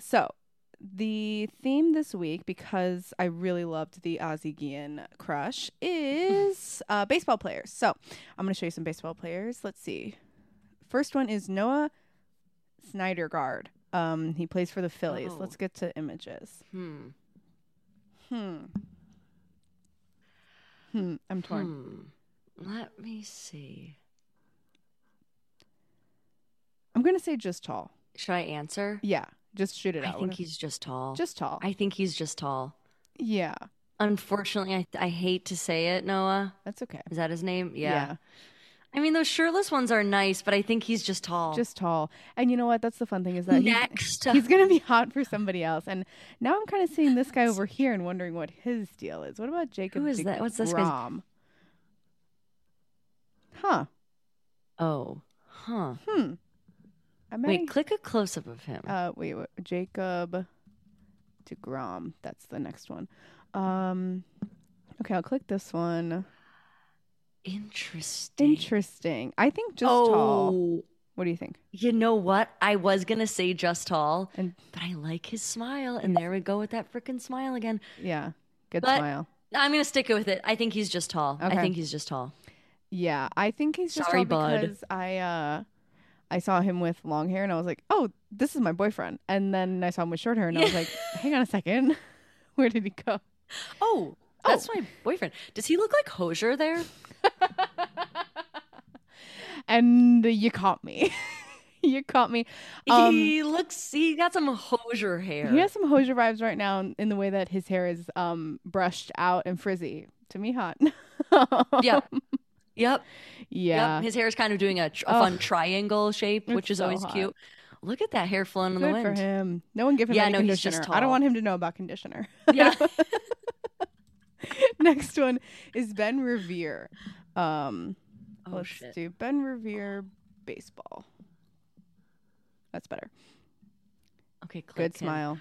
So, 0.00 0.28
the 0.94 1.48
theme 1.62 1.92
this 1.92 2.14
week, 2.14 2.44
because 2.46 3.14
I 3.18 3.24
really 3.24 3.64
loved 3.64 4.02
the 4.02 4.20
Ozzie 4.20 4.52
Guillen 4.52 5.06
crush, 5.18 5.70
is 5.80 6.82
uh, 6.88 7.04
baseball 7.04 7.38
players. 7.38 7.70
So, 7.70 7.94
I'm 8.36 8.44
going 8.44 8.54
to 8.54 8.58
show 8.58 8.66
you 8.66 8.70
some 8.70 8.84
baseball 8.84 9.14
players. 9.14 9.60
Let's 9.62 9.80
see. 9.80 10.16
First 10.88 11.14
one 11.14 11.28
is 11.28 11.48
Noah 11.48 11.90
Syndergaard. 12.94 13.66
Um, 13.92 14.34
he 14.34 14.46
plays 14.46 14.70
for 14.70 14.82
the 14.82 14.90
Phillies. 14.90 15.30
Oh. 15.32 15.36
Let's 15.38 15.56
get 15.56 15.74
to 15.76 15.94
images. 15.96 16.62
hmm. 16.70 17.08
Hmm. 18.28 18.56
Hmm. 20.92 21.16
I'm 21.28 21.42
torn. 21.42 21.66
Hmm. 21.66 22.70
Let 22.70 22.98
me 22.98 23.22
see. 23.22 23.96
I'm 26.94 27.02
going 27.02 27.16
to 27.16 27.22
say 27.22 27.36
just 27.36 27.64
tall. 27.64 27.90
Should 28.16 28.32
I 28.32 28.40
answer? 28.40 29.00
Yeah. 29.02 29.26
Just 29.54 29.78
shoot 29.78 29.96
it 29.96 30.04
I 30.04 30.08
out. 30.08 30.16
I 30.16 30.18
think 30.18 30.34
he's 30.34 30.56
just 30.56 30.82
tall. 30.82 31.14
just 31.14 31.36
tall. 31.36 31.58
I 31.62 31.72
think 31.72 31.94
he's 31.94 32.14
just 32.14 32.38
tall. 32.38 32.76
yeah. 33.18 33.54
Unfortunately, 34.00 34.74
I 34.74 34.86
I 34.98 35.08
hate 35.08 35.44
to 35.46 35.56
say 35.56 35.96
it, 35.96 36.04
Noah. 36.04 36.54
That's 36.64 36.82
okay. 36.82 37.00
Is 37.10 37.16
that 37.16 37.30
his 37.30 37.44
name? 37.44 37.72
yeah. 37.76 37.90
Yeah. 37.90 38.16
I 38.96 39.00
mean, 39.00 39.12
those 39.12 39.26
shirtless 39.26 39.72
ones 39.72 39.90
are 39.90 40.04
nice, 40.04 40.40
but 40.40 40.54
I 40.54 40.62
think 40.62 40.84
he's 40.84 41.02
just 41.02 41.24
tall. 41.24 41.54
just 41.54 41.76
tall. 41.76 42.12
And 42.36 42.48
you 42.48 42.56
know 42.56 42.66
what? 42.66 42.80
That's 42.80 42.98
the 42.98 43.06
fun 43.06 43.24
thing 43.24 43.36
is 43.36 43.46
that 43.46 43.62
he's, 43.62 43.72
next. 43.72 44.24
he's 44.32 44.46
gonna 44.46 44.68
be 44.68 44.78
hot 44.78 45.12
for 45.12 45.24
somebody 45.24 45.64
else. 45.64 45.84
And 45.88 46.04
now 46.40 46.54
I'm 46.54 46.66
kind 46.66 46.82
of 46.82 46.90
seeing 46.90 47.16
this 47.16 47.32
guy 47.32 47.46
over 47.46 47.66
here 47.66 47.92
and 47.92 48.04
wondering 48.04 48.34
what 48.34 48.50
his 48.50 48.88
deal 48.90 49.24
is. 49.24 49.40
What 49.40 49.48
about 49.48 49.70
Jacob? 49.70 50.02
Who 50.02 50.08
is 50.08 50.22
that? 50.22 50.40
What's 50.40 50.58
this 50.58 50.72
guy's-? 50.72 51.22
Huh? 53.54 53.86
oh, 54.78 55.22
huh. 55.46 55.94
Hmm. 56.06 56.34
I 57.32 57.36
might. 57.36 57.48
Wait, 57.48 57.68
click 57.68 57.90
a 57.90 57.98
close 57.98 58.36
up 58.36 58.46
of 58.46 58.62
him. 58.64 58.82
uh, 58.86 59.12
wait, 59.16 59.34
wait. 59.34 59.46
Jacob 59.62 60.46
deGrom. 61.48 62.12
That's 62.22 62.46
the 62.46 62.58
next 62.58 62.88
one. 62.90 63.08
Um. 63.54 64.24
Okay, 65.00 65.14
I'll 65.14 65.22
click 65.22 65.46
this 65.48 65.72
one. 65.72 66.24
Interesting. 67.44 68.50
Interesting. 68.50 69.32
I 69.36 69.50
think 69.50 69.74
just 69.74 69.90
oh, 69.90 70.06
tall. 70.06 70.84
What 71.14 71.24
do 71.24 71.30
you 71.30 71.36
think? 71.36 71.56
you 71.72 71.92
know 71.92 72.14
what? 72.14 72.48
I 72.62 72.76
was 72.76 73.04
gonna 73.04 73.26
say 73.26 73.52
just 73.54 73.86
tall, 73.86 74.30
And 74.36 74.54
but 74.72 74.82
I 74.82 74.94
like 74.94 75.26
his 75.26 75.42
smile, 75.42 75.96
and 75.96 76.16
there 76.16 76.30
we 76.30 76.40
go 76.40 76.58
with 76.58 76.70
that 76.70 76.92
freaking 76.92 77.20
smile 77.20 77.54
again. 77.54 77.80
yeah, 78.00 78.32
good 78.70 78.82
But- 78.82 78.98
smile. 78.98 79.28
I'm 79.56 79.70
gonna 79.70 79.84
stick 79.84 80.08
with 80.08 80.26
it. 80.26 80.40
I 80.42 80.56
think 80.56 80.72
he's 80.72 80.88
just 80.88 81.10
tall. 81.10 81.38
Okay. 81.40 81.56
I 81.56 81.60
think 81.60 81.76
he's 81.76 81.90
just 81.92 82.08
tall. 82.08 82.32
Yeah, 82.90 83.28
I 83.36 83.52
think 83.52 83.76
he's 83.76 83.94
just 83.94 84.10
Sorry, 84.10 84.24
tall 84.24 84.40
bud. 84.40 84.60
because 84.62 84.82
I 84.90 85.18
uh 85.18 85.62
I 86.30 86.38
saw 86.38 86.60
him 86.60 86.80
with 86.80 86.98
long 87.04 87.28
hair 87.28 87.42
and 87.44 87.52
I 87.52 87.56
was 87.56 87.66
like, 87.66 87.82
"Oh, 87.90 88.10
this 88.32 88.54
is 88.54 88.60
my 88.60 88.72
boyfriend." 88.72 89.18
And 89.28 89.54
then 89.54 89.82
I 89.84 89.90
saw 89.90 90.02
him 90.02 90.10
with 90.10 90.20
short 90.20 90.36
hair 90.36 90.48
and 90.48 90.58
I 90.58 90.62
was 90.64 90.74
like, 90.74 90.88
"Hang 91.20 91.34
on 91.34 91.42
a 91.42 91.46
second. 91.46 91.96
Where 92.56 92.68
did 92.68 92.84
he 92.84 92.90
go?" 92.90 93.20
Oh, 93.80 94.16
that's 94.44 94.68
my 94.74 94.82
boyfriend. 95.04 95.32
Does 95.54 95.66
he 95.66 95.76
look 95.76 95.92
like 95.92 96.08
Hozier 96.08 96.56
there? 96.56 96.82
And 99.66 100.24
you 100.26 100.50
caught 100.50 100.84
me. 100.84 101.12
you 101.82 102.02
caught 102.04 102.30
me. 102.30 102.44
Um, 102.90 103.12
he 103.14 103.42
looks. 103.42 103.92
He 103.92 104.14
got 104.16 104.32
some 104.32 104.46
Hozier 104.54 105.18
hair. 105.18 105.50
He 105.50 105.58
has 105.58 105.72
some 105.72 105.88
Hozier 105.88 106.14
vibes 106.14 106.42
right 106.42 106.58
now 106.58 106.80
in- 106.80 106.94
in 106.98 107.08
the 107.08 107.16
way 107.16 107.30
that 107.30 107.48
his 107.48 107.68
hair 107.68 107.86
is 107.86 108.10
um 108.16 108.60
brushed 108.64 109.10
out 109.16 109.44
and 109.46 109.58
frizzy. 109.60 110.08
To 110.30 110.38
me, 110.38 110.52
hot. 110.52 110.76
Yep. 111.82 112.12
Yep. 112.76 113.04
Yeah. 113.50 113.96
Yep. 113.96 114.04
His 114.04 114.14
hair 114.14 114.26
is 114.26 114.34
kind 114.34 114.52
of 114.52 114.58
doing 114.58 114.80
a, 114.80 114.90
tr- 114.90 115.04
a 115.06 115.12
fun 115.12 115.38
triangle 115.38 116.12
shape, 116.12 116.44
It's 116.48 116.54
which 116.56 116.70
is 116.70 116.78
so 116.78 116.84
always 116.84 117.02
hot. 117.02 117.12
cute. 117.12 117.36
Look 117.82 118.00
at 118.02 118.10
that 118.12 118.28
hair 118.28 118.44
flowing 118.44 118.74
in 118.74 118.80
the 118.80 118.90
wind. 118.90 119.04
for 119.04 119.12
him. 119.12 119.62
No 119.74 119.84
one 119.84 119.96
give 119.96 120.08
him 120.08 120.16
Yeah, 120.16 120.24
any 120.24 120.32
no, 120.32 120.40
he's 120.40 120.62
conditioner. 120.62 120.94
I 120.94 121.00
don't 121.00 121.10
want 121.10 121.24
him 121.24 121.34
to 121.34 121.42
know 121.42 121.54
about 121.54 121.74
conditioner. 121.74 122.26
Yeah. 122.52 122.74
Next 124.80 125.16
one 125.18 125.40
is 125.74 125.92
Ben 125.94 126.20
Revere. 126.20 126.90
Um, 127.36 127.96
Oh 128.46 128.56
let's 128.56 128.68
shit. 128.68 128.94
do 128.94 129.08
Ben 129.10 129.40
Revere 129.42 130.04
baseball. 130.44 131.04
That's 132.72 132.86
better. 132.86 133.10
Okay. 134.44 134.62
Good 134.74 134.92
him. 134.92 134.94
smile. 134.94 135.38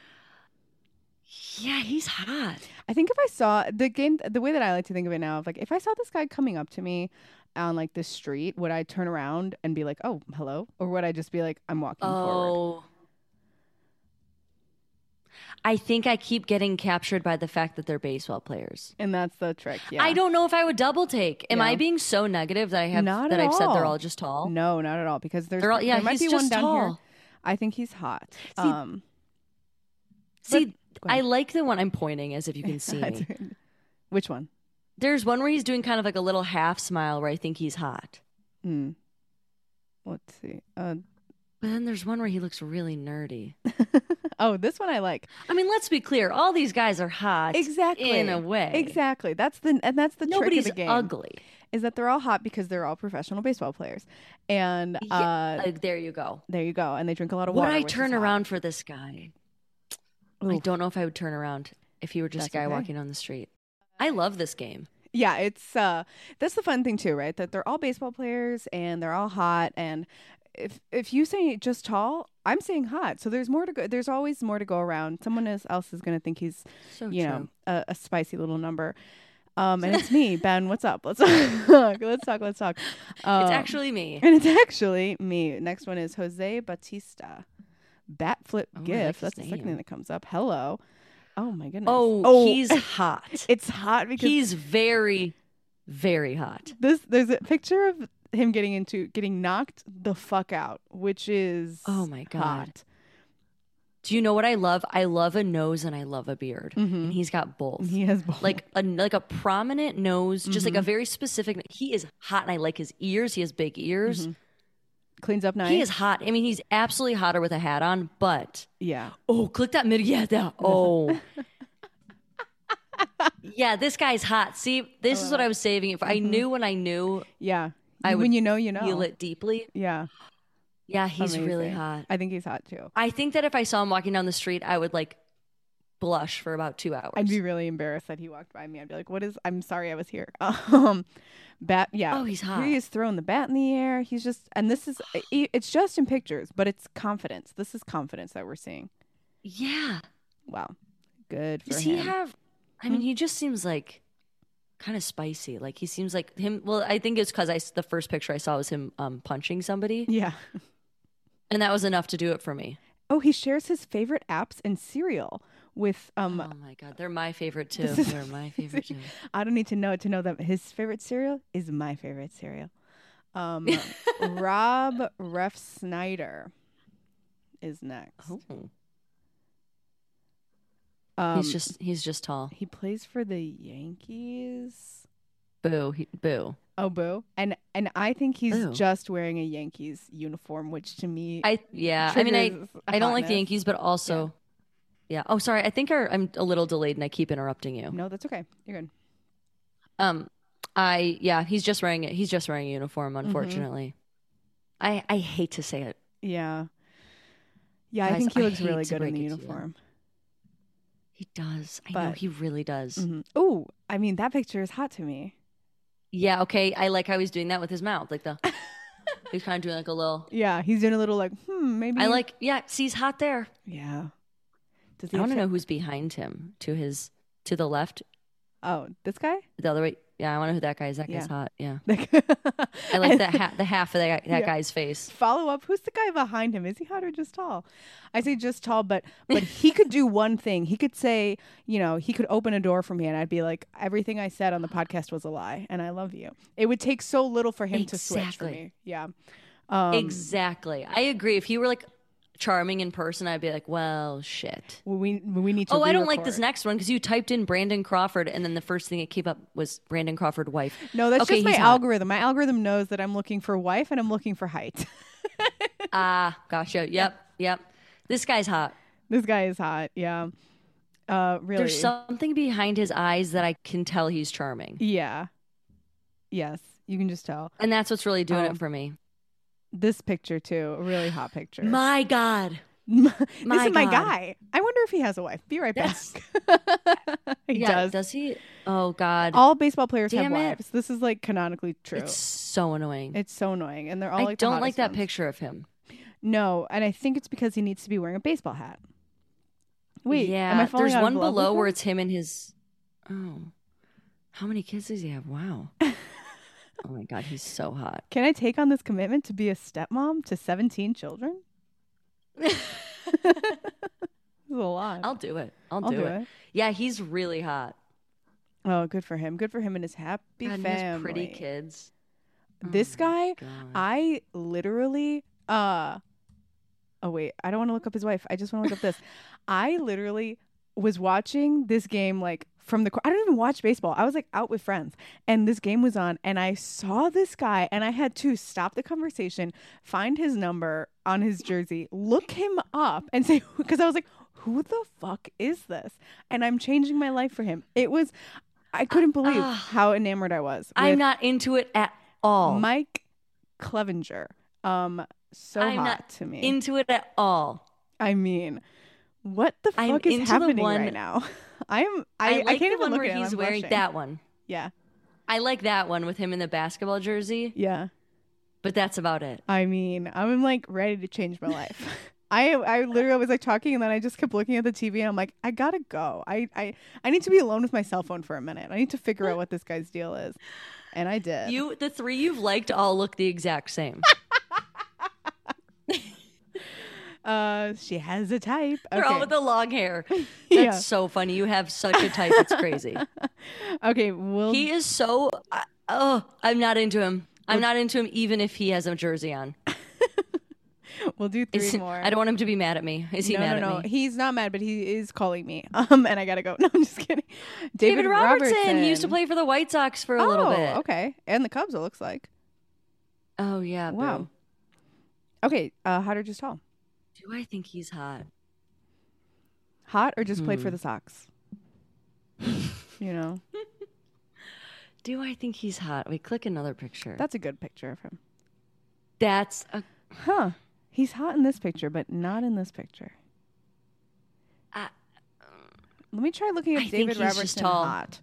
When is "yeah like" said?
55.02-55.82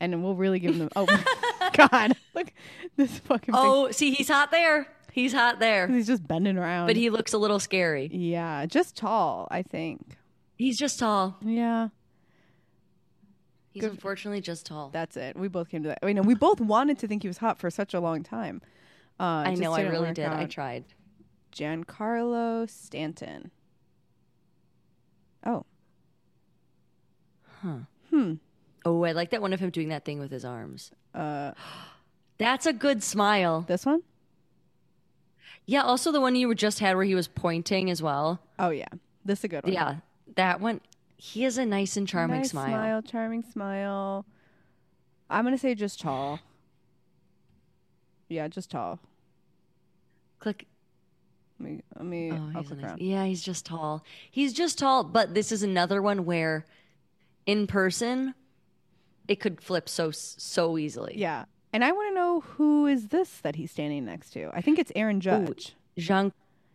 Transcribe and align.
and 0.00 0.22
we'll 0.22 0.34
really 0.34 0.58
give 0.58 0.74
him. 0.74 0.88
The, 0.88 0.90
oh 0.96 1.70
God! 1.74 2.14
Look, 2.34 2.52
this 2.96 3.18
fucking. 3.20 3.54
Oh, 3.56 3.90
see, 3.90 4.12
he's 4.12 4.28
hot 4.28 4.50
there. 4.50 4.88
He's 5.18 5.32
hot 5.32 5.58
there. 5.58 5.88
he's 5.88 6.06
just 6.06 6.28
bending 6.28 6.56
around. 6.56 6.86
But 6.86 6.94
he 6.94 7.10
looks 7.10 7.32
a 7.32 7.38
little 7.38 7.58
scary. 7.58 8.08
Yeah, 8.12 8.66
just 8.66 8.96
tall. 8.96 9.48
I 9.50 9.62
think. 9.62 10.16
He's 10.56 10.78
just 10.78 11.00
tall. 11.00 11.36
Yeah. 11.40 11.88
He's 13.72 13.80
Good- 13.80 13.90
unfortunately 13.90 14.40
just 14.40 14.64
tall. 14.64 14.90
That's 14.90 15.16
it. 15.16 15.36
We 15.36 15.48
both 15.48 15.70
came 15.70 15.82
to 15.82 15.88
that. 15.88 15.98
I 16.04 16.06
mean, 16.06 16.22
we 16.24 16.36
both 16.36 16.60
wanted 16.60 17.00
to 17.00 17.08
think 17.08 17.22
he 17.22 17.28
was 17.28 17.38
hot 17.38 17.58
for 17.58 17.68
such 17.68 17.94
a 17.94 18.00
long 18.00 18.22
time. 18.22 18.62
Uh, 19.18 19.42
I 19.46 19.54
know, 19.56 19.72
I 19.72 19.82
really 19.82 20.06
work 20.06 20.14
did. 20.14 20.26
I 20.26 20.44
tried. 20.44 20.84
Giancarlo 21.50 22.70
Stanton. 22.70 23.50
Oh. 25.44 25.66
Huh. 27.60 27.78
Hmm. 28.10 28.34
Oh, 28.84 29.02
I 29.02 29.10
like 29.10 29.30
that 29.30 29.42
one 29.42 29.52
of 29.52 29.58
him 29.58 29.70
doing 29.70 29.88
that 29.88 30.04
thing 30.04 30.20
with 30.20 30.30
his 30.30 30.44
arms. 30.44 30.92
Uh, 31.12 31.54
That's 32.38 32.66
a 32.66 32.72
good 32.72 33.02
smile. 33.02 33.64
this 33.66 33.84
one? 33.84 34.02
Yeah, 35.68 35.82
also 35.82 36.12
the 36.12 36.20
one 36.20 36.34
you 36.34 36.48
were 36.48 36.54
just 36.54 36.78
had 36.78 36.96
where 36.96 37.04
he 37.04 37.14
was 37.14 37.28
pointing 37.28 37.90
as 37.90 38.02
well. 38.02 38.40
Oh 38.58 38.70
yeah, 38.70 38.88
this 39.26 39.40
is 39.40 39.44
a 39.44 39.48
good 39.48 39.64
one. 39.64 39.72
Yeah, 39.74 39.96
that 40.34 40.62
one. 40.62 40.80
He 41.18 41.42
has 41.42 41.58
a 41.58 41.66
nice 41.66 41.98
and 41.98 42.08
charming 42.08 42.38
nice 42.38 42.52
smile. 42.52 43.02
charming 43.02 43.42
smile. 43.42 44.24
I'm 45.28 45.44
gonna 45.44 45.58
say 45.58 45.74
just 45.74 46.00
tall. 46.00 46.40
Yeah, 48.30 48.48
just 48.48 48.70
tall. 48.70 48.98
Click. 50.38 50.66
Let 51.60 51.70
me. 51.70 51.82
Let 51.96 52.06
me. 52.06 52.32
Oh, 52.32 52.36
I'll 52.54 52.62
he's 52.62 52.68
click 52.68 52.80
nice, 52.80 52.88
around. 52.88 53.02
yeah, 53.02 53.24
he's 53.26 53.42
just 53.42 53.66
tall. 53.66 54.02
He's 54.30 54.54
just 54.54 54.78
tall, 54.78 55.04
but 55.04 55.34
this 55.34 55.52
is 55.52 55.62
another 55.62 56.00
one 56.00 56.24
where, 56.24 56.64
in 57.44 57.66
person, 57.66 58.32
it 59.28 59.38
could 59.38 59.60
flip 59.60 59.86
so 59.86 60.12
so 60.12 60.78
easily. 60.78 61.12
Yeah, 61.18 61.44
and 61.74 61.84
I 61.84 61.92
want 61.92 62.10
to 62.10 62.14
who 62.40 62.86
is 62.86 63.08
this 63.08 63.38
that 63.40 63.56
he's 63.56 63.70
standing 63.70 64.04
next 64.04 64.30
to. 64.30 64.50
I 64.54 64.60
think 64.60 64.78
it's 64.78 64.92
Aaron 64.96 65.20
Judge. 65.20 65.74
Jean. 65.96 66.32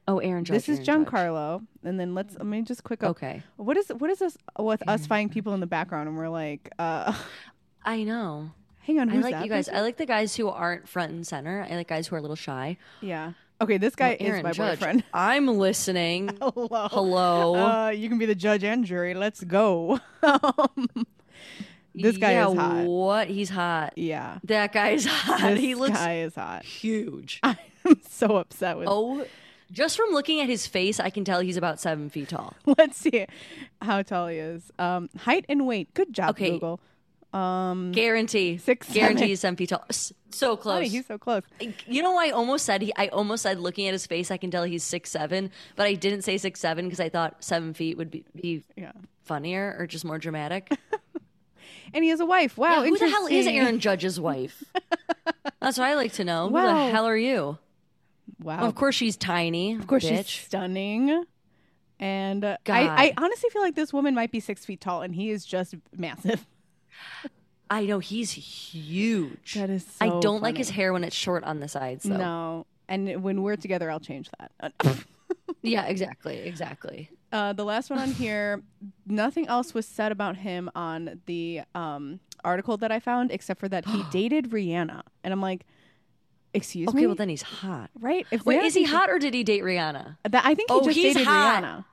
Oh, 0.08 0.20
Aaron 0.20 0.44
Judge. 0.44 0.54
this 0.56 0.70
is 0.70 0.88
Aaron 0.88 1.06
Judge. 1.06 1.62
And 1.84 2.00
then 2.00 2.14
let's 2.14 2.36
let 2.36 2.46
me 2.46 2.62
just 2.62 2.84
quick 2.84 3.04
up. 3.04 3.12
Okay, 3.12 3.42
What 3.58 3.78
is 3.78 3.88
what 3.90 4.10
is 4.10 4.20
this 4.20 4.38
with 4.60 4.88
us 4.88 5.06
finding 5.08 5.30
people 5.30 5.54
in 5.54 5.60
the 5.60 5.68
background 5.68 6.10
and 6.10 6.18
we're 6.18 6.30
like, 6.30 6.70
uh, 6.78 7.14
I 7.86 8.04
know. 8.04 8.52
hang 8.82 9.00
on, 9.00 9.10
I 9.10 9.16
like 9.18 9.32
that 9.32 9.44
you 9.44 9.50
guys. 9.50 9.70
I 9.70 9.82
like 9.82 9.98
the 9.98 10.06
guys 10.06 10.36
who 10.36 10.50
aren't 10.50 10.88
front 10.90 11.12
and 11.14 11.26
center. 11.26 11.66
I 11.70 11.76
like 11.76 11.88
guys 11.88 12.08
who 12.08 12.16
are 12.16 12.20
a 12.20 12.22
little 12.22 12.36
shy. 12.36 12.78
yeah. 13.02 13.34
Okay, 13.62 13.78
this 13.78 13.96
guy 13.96 14.18
Well, 14.20 14.28
Aaron 14.30 14.40
is 14.40 14.44
my 14.44 14.52
Judge. 14.52 14.80
boyfriend. 14.80 15.04
I'm 15.14 15.48
listening. 15.48 16.36
Hello. 16.42 16.88
Hello. 16.92 17.56
Uh, 17.56 17.90
you 17.90 18.10
can 18.10 18.18
be 18.18 18.26
the 18.26 18.36
judge 18.36 18.64
and 18.66 18.84
jury. 18.84 19.14
Let's 19.14 19.42
go. 19.44 20.00
Um, 20.24 20.88
this 21.96 22.18
guy 22.18 22.32
yeah, 22.32 22.50
is 22.50 22.58
hot. 22.58 22.86
What? 22.86 23.28
He's 23.28 23.50
hot. 23.50 23.94
Yeah. 23.98 24.40
That 24.46 24.74
guy's 24.74 25.06
hot. 25.06 25.42
This 25.52 25.60
he 25.60 25.76
looks 25.76 25.92
guy 25.98 26.20
is 26.20 26.36
hot. 26.36 26.64
huge. 26.64 27.40
I'm 27.44 27.58
so 28.10 28.38
upset 28.38 28.78
with. 28.78 28.88
Oh, 28.90 29.26
just 29.72 29.98
from 29.98 30.12
looking 30.12 30.40
at 30.40 30.48
his 30.50 30.68
face, 30.68 31.00
I 31.00 31.10
can 31.10 31.24
tell 31.26 31.40
he's 31.42 31.58
about 31.58 31.80
seven 31.80 32.10
feet 32.10 32.30
tall. 32.30 32.56
Let's 32.78 32.98
see 32.98 33.26
how 33.82 34.02
tall 34.04 34.28
he 34.28 34.38
is. 34.38 34.72
Um, 34.80 35.10
height 35.18 35.46
and 35.50 35.66
weight. 35.68 35.94
Good 35.94 36.14
job, 36.14 36.32
Okay. 36.32 36.52
Google. 36.52 36.80
Um, 37.34 37.92
Guarantee. 37.92 38.58
Six, 38.60 38.92
Guarantee 38.94 39.16
seven. 39.18 39.28
he's 39.30 39.40
seven 39.40 39.56
feet 39.56 39.70
tall. 39.70 39.84
So 40.30 40.56
close. 40.56 40.76
funny, 40.76 40.88
he's 40.90 41.08
so 41.08 41.18
close. 41.18 41.42
you 41.88 42.04
know, 42.04 42.16
I 42.18 42.30
almost 42.30 42.66
said 42.66 42.84
he. 42.84 42.94
I 42.96 43.08
almost 43.08 43.42
said 43.44 43.60
looking 43.60 43.88
at 43.88 43.94
his 43.94 44.06
face, 44.06 44.30
I 44.30 44.38
can 44.38 44.52
tell 44.52 44.64
he's 44.64 44.84
six 44.84 45.10
seven, 45.10 45.50
but 45.76 45.88
I 45.88 45.96
didn't 45.96 46.22
say 46.22 46.38
six 46.38 46.60
seven 46.60 46.86
because 46.86 47.00
I 47.00 47.10
thought 47.10 47.44
seven 47.44 47.74
feet 47.74 47.98
would 47.98 48.12
be, 48.12 48.24
be 48.40 48.64
Yeah. 48.76 48.92
funnier 49.24 49.76
or 49.80 49.88
just 49.88 50.06
more 50.06 50.20
dramatic. 50.20 50.72
And 51.94 52.04
he 52.04 52.10
has 52.10 52.20
a 52.20 52.26
wife. 52.26 52.58
Wow. 52.58 52.84
Yeah, 52.84 52.90
who 52.90 52.98
the 52.98 53.10
hell 53.10 53.28
is. 53.28 53.48
Aaron 53.48 53.80
Judge's 53.80 54.20
wife? 54.20 54.64
That's 55.60 55.78
what 55.78 55.86
I 55.86 55.96
like 55.96 56.14
to 56.14 56.24
know. 56.24 56.50
Who 56.50 56.62
the 56.62 56.90
hell 56.92 57.06
are 57.06 57.18
you? 57.18 57.58
Wow. 58.42 58.60
Of 58.60 58.76
course 58.76 58.96
she's 58.96 59.16
tiny. 59.16 59.76
Of 59.76 59.88
course, 59.88 60.04
she's 60.04 60.28
stunning. 60.28 61.26
And 62.00 62.44
uh. 62.44 62.58
I, 62.68 62.88
I 62.88 63.14
honestly 63.18 63.50
feel 63.50 63.62
like 63.62 63.76
this 63.76 63.94
woman 63.94 64.14
might 64.14 64.32
be 64.32 64.40
six 64.40 64.66
feet 64.66 64.82
tall, 64.82 65.02
and 65.02 65.16
he 65.16 65.30
is 65.30 65.46
just 65.46 65.76
massive. 65.96 66.46
I 67.70 67.86
know 67.86 68.00
he's 68.00 68.32
huge. 68.32 69.56
That 69.56 69.70
is 69.70 69.86
I 70.02 70.10
don't 70.20 70.42
like 70.42 70.58
his 70.58 70.70
hair 70.70 70.94
when 70.94 71.04
it's 71.04 71.16
short 71.16 71.44
on 71.44 71.60
the 71.60 71.68
sides, 71.68 72.04
though. 72.04 72.18
No, 72.18 72.66
and 72.88 73.24
when 73.24 73.42
we're 73.42 73.56
together, 73.56 73.90
I'll 73.90 74.00
change 74.00 74.30
that. 74.40 74.74
Yeah, 75.64 75.86
exactly, 75.86 76.40
exactly. 76.40 77.10
Uh, 77.34 77.52
the 77.52 77.66
last 77.66 77.90
one 77.90 78.00
on 78.00 78.12
here, 78.24 78.62
nothing 79.06 79.48
else 79.48 79.74
was 79.74 79.86
said 79.86 80.12
about 80.14 80.38
him 80.38 80.70
on 80.76 81.20
the 81.26 81.62
um, 81.76 82.20
article 82.46 82.78
that 82.78 82.92
I 82.92 83.00
found, 83.00 83.32
except 83.32 83.60
for 83.60 83.68
that 83.70 83.86
he 83.86 84.04
dated 84.12 84.52
Rihanna, 84.52 85.02
and 85.24 85.34
I'm 85.34 85.42
like, 85.42 85.66
excuse 86.54 86.88
Okay, 86.88 86.96
me, 86.96 87.02
Okay, 87.02 87.08
well 87.08 87.16
then 87.16 87.30
he's 87.30 87.42
hot. 87.42 87.90
right? 88.00 88.26
If 88.32 88.46
Wait, 88.46 88.60
Rihanna 88.62 88.66
is 88.66 88.74
he 88.76 88.84
hot 88.86 89.10
or 89.10 89.20
did 89.20 89.34
he 89.34 89.44
date 89.44 89.64
Rihanna? 89.64 90.18
That 90.30 90.46
I 90.46 90.56
think 90.56 90.70
he 90.70 90.76
Oh, 90.78 90.84
just 90.86 90.96
he's 90.96 91.14
dated 91.16 91.28
hot. 91.28 91.64
Rihanna. 91.64 91.86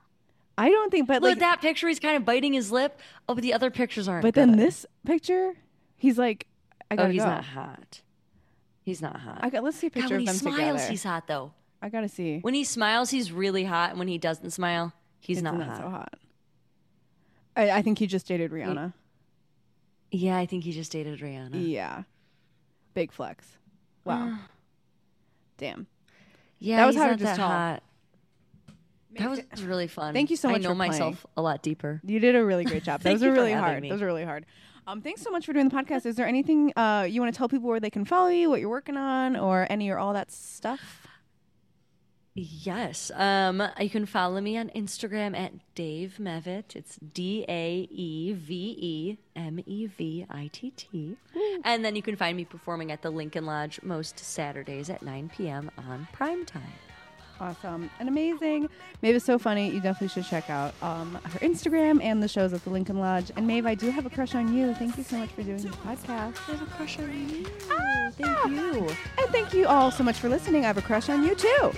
I 0.57 0.69
don't 0.69 0.91
think, 0.91 1.07
but 1.07 1.21
Look 1.21 1.31
like, 1.31 1.39
that 1.39 1.61
picture. 1.61 1.87
He's 1.87 1.99
kind 1.99 2.15
of 2.17 2.23
biting 2.25 2.53
his 2.53 2.71
lip. 2.71 2.99
Oh, 3.27 3.33
but 3.33 3.41
the 3.41 3.53
other 3.53 3.71
pictures 3.71 4.07
aren't. 4.07 4.21
but 4.21 4.35
then 4.35 4.57
this 4.57 4.85
picture, 5.05 5.53
he's 5.97 6.17
like, 6.19 6.45
I 6.91 6.93
Oh, 6.93 6.97
gotta 6.97 7.13
he's 7.13 7.23
go. 7.23 7.29
not 7.29 7.43
hot. 7.45 8.01
He's 8.83 9.01
not 9.01 9.15
hot. 9.15 9.39
I 9.41 9.49
got. 9.49 9.63
Let's 9.63 9.77
see 9.77 9.87
a 9.87 9.89
picture 9.89 10.09
God, 10.09 10.17
when 10.19 10.27
of 10.27 10.33
he 10.33 10.37
smiles, 10.39 10.57
together. 10.57 10.89
he's 10.91 11.03
hot 11.03 11.27
though. 11.27 11.53
I 11.81 11.89
gotta 11.89 12.09
see. 12.09 12.39
When 12.39 12.53
he 12.53 12.63
smiles, 12.63 13.09
he's 13.09 13.31
really 13.31 13.63
hot, 13.63 13.91
and 13.91 13.97
when 13.99 14.07
he 14.09 14.17
doesn't 14.19 14.51
smile, 14.51 14.93
he's 15.21 15.37
It's 15.37 15.43
not, 15.43 15.57
not 15.57 15.67
hot. 15.67 15.77
so 15.77 15.89
hot. 15.89 16.13
I, 17.55 17.71
I 17.71 17.81
think 17.81 17.99
he 17.99 18.07
just 18.07 18.27
dated 18.27 18.51
Rihanna. 18.51 18.93
Yeah, 20.11 20.37
I 20.37 20.45
think 20.45 20.63
he 20.63 20.71
just 20.71 20.91
dated 20.91 21.19
Rihanna. 21.19 21.67
Yeah. 21.67 22.03
Big 22.93 23.11
flex. 23.11 23.45
Wow. 24.03 24.37
Damn. 25.57 25.87
Yeah, 26.59 26.77
That 26.77 26.85
was 26.87 26.95
he's 26.95 27.01
hard 27.01 27.11
not 27.11 27.17
to 27.19 27.23
that 27.25 27.35
tell. 27.37 27.47
hot. 27.47 27.83
That 29.17 29.29
was 29.51 29.63
really 29.63 29.87
fun. 29.87 30.13
Thank 30.13 30.29
you 30.29 30.37
so 30.37 30.49
much. 30.49 30.61
I 30.61 30.63
know 30.63 30.69
for 30.69 30.75
myself 30.75 31.25
a 31.35 31.41
lot 31.41 31.61
deeper. 31.61 31.99
You 32.05 32.19
did 32.19 32.35
a 32.35 32.43
really 32.45 32.63
great 32.63 32.83
job. 32.85 33.01
Thank 33.01 33.19
Those 33.19 33.25
you 33.25 33.31
are 33.31 33.35
really 33.35 33.51
hard. 33.53 33.81
me. 33.81 33.89
Those 33.89 34.01
are 34.01 34.05
really 34.05 34.23
hard. 34.23 34.45
Um, 34.87 35.01
thanks 35.01 35.21
so 35.21 35.29
much 35.29 35.45
for 35.45 35.53
doing 35.53 35.69
the 35.69 35.75
podcast. 35.75 36.05
Is 36.05 36.15
there 36.15 36.25
anything 36.27 36.73
uh, 36.75 37.05
you 37.09 37.21
want 37.21 37.33
to 37.33 37.37
tell 37.37 37.47
people 37.49 37.67
where 37.69 37.79
they 37.79 37.89
can 37.89 38.03
follow 38.05 38.29
you, 38.29 38.49
what 38.49 38.59
you're 38.61 38.69
working 38.69 38.97
on, 38.97 39.35
or 39.35 39.67
any 39.69 39.89
or 39.89 39.97
all 39.97 40.13
that 40.13 40.31
stuff? 40.31 41.05
Yes. 42.33 43.11
Um, 43.13 43.61
you 43.79 43.89
can 43.89 44.05
follow 44.05 44.39
me 44.39 44.57
on 44.57 44.69
Instagram 44.69 45.37
at 45.37 45.51
Daeve 45.75 46.15
Mevitt. 46.17 46.75
It's 46.75 46.95
D 46.95 47.43
A 47.49 47.87
E 47.91 48.33
V 48.33 48.75
E 48.79 49.17
M 49.35 49.59
E 49.65 49.87
V 49.87 50.25
I 50.29 50.49
T 50.53 50.71
T. 50.71 51.17
And 51.65 51.83
then 51.83 51.95
you 51.95 52.01
can 52.01 52.15
find 52.15 52.37
me 52.37 52.45
performing 52.45 52.91
at 52.91 53.01
the 53.01 53.09
Lincoln 53.09 53.45
Lodge 53.45 53.81
most 53.83 54.17
Saturdays 54.17 54.89
at 54.89 55.01
9 55.01 55.29
p.m. 55.35 55.69
on 55.77 56.07
prime 56.13 56.45
time. 56.45 56.63
Awesome 57.41 57.89
and 57.99 58.07
amazing. 58.07 58.69
Maeve 59.01 59.15
is 59.15 59.23
so 59.23 59.39
funny. 59.39 59.69
You 59.69 59.81
definitely 59.81 60.09
should 60.09 60.29
check 60.29 60.49
out 60.49 60.73
um, 60.81 61.15
her 61.23 61.39
Instagram 61.39 62.01
and 62.01 62.21
the 62.21 62.27
shows 62.27 62.53
at 62.53 62.63
the 62.63 62.69
Lincoln 62.69 62.99
Lodge. 62.99 63.31
And 63.35 63.47
Maeve, 63.47 63.65
I 63.65 63.73
do 63.75 63.89
have 63.89 64.05
a 64.05 64.11
crush 64.11 64.35
on 64.35 64.53
you. 64.55 64.73
Thank 64.75 64.95
you 64.95 65.03
so 65.03 65.17
much 65.17 65.31
for 65.31 65.41
doing 65.41 65.57
this 65.57 65.75
podcast. 65.77 66.37
I 66.47 66.51
have 66.51 66.61
a 66.61 66.65
crush 66.75 66.99
on 66.99 67.29
you. 67.29 67.45
Thank 68.11 68.51
you. 68.51 68.87
And 69.17 69.29
thank 69.31 69.53
you 69.53 69.65
all 69.65 69.89
so 69.89 70.03
much 70.03 70.17
for 70.19 70.29
listening. 70.29 70.63
I 70.63 70.67
have 70.67 70.77
a 70.77 70.83
crush 70.83 71.09
on 71.09 71.23
you 71.23 71.33
too. 71.33 71.71